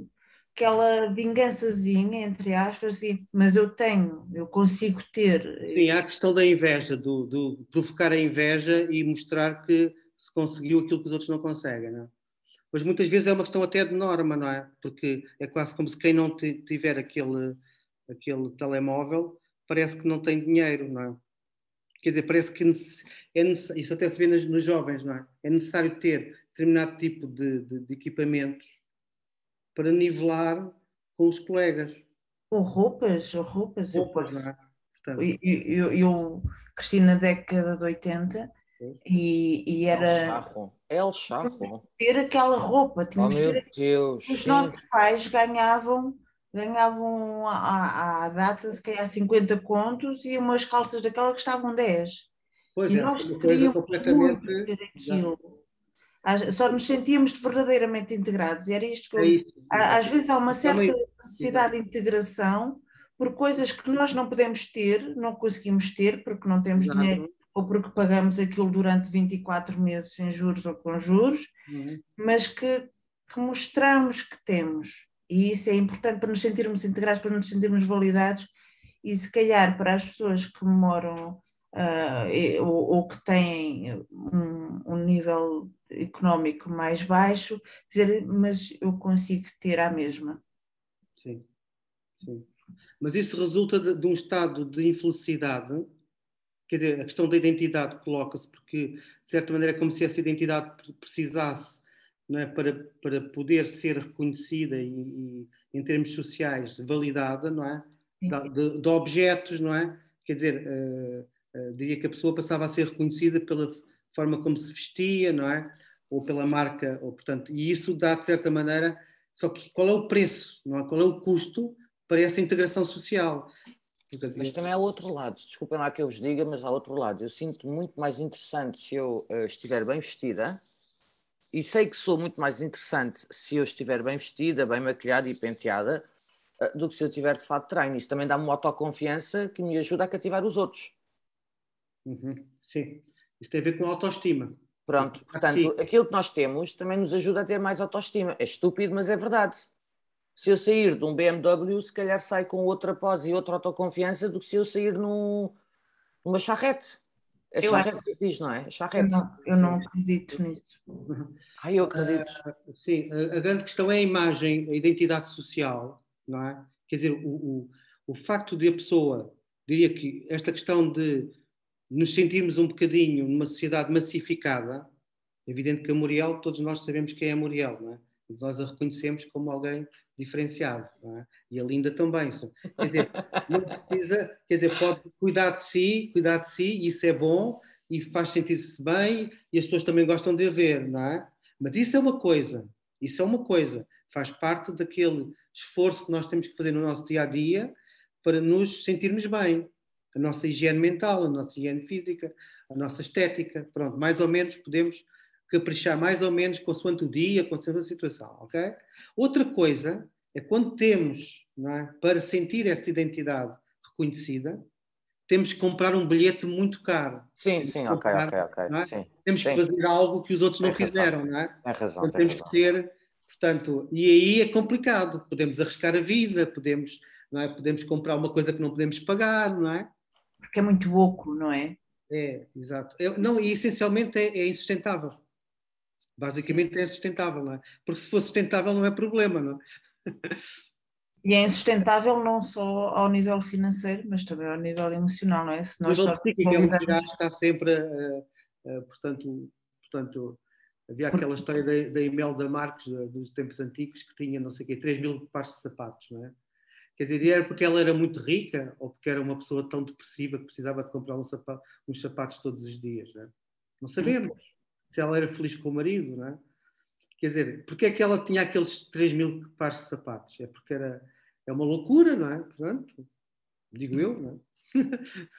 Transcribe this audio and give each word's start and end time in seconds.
aquela 0.56 1.08
vingançazinha, 1.08 2.26
entre 2.26 2.54
aspas, 2.54 2.96
assim, 2.96 3.28
mas 3.32 3.58
eu 3.58 3.70
tenho, 3.70 4.26
eu 4.34 4.48
consigo 4.48 5.04
ter. 5.12 5.60
Sim, 5.76 5.90
há 5.90 6.00
a 6.00 6.04
questão 6.04 6.34
da 6.34 6.46
inveja, 6.46 6.96
do, 6.96 7.26
do 7.26 7.68
provocar 7.70 8.14
a 8.14 8.18
inveja 8.18 8.88
e 8.90 9.04
mostrar 9.04 9.66
que 9.66 9.94
se 10.16 10.34
conseguiu 10.34 10.80
aquilo 10.80 11.02
que 11.02 11.08
os 11.08 11.12
outros 11.12 11.30
não 11.30 11.40
conseguem, 11.40 11.92
não 11.92 12.04
é? 12.04 12.08
Mas 12.72 12.84
muitas 12.84 13.08
vezes 13.08 13.28
é 13.28 13.34
uma 13.34 13.44
questão 13.44 13.64
até 13.64 13.84
de 13.84 13.94
norma, 13.94 14.38
não 14.38 14.50
é? 14.50 14.68
Porque 14.82 15.26
é 15.40 15.46
quase 15.46 15.76
como 15.76 15.90
se 15.90 15.98
quem 15.98 16.14
não 16.14 16.36
tiver 16.36 16.98
aquele, 16.98 17.56
aquele 18.10 18.50
telemóvel 18.52 19.38
parece 19.68 19.98
que 19.98 20.08
não 20.08 20.20
tem 20.20 20.40
dinheiro, 20.40 20.88
não 20.88 21.02
é? 21.02 21.16
Quer 22.02 22.10
dizer, 22.12 22.24
parece 22.24 22.52
que 22.52 22.64
é 23.36 23.44
isso 23.44 23.94
até 23.94 24.08
se 24.08 24.18
vê 24.18 24.28
nos, 24.28 24.46
nos 24.46 24.64
jovens, 24.64 25.04
não 25.04 25.16
é? 25.16 25.26
É 25.44 25.50
necessário 25.50 26.00
ter 26.00 26.38
determinado 26.50 26.98
tipo 26.98 27.28
de, 27.28 27.60
de, 27.62 27.80
de 27.80 27.94
equipamentos 27.94 28.85
para 29.76 29.92
nivelar 29.92 30.72
com 31.18 31.28
os 31.28 31.38
colegas. 31.40 31.96
Ou 32.50 32.62
roupas, 32.62 33.34
ou 33.36 33.44
roupas. 33.44 33.94
roupas 33.94 34.34
eu, 34.34 34.40
é? 34.40 34.58
eu, 35.22 35.38
eu, 35.44 35.94
eu, 35.94 36.44
cresci 36.76 37.00
na 37.00 37.16
década 37.16 37.76
de 37.76 37.84
80 37.84 38.52
e, 39.06 39.64
e 39.68 39.86
era. 39.86 40.52
É 40.88 41.04
o 41.04 41.12
charro. 41.12 41.84
Ter 41.98 42.18
aquela 42.18 42.58
roupa. 42.58 43.06
Tínhamos 43.06 43.36
oh, 43.36 43.40
meu 43.40 43.54
ter... 43.54 43.68
Deus. 43.76 44.30
Os 44.30 44.44
sim. 44.44 44.50
nossos 44.50 44.82
pais 44.90 45.28
ganhavam 45.28 46.16
ganhavam 46.54 47.46
à, 47.50 48.24
à 48.26 48.30
data 48.30 48.72
se 48.72 48.82
calhar 48.82 49.06
50 49.06 49.60
contos 49.60 50.24
e 50.24 50.38
umas 50.38 50.64
calças 50.64 51.02
daquela 51.02 51.34
que 51.34 51.40
estavam 51.40 51.76
10. 51.76 52.30
Pois 52.74 52.92
e 52.94 53.00
é, 53.00 53.02
nós 53.02 53.26
uma 53.26 53.40
coisa 53.40 53.74
completamente. 53.74 54.74
Aquilo. 54.96 55.65
Só 56.52 56.72
nos 56.72 56.88
sentíamos 56.88 57.40
verdadeiramente 57.40 58.14
integrados, 58.14 58.68
e 58.68 58.74
era 58.74 58.86
isto 58.86 59.10
que 59.10 59.16
eu... 59.18 59.22
é 59.22 59.28
isso. 59.28 59.54
Às 59.70 60.08
vezes 60.08 60.30
há 60.30 60.38
uma 60.38 60.54
certa 60.54 60.82
necessidade 60.82 61.74
de 61.74 61.84
integração 61.84 62.80
por 63.18 63.34
coisas 63.34 63.72
que 63.72 63.90
nós 63.92 64.14
não 64.14 64.28
podemos 64.28 64.72
ter, 64.72 65.16
não 65.16 65.36
conseguimos 65.36 65.94
ter, 65.94 66.24
porque 66.24 66.48
não 66.48 66.62
temos 66.62 66.86
Exato. 66.86 67.00
dinheiro 67.00 67.30
ou 67.56 67.66
porque 67.66 67.90
pagamos 67.90 68.38
aquilo 68.38 68.70
durante 68.70 69.10
24 69.10 69.80
meses 69.80 70.14
sem 70.14 70.30
juros 70.30 70.66
ou 70.66 70.76
com 70.76 71.00
juros, 71.00 71.48
uhum. 71.70 71.98
mas 72.18 72.48
que, 72.48 72.90
que, 73.34 73.40
mostramos 73.40 74.22
que 74.22 74.38
temos. 74.44 75.08
E 75.30 75.52
isso 75.52 75.70
é 75.70 75.74
importante 75.74 76.20
para 76.20 76.30
nos 76.30 76.42
sentirmos 76.42 76.84
integrados, 76.84 77.22
para 77.22 77.32
nos 77.32 77.48
sentirmos 77.48 77.84
validados, 77.84 78.46
e 79.02 79.16
se 79.16 79.32
calhar 79.32 79.78
para 79.78 79.94
as 79.94 80.06
pessoas 80.10 80.46
que 80.46 80.66
moram 80.66 81.42
uh, 81.76 82.64
ou, 82.66 82.96
ou, 82.96 83.08
que 83.08 83.24
têm 83.26 83.94
um, 84.12 84.82
um, 84.86 85.04
nível 85.04 85.70
económico 85.90 86.70
mais 86.70 87.04
baixo, 87.04 87.62
dizer, 87.90 88.26
mas 88.26 88.76
eu 88.82 88.94
consigo 88.94 89.46
ter 89.60 89.80
a 89.80 89.92
mesma. 89.92 90.42
Sim, 91.22 91.46
sim. 92.24 92.46
Mas 93.00 93.14
isso 93.14 93.38
resulta 93.38 93.80
de, 93.80 93.94
de 93.94 94.08
um 94.08 94.14
estado 94.14 94.66
de 94.66 94.88
infelicidade, 94.88 95.86
quer 96.68 96.78
dizer, 96.78 97.02
a 97.02 97.04
questão 97.04 97.28
da 97.28 97.38
identidade 97.38 97.98
coloca-se, 98.04 98.48
porque 98.48 98.88
de 98.88 99.02
certa 99.32 99.54
maneira 99.54 99.76
é 99.76 99.80
como 99.80 99.92
se 99.92 100.04
essa 100.04 100.20
identidade 100.20 100.72
precisasse 101.00 101.80
não 102.28 102.40
é, 102.40 102.46
para, 102.48 102.74
para 103.02 103.22
poder 103.22 103.68
ser 103.68 104.00
reconhecida 104.00 104.82
e, 104.82 104.88
e 104.90 105.48
em 105.72 105.84
termos 105.84 106.14
sociais 106.14 106.78
validada, 106.80 107.52
não 107.52 107.64
é? 107.64 107.84
De, 108.50 108.82
de, 108.82 108.90
objetos, 108.90 109.60
não 109.60 109.76
é? 109.76 110.00
Quer 110.24 110.34
dizer, 110.34 110.68
uh, 110.68 111.28
uh, 111.56 111.74
diria 111.74 112.00
que 112.00 112.08
a 112.08 112.10
pessoa 112.10 112.36
passava 112.36 112.66
a 112.66 112.70
ser 112.70 112.88
reconhecida 112.90 113.40
pela 113.40 113.72
forma 114.14 114.42
como 114.42 114.58
se 114.58 114.72
vestia, 114.72 115.34
não 115.34 115.50
é? 115.50 115.72
Ou 116.10 116.24
pela 116.26 116.46
marca, 116.46 117.00
ou 117.02 117.12
portanto, 117.12 117.52
e 117.52 117.72
isso 117.72 117.94
dá 117.94 118.16
de 118.16 118.26
certa 118.26 118.52
maneira, 118.52 118.98
só 119.34 119.50
que 119.50 119.70
qual 119.72 119.88
é 119.88 119.94
o 119.94 120.08
preço, 120.08 120.62
não 120.66 120.80
é? 120.80 120.88
Qual 120.88 121.02
é 121.02 121.04
o 121.04 121.20
custo 121.20 121.76
para 122.08 122.22
essa 122.22 122.40
integração 122.40 122.86
social? 122.86 123.52
Portanto, 124.10 124.38
mas 124.38 124.52
também 124.52 124.72
há 124.72 124.78
outro 124.78 125.14
lado, 125.14 125.36
desculpem 125.36 125.78
lá 125.80 125.92
que 125.92 126.02
eu 126.02 126.08
vos 126.08 126.20
diga, 126.20 126.46
mas 126.46 126.64
há 126.64 126.70
outro 126.70 126.94
lado. 126.94 127.24
Eu 127.24 127.30
sinto 127.30 127.68
muito 127.68 128.00
mais 128.00 128.20
interessante 128.20 128.80
se 128.80 128.96
eu 128.96 129.26
uh, 129.30 129.46
estiver 129.46 129.84
bem 129.86 130.00
vestida, 130.00 130.62
e 131.52 131.64
sei 131.64 131.88
que 131.88 131.98
sou 131.98 132.18
muito 132.18 132.40
mais 132.40 132.62
interessante 132.62 133.26
se 133.32 133.56
eu 133.56 133.64
estiver 133.64 134.04
bem 134.04 134.18
vestida, 134.18 134.66
bem 134.66 134.80
maquilhada 134.80 135.28
e 135.28 135.36
penteada, 135.36 136.04
uh, 136.62 136.78
do 136.78 136.88
que 136.88 136.96
se 136.96 137.04
eu 137.04 137.10
tiver 137.10 137.38
de 137.38 137.44
fato 137.44 137.68
treino. 137.68 137.98
Isso 137.98 138.08
também 138.08 138.28
dá-me 138.28 138.44
uma 138.44 138.54
autoconfiança 138.54 139.50
que 139.50 139.62
me 139.62 139.78
ajuda 139.78 140.04
a 140.06 140.08
cativar 140.08 140.46
os 140.46 140.56
outros. 140.56 140.94
Uhum, 142.06 142.46
sim. 142.62 143.02
Isso 143.40 143.50
tem 143.50 143.62
a 143.62 143.64
ver 143.64 143.78
com 143.78 143.86
a 143.86 143.90
autoestima. 143.90 144.56
Pronto, 144.86 145.26
portanto, 145.26 145.56
Sim. 145.56 145.74
aquilo 145.80 146.06
que 146.06 146.12
nós 146.12 146.32
temos 146.32 146.74
também 146.74 146.98
nos 146.98 147.14
ajuda 147.14 147.42
a 147.42 147.46
ter 147.46 147.60
mais 147.60 147.82
autoestima. 147.82 148.36
É 148.38 148.44
estúpido, 148.44 148.94
mas 148.94 149.10
é 149.10 149.18
verdade. 149.18 149.56
Se 150.36 150.52
eu 150.52 150.58
sair 150.58 150.96
de 150.96 151.04
um 151.04 151.16
BMW, 151.16 151.82
se 151.82 151.92
calhar 151.92 152.20
sai 152.20 152.46
com 152.46 152.58
outra 152.58 152.94
pose 152.94 153.32
e 153.32 153.34
outra 153.34 153.56
autoconfiança 153.56 154.30
do 154.30 154.40
que 154.40 154.46
se 154.46 154.58
eu 154.58 154.66
sair 154.66 154.94
num, 154.94 155.50
numa 156.24 156.38
charrete. 156.38 157.00
É 157.52 157.66
eu 157.66 157.72
charrete 157.72 158.04
que 158.04 158.14
se 158.14 158.20
diz, 158.20 158.40
não 158.40 158.52
é? 158.52 158.70
Charrete. 158.70 158.98
Eu 158.98 159.10
não, 159.10 159.38
eu 159.46 159.58
não 159.58 159.76
acredito 159.76 160.42
nisso. 160.42 160.80
Ah, 161.64 161.72
eu 161.72 161.86
acredito. 161.86 162.32
Uh, 162.68 162.76
sim, 162.76 163.10
a, 163.12 163.38
a, 163.38 163.40
grande 163.40 163.64
questão 163.64 163.90
é 163.90 163.96
a 163.96 164.02
imagem, 164.02 164.70
a 164.70 164.76
identidade 164.76 165.30
social, 165.30 166.04
não 166.28 166.44
é? 166.44 166.64
Quer 166.88 166.98
dizer, 166.98 167.12
o, 167.12 167.28
o, 167.28 167.70
o 168.08 168.14
facto 168.14 168.56
de 168.58 168.68
a 168.68 168.74
pessoa, 168.74 169.34
diria 169.68 169.92
que 169.92 170.28
esta 170.30 170.52
questão 170.52 170.92
de 170.92 171.32
nos 171.90 172.14
sentirmos 172.14 172.58
um 172.58 172.68
bocadinho 172.68 173.28
numa 173.28 173.46
sociedade 173.46 173.92
massificada, 173.92 174.88
é 175.48 175.52
evidente 175.52 175.84
que 175.84 175.92
a 175.92 175.96
Muriel, 175.96 176.42
todos 176.42 176.60
nós 176.60 176.84
sabemos 176.84 177.14
quem 177.14 177.30
é 177.30 177.32
a 177.32 177.36
Muriel, 177.36 177.80
não 177.82 177.94
é? 177.94 178.00
nós 178.40 178.60
a 178.60 178.66
reconhecemos 178.66 179.24
como 179.26 179.52
alguém 179.52 179.88
diferenciado, 180.18 180.90
é? 181.04 181.26
e 181.52 181.60
a 181.60 181.64
Linda 181.64 181.92
também. 181.92 182.32
Quer 182.32 182.88
dizer, 182.88 183.12
não 183.50 183.62
precisa, 183.62 184.38
quer 184.48 184.56
dizer, 184.56 184.80
pode 184.80 185.02
cuidar 185.20 185.52
de 185.52 185.64
si, 185.64 186.10
cuidar 186.12 186.40
de 186.40 186.50
si, 186.50 186.86
isso 186.86 187.06
é 187.06 187.14
bom, 187.14 187.60
e 187.90 188.02
faz 188.02 188.30
sentir-se 188.30 188.82
bem, 188.82 189.30
e 189.54 189.60
as 189.60 189.66
pessoas 189.66 189.84
também 189.84 190.06
gostam 190.06 190.36
de 190.36 190.48
a 190.48 190.50
ver, 190.50 190.88
não 190.88 191.02
é? 191.02 191.28
Mas 191.60 191.76
isso 191.76 191.96
é 191.96 192.00
uma 192.00 192.20
coisa, 192.20 192.68
isso 193.00 193.22
é 193.22 193.26
uma 193.26 193.44
coisa, 193.44 193.88
faz 194.10 194.32
parte 194.32 194.72
daquele 194.72 195.32
esforço 195.54 196.06
que 196.06 196.12
nós 196.12 196.26
temos 196.26 196.48
que 196.48 196.56
fazer 196.56 196.72
no 196.72 196.82
nosso 196.82 197.06
dia 197.06 197.22
a 197.22 197.26
dia 197.26 197.74
para 198.24 198.42
nos 198.42 198.84
sentirmos 198.84 199.26
bem 199.28 199.70
a 200.16 200.20
nossa 200.20 200.48
higiene 200.48 200.80
mental, 200.80 201.26
a 201.26 201.30
nossa 201.30 201.60
higiene 201.60 201.86
física, 201.88 202.34
a 202.70 202.76
nossa 202.76 203.02
estética. 203.02 203.68
Pronto, 203.74 203.98
mais 203.98 204.20
ou 204.20 204.28
menos 204.28 204.56
podemos 204.56 205.06
caprichar 205.48 205.98
mais 205.98 206.22
ou 206.22 206.32
menos 206.32 206.60
consoante 206.60 207.04
o 207.04 207.10
dia, 207.10 207.44
consoante 207.44 207.80
a 207.80 207.84
situação, 207.84 208.38
ok? 208.40 208.74
Outra 209.16 209.46
coisa 209.46 210.10
é 210.34 210.42
quando 210.42 210.76
temos, 210.76 211.46
é, 211.60 211.86
para 212.02 212.20
sentir 212.20 212.68
essa 212.68 212.90
identidade 212.90 213.56
reconhecida, 213.90 214.62
temos 215.28 215.54
que 215.54 215.60
comprar 215.60 215.96
um 215.96 216.08
bilhete 216.08 216.46
muito 216.46 216.84
caro. 216.84 217.22
Sim, 217.36 217.66
sim, 217.66 217.86
comprar, 217.86 218.28
ok, 218.28 218.40
ok, 218.40 218.64
ok. 218.66 218.78
É? 218.78 218.86
Sim, 218.86 219.06
temos 219.24 219.42
sim. 219.42 219.50
que 219.50 219.56
fazer 219.56 219.86
algo 219.86 220.24
que 220.24 220.34
os 220.34 220.42
outros 220.42 220.60
tem 220.60 220.70
não 220.70 220.78
razão. 220.78 220.88
fizeram, 220.88 221.26
não 221.26 221.40
é? 221.40 221.48
Tem 221.48 221.74
razão. 221.74 222.06
Então, 222.06 222.20
temos 222.20 222.34
razão. 222.34 222.50
que 222.50 222.58
ter, 222.58 222.92
portanto, 223.28 223.90
e 223.92 224.06
aí 224.06 224.42
é 224.42 224.48
complicado. 224.50 225.26
Podemos 225.30 225.60
arriscar 225.60 225.96
a 225.96 226.02
vida, 226.02 226.46
podemos, 226.46 227.00
não 227.32 227.42
é? 227.42 227.48
podemos 227.48 227.84
comprar 227.84 228.16
uma 228.16 228.32
coisa 228.32 228.54
que 228.54 228.62
não 228.62 228.70
podemos 228.70 229.00
pagar, 229.00 229.58
não 229.60 229.72
é? 229.72 229.90
Porque 230.46 230.60
é 230.60 230.62
muito 230.62 230.96
oco, 230.96 231.34
não 231.34 231.52
é? 231.52 231.78
É, 232.12 232.46
exato. 232.56 232.96
É, 233.00 233.18
não, 233.18 233.40
e 233.40 233.52
essencialmente 233.52 234.18
é, 234.18 234.38
é 234.38 234.48
insustentável. 234.48 235.14
Basicamente 236.18 236.74
Sim. 236.74 236.80
é 236.80 236.88
sustentável, 236.88 237.44
não 237.44 237.54
é? 237.54 237.62
Porque 237.86 238.02
se 238.02 238.10
for 238.10 238.22
sustentável 238.22 238.74
não 238.74 238.86
é 238.86 238.92
problema, 238.92 239.40
não 239.40 239.60
é? 240.06 240.10
E 241.24 241.34
é 241.34 241.44
insustentável 241.44 242.24
não 242.24 242.44
só 242.44 242.90
ao 242.90 243.10
nível 243.10 243.42
financeiro, 243.42 244.08
mas 244.08 244.24
também 244.24 244.48
ao 244.48 244.58
nível 244.58 244.94
emocional, 244.94 245.44
não 245.44 245.54
é? 245.54 245.64
Se 245.64 245.82
nós 245.82 245.98
só 245.98 246.16
psíquico, 246.18 246.52
validamos... 246.52 246.88
é 246.88 246.98
estar 247.00 247.32
sempre, 247.32 247.82
uh, 247.82 248.20
uh, 248.66 248.82
portanto, 248.84 249.52
portanto, 249.82 250.40
havia 250.88 251.08
aquela 251.08 251.34
história 251.34 251.64
da, 251.64 251.90
da 251.90 252.02
Imelda 252.02 252.48
Marques, 252.48 252.86
dos 253.10 253.32
tempos 253.32 253.60
antigos, 253.60 254.04
que 254.04 254.16
tinha, 254.16 254.40
não 254.40 254.52
sei 254.52 254.66
o 254.66 254.68
quê, 254.68 254.76
3 254.76 255.02
mil 255.02 255.28
pares 255.32 255.50
de 255.56 255.62
sapatos, 255.62 256.06
não 256.12 256.26
é? 256.26 256.32
Quer 256.96 257.06
dizer, 257.06 257.28
era 257.28 257.46
porque 257.46 257.64
ela 257.64 257.80
era 257.80 257.94
muito 257.94 258.20
rica 258.20 258.76
ou 258.80 258.92
porque 258.92 259.10
era 259.10 259.22
uma 259.22 259.38
pessoa 259.38 259.68
tão 259.70 259.84
depressiva 259.84 260.38
que 260.38 260.46
precisava 260.46 260.84
de 260.84 260.92
comprar 260.92 261.18
um 261.18 261.26
sapato, 261.26 261.62
uns 261.88 262.02
sapatos 262.02 262.38
todos 262.38 262.64
os 262.64 262.80
dias. 262.80 263.14
Não, 263.14 263.24
é? 263.24 263.30
não 263.82 263.90
sabemos 263.90 264.42
se 264.90 265.02
ela 265.02 265.18
era 265.18 265.34
feliz 265.34 265.56
com 265.56 265.70
o 265.70 265.74
marido, 265.74 266.16
não 266.16 266.28
é? 266.28 266.40
Quer 267.18 267.28
dizer, 267.28 267.66
porque 267.66 267.88
é 267.88 267.92
que 267.92 268.04
ela 268.04 268.24
tinha 268.24 268.42
aqueles 268.42 268.90
3 268.90 269.14
mil 269.14 269.50
pares 269.58 269.80
de 269.80 269.90
sapatos? 269.90 270.40
É 270.40 270.48
porque 270.48 270.74
era 270.74 271.02
é 271.48 271.52
uma 271.52 271.66
loucura, 271.66 272.16
não 272.16 272.32
é? 272.32 272.40
Portanto, 272.40 273.08
digo 273.72 274.00
eu, 274.00 274.20
não 274.20 274.30
é? 274.32 274.42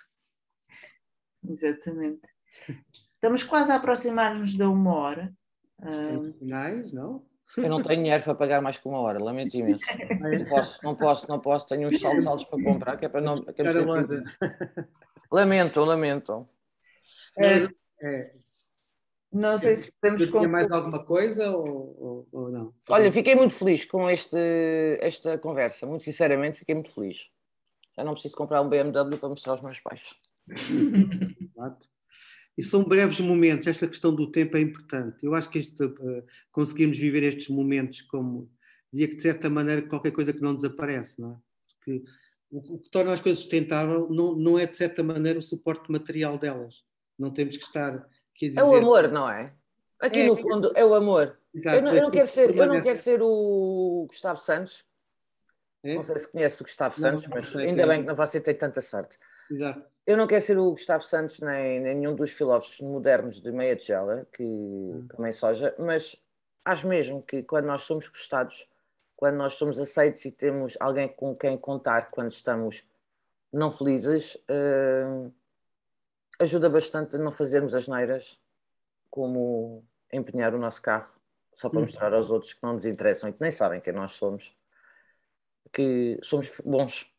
Exatamente. 1.49 2.23
Estamos 3.15 3.43
quase 3.45 3.73
a 3.73 3.77
aproximar-nos 3.77 4.57
da 4.57 4.69
uma 4.69 4.95
hora. 4.95 5.37
Finais, 6.39 6.93
não? 6.93 7.27
Eu 7.57 7.71
não 7.71 7.83
tenho 7.83 8.03
dinheiro 8.03 8.23
para 8.23 8.35
pagar 8.35 8.61
mais 8.61 8.79
que 8.79 8.87
uma 8.87 9.01
hora, 9.01 9.23
lamento 9.23 9.55
imenso. 9.55 9.85
Não 10.21 10.45
posso, 10.47 10.85
não 10.85 10.95
posso, 10.95 11.29
não 11.29 11.41
posso. 11.41 11.67
Tenho 11.67 11.89
uns 11.89 12.01
saltos 12.01 12.27
altos 12.27 12.45
para 12.45 12.63
comprar, 12.63 12.97
que 12.97 13.07
é 13.07 13.09
para 13.09 13.21
não. 13.21 13.43
Que 13.43 13.63
é 13.63 13.65
para 13.65 14.27
lamento, 15.31 15.85
lamento. 15.85 16.49
É, 17.39 17.65
é. 18.03 18.33
Não 19.33 19.59
sei 19.59 19.77
se 19.77 19.93
podemos 19.93 20.25
concluir. 20.27 20.49
mais 20.49 20.71
alguma 20.71 21.05
coisa 21.05 21.51
ou, 21.51 21.67
ou, 21.99 22.29
ou, 22.33 22.51
não? 22.51 22.73
Olha, 22.89 23.13
fiquei 23.13 23.35
muito 23.35 23.55
feliz 23.55 23.85
com 23.85 24.09
este, 24.09 24.39
esta 25.01 25.37
conversa. 25.37 25.87
Muito 25.87 26.05
sinceramente, 26.05 26.59
fiquei 26.59 26.75
muito 26.75 26.93
feliz. 26.93 27.29
Já 27.97 28.05
não 28.05 28.13
preciso 28.13 28.37
comprar 28.37 28.63
um 28.63 28.69
BMW 28.69 29.19
para 29.19 29.29
mostrar 29.29 29.53
aos 29.53 29.63
meus 29.63 29.81
pais. 29.81 30.15
Exato. 30.49 31.89
E 32.57 32.63
são 32.63 32.83
breves 32.83 33.21
momentos, 33.21 33.67
esta 33.67 33.87
questão 33.87 34.15
do 34.15 34.31
tempo 34.31 34.57
é 34.57 34.61
importante. 34.61 35.25
Eu 35.25 35.35
acho 35.35 35.51
que 35.51 35.59
este, 35.59 35.85
uh, 35.85 36.25
conseguimos 36.51 36.97
viver 36.97 37.23
estes 37.23 37.49
momentos 37.49 38.01
como, 38.03 38.51
dizia 38.91 39.09
que 39.09 39.17
de 39.17 39.23
certa 39.23 39.51
maneira 39.51 39.83
qualquer 39.83 40.11
coisa 40.11 40.33
que 40.33 40.41
não 40.41 40.55
desaparece, 40.55 41.21
não 41.21 41.33
é? 41.33 41.37
Porque 41.77 42.05
o, 42.51 42.75
o 42.75 42.79
que 42.79 42.91
torna 42.91 43.13
as 43.13 43.21
coisas 43.21 43.41
sustentáveis 43.41 44.09
não, 44.09 44.35
não 44.35 44.59
é 44.59 44.67
de 44.67 44.77
certa 44.77 45.03
maneira 45.03 45.39
o 45.39 45.43
suporte 45.43 45.91
material 45.93 46.39
delas. 46.39 46.83
Não 47.19 47.31
temos 47.31 47.57
que 47.57 47.65
estar... 47.65 48.09
Dizer... 48.41 48.59
É 48.59 48.65
o 48.65 48.75
amor, 48.75 49.11
não 49.11 49.29
é? 49.29 49.55
Aqui 50.01 50.21
é, 50.21 50.27
no 50.27 50.37
fundo 50.37 50.73
é 50.75 50.85
o 50.85 50.95
amor. 50.95 51.39
Exato, 51.55 51.77
eu, 51.77 51.83
não, 51.83 51.95
eu, 51.95 52.03
não 52.03 52.11
quero 52.11 52.27
ser, 52.27 52.57
eu 52.57 52.67
não 52.67 52.83
quero 52.83 52.99
ser 52.99 53.21
o 53.23 54.07
Gustavo 54.09 54.39
Santos. 54.41 54.85
É? 55.83 55.95
Não 55.95 56.03
sei 56.03 56.19
se 56.19 56.31
conhece 56.31 56.61
o 56.61 56.65
Gustavo 56.65 56.95
Santos, 56.95 57.27
não, 57.27 57.37
mas 57.37 57.55
ainda 57.57 57.83
é. 57.83 57.87
bem 57.87 58.01
que 58.01 58.07
não 58.07 58.15
você 58.15 58.41
tem 58.41 58.55
tanta 58.55 58.81
sorte. 58.81 59.17
Exato. 59.51 59.96
Eu 60.07 60.17
não 60.17 60.27
quero 60.29 60.41
ser 60.41 60.57
o 60.57 60.71
Gustavo 60.71 61.03
Santos 61.03 61.41
nem, 61.41 61.81
nem 61.81 61.97
nenhum 61.97 62.15
dos 62.15 62.31
filósofos 62.31 62.81
modernos 62.81 63.41
de 63.41 63.51
meia 63.51 63.75
tigela, 63.75 64.25
que 64.33 64.45
hum. 64.45 65.09
comem 65.13 65.33
soja, 65.33 65.75
mas 65.79 66.17
acho 66.65 66.87
mesmo 66.87 67.21
que 67.21 67.43
quando 67.43 67.67
nós 67.67 67.83
somos 67.83 68.09
gostados, 68.09 68.69
quando 69.17 69.37
nós 69.37 69.55
somos 69.55 69.81
aceitos 69.81 70.25
e 70.25 70.31
temos 70.31 70.77
alguém 70.79 71.09
com 71.09 71.35
quem 71.35 71.59
contar 71.59 72.09
quando 72.11 72.31
estamos 72.31 72.85
não 73.53 73.69
felizes, 73.69 74.37
uh, 74.49 75.33
ajuda 76.39 76.71
bastante 76.71 77.17
a 77.17 77.19
não 77.19 77.33
fazermos 77.33 77.75
as 77.75 77.89
neiras, 77.89 78.41
como 79.11 79.83
empenhar 80.13 80.55
o 80.55 80.59
nosso 80.59 80.83
carro 80.83 81.13
só 81.53 81.69
para 81.69 81.79
hum. 81.79 81.83
mostrar 81.83 82.15
aos 82.15 82.31
outros 82.31 82.53
que 82.53 82.63
não 82.63 82.75
nos 82.75 82.87
interessam 82.87 83.29
e 83.29 83.33
que 83.33 83.41
nem 83.41 83.51
sabem 83.51 83.81
quem 83.81 83.93
nós 83.93 84.13
somos, 84.13 84.55
que 85.73 86.17
somos 86.23 86.53
bons. 86.65 87.11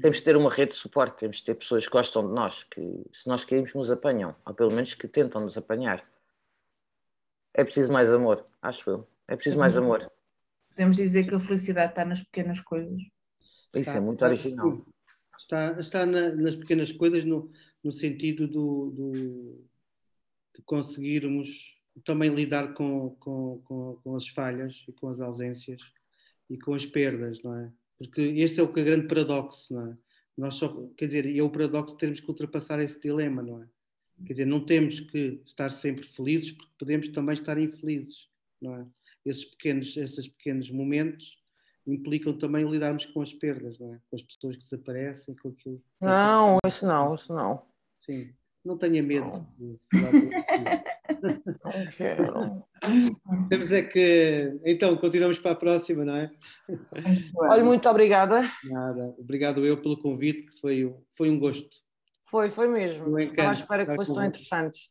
Temos 0.00 0.16
de 0.16 0.24
ter 0.24 0.36
uma 0.36 0.50
rede 0.50 0.72
de 0.72 0.78
suporte, 0.78 1.20
temos 1.20 1.36
de 1.36 1.44
ter 1.44 1.54
pessoas 1.54 1.86
que 1.86 1.92
gostam 1.92 2.26
de 2.26 2.34
nós, 2.34 2.64
que 2.64 2.80
se 3.12 3.28
nós 3.28 3.44
caímos 3.44 3.72
nos 3.72 3.88
apanham, 3.88 4.34
ou 4.44 4.52
pelo 4.52 4.72
menos 4.72 4.94
que 4.94 5.06
tentam 5.06 5.40
nos 5.40 5.56
apanhar. 5.56 6.04
É 7.54 7.62
preciso 7.62 7.92
mais 7.92 8.12
amor, 8.12 8.44
acho 8.60 8.90
eu. 8.90 9.08
É 9.28 9.36
preciso 9.36 9.58
mais 9.58 9.76
uhum. 9.76 9.84
amor. 9.84 10.10
Podemos 10.70 10.96
dizer 10.96 11.28
que 11.28 11.34
a 11.36 11.38
felicidade 11.38 11.92
está 11.92 12.04
nas 12.04 12.20
pequenas 12.20 12.60
coisas. 12.60 13.00
Isso 13.00 13.76
é 13.76 13.80
está, 13.80 13.94
é 13.96 14.00
muito 14.00 14.24
original. 14.24 14.86
Está, 15.38 15.80
está 15.80 16.06
na, 16.06 16.32
nas 16.32 16.56
pequenas 16.56 16.90
coisas 16.90 17.24
no, 17.24 17.48
no 17.82 17.92
sentido 17.92 18.48
do, 18.48 18.90
do, 18.90 19.64
de 20.56 20.62
conseguirmos 20.62 21.76
também 22.04 22.34
lidar 22.34 22.74
com, 22.74 23.10
com, 23.20 23.62
com, 23.64 24.00
com 24.02 24.16
as 24.16 24.26
falhas 24.26 24.84
e 24.88 24.92
com 24.92 25.08
as 25.08 25.20
ausências 25.20 25.80
e 26.48 26.58
com 26.58 26.74
as 26.74 26.84
perdas, 26.84 27.40
não 27.42 27.56
é? 27.56 27.72
Porque 28.00 28.22
esse 28.22 28.58
é 28.58 28.62
o 28.62 28.72
que 28.72 28.80
é 28.80 28.84
grande 28.84 29.06
paradoxo, 29.06 29.74
não 29.74 29.92
é? 29.92 29.96
Nós 30.36 30.54
só, 30.54 30.88
quer 30.96 31.06
dizer, 31.06 31.26
e 31.26 31.38
é 31.38 31.42
o 31.42 31.50
paradoxo 31.50 31.94
de 31.94 32.00
termos 32.00 32.18
que 32.18 32.28
ultrapassar 32.28 32.80
esse 32.80 32.98
dilema, 32.98 33.42
não 33.42 33.62
é? 33.62 33.68
Quer 34.24 34.32
dizer, 34.32 34.46
não 34.46 34.64
temos 34.64 35.00
que 35.00 35.42
estar 35.44 35.70
sempre 35.70 36.06
felizes, 36.06 36.52
porque 36.52 36.72
podemos 36.78 37.08
também 37.08 37.34
estar 37.34 37.58
infelizes, 37.58 38.28
não 38.60 38.74
é? 38.74 38.86
Esses 39.24 39.44
pequenos, 39.44 39.94
esses 39.98 40.28
pequenos 40.28 40.70
momentos 40.70 41.38
implicam 41.86 42.36
também 42.36 42.68
lidarmos 42.68 43.04
com 43.04 43.20
as 43.20 43.34
perdas, 43.34 43.78
não 43.78 43.94
é? 43.94 44.00
Com 44.08 44.16
as 44.16 44.22
pessoas 44.22 44.56
que 44.56 44.62
desaparecem, 44.62 45.34
com 45.36 45.48
aquilo. 45.48 45.76
Não, 46.00 46.56
isso 46.66 46.86
não, 46.86 47.14
isso 47.14 47.34
não. 47.34 47.66
Sim. 47.98 48.32
Não 48.64 48.76
tenha 48.76 49.02
medo 49.02 49.26
não. 49.26 49.46
de 49.58 49.78
falar 49.90 50.12
Não 51.22 51.90
quero. 51.96 52.64
Temos 53.48 53.72
é 53.72 53.82
que. 53.82 54.60
Então, 54.64 54.96
continuamos 54.96 55.38
para 55.38 55.52
a 55.52 55.56
próxima, 55.56 56.04
não 56.04 56.16
é? 56.16 56.30
Olha, 57.36 57.64
muito 57.64 57.88
obrigada. 57.88 58.42
Nada. 58.64 59.14
Obrigado 59.18 59.64
eu 59.64 59.80
pelo 59.80 60.00
convite, 60.00 60.42
que 60.46 60.60
foi, 60.60 60.94
foi 61.16 61.30
um 61.30 61.38
gosto. 61.38 61.68
Foi, 62.24 62.50
foi 62.50 62.68
mesmo. 62.68 63.14
Um 63.14 63.18
Estava 63.18 63.48
à 63.48 63.52
espera 63.52 63.86
que 63.86 63.94
fosse 63.94 64.14
tão 64.14 64.24
interessante. 64.24 64.90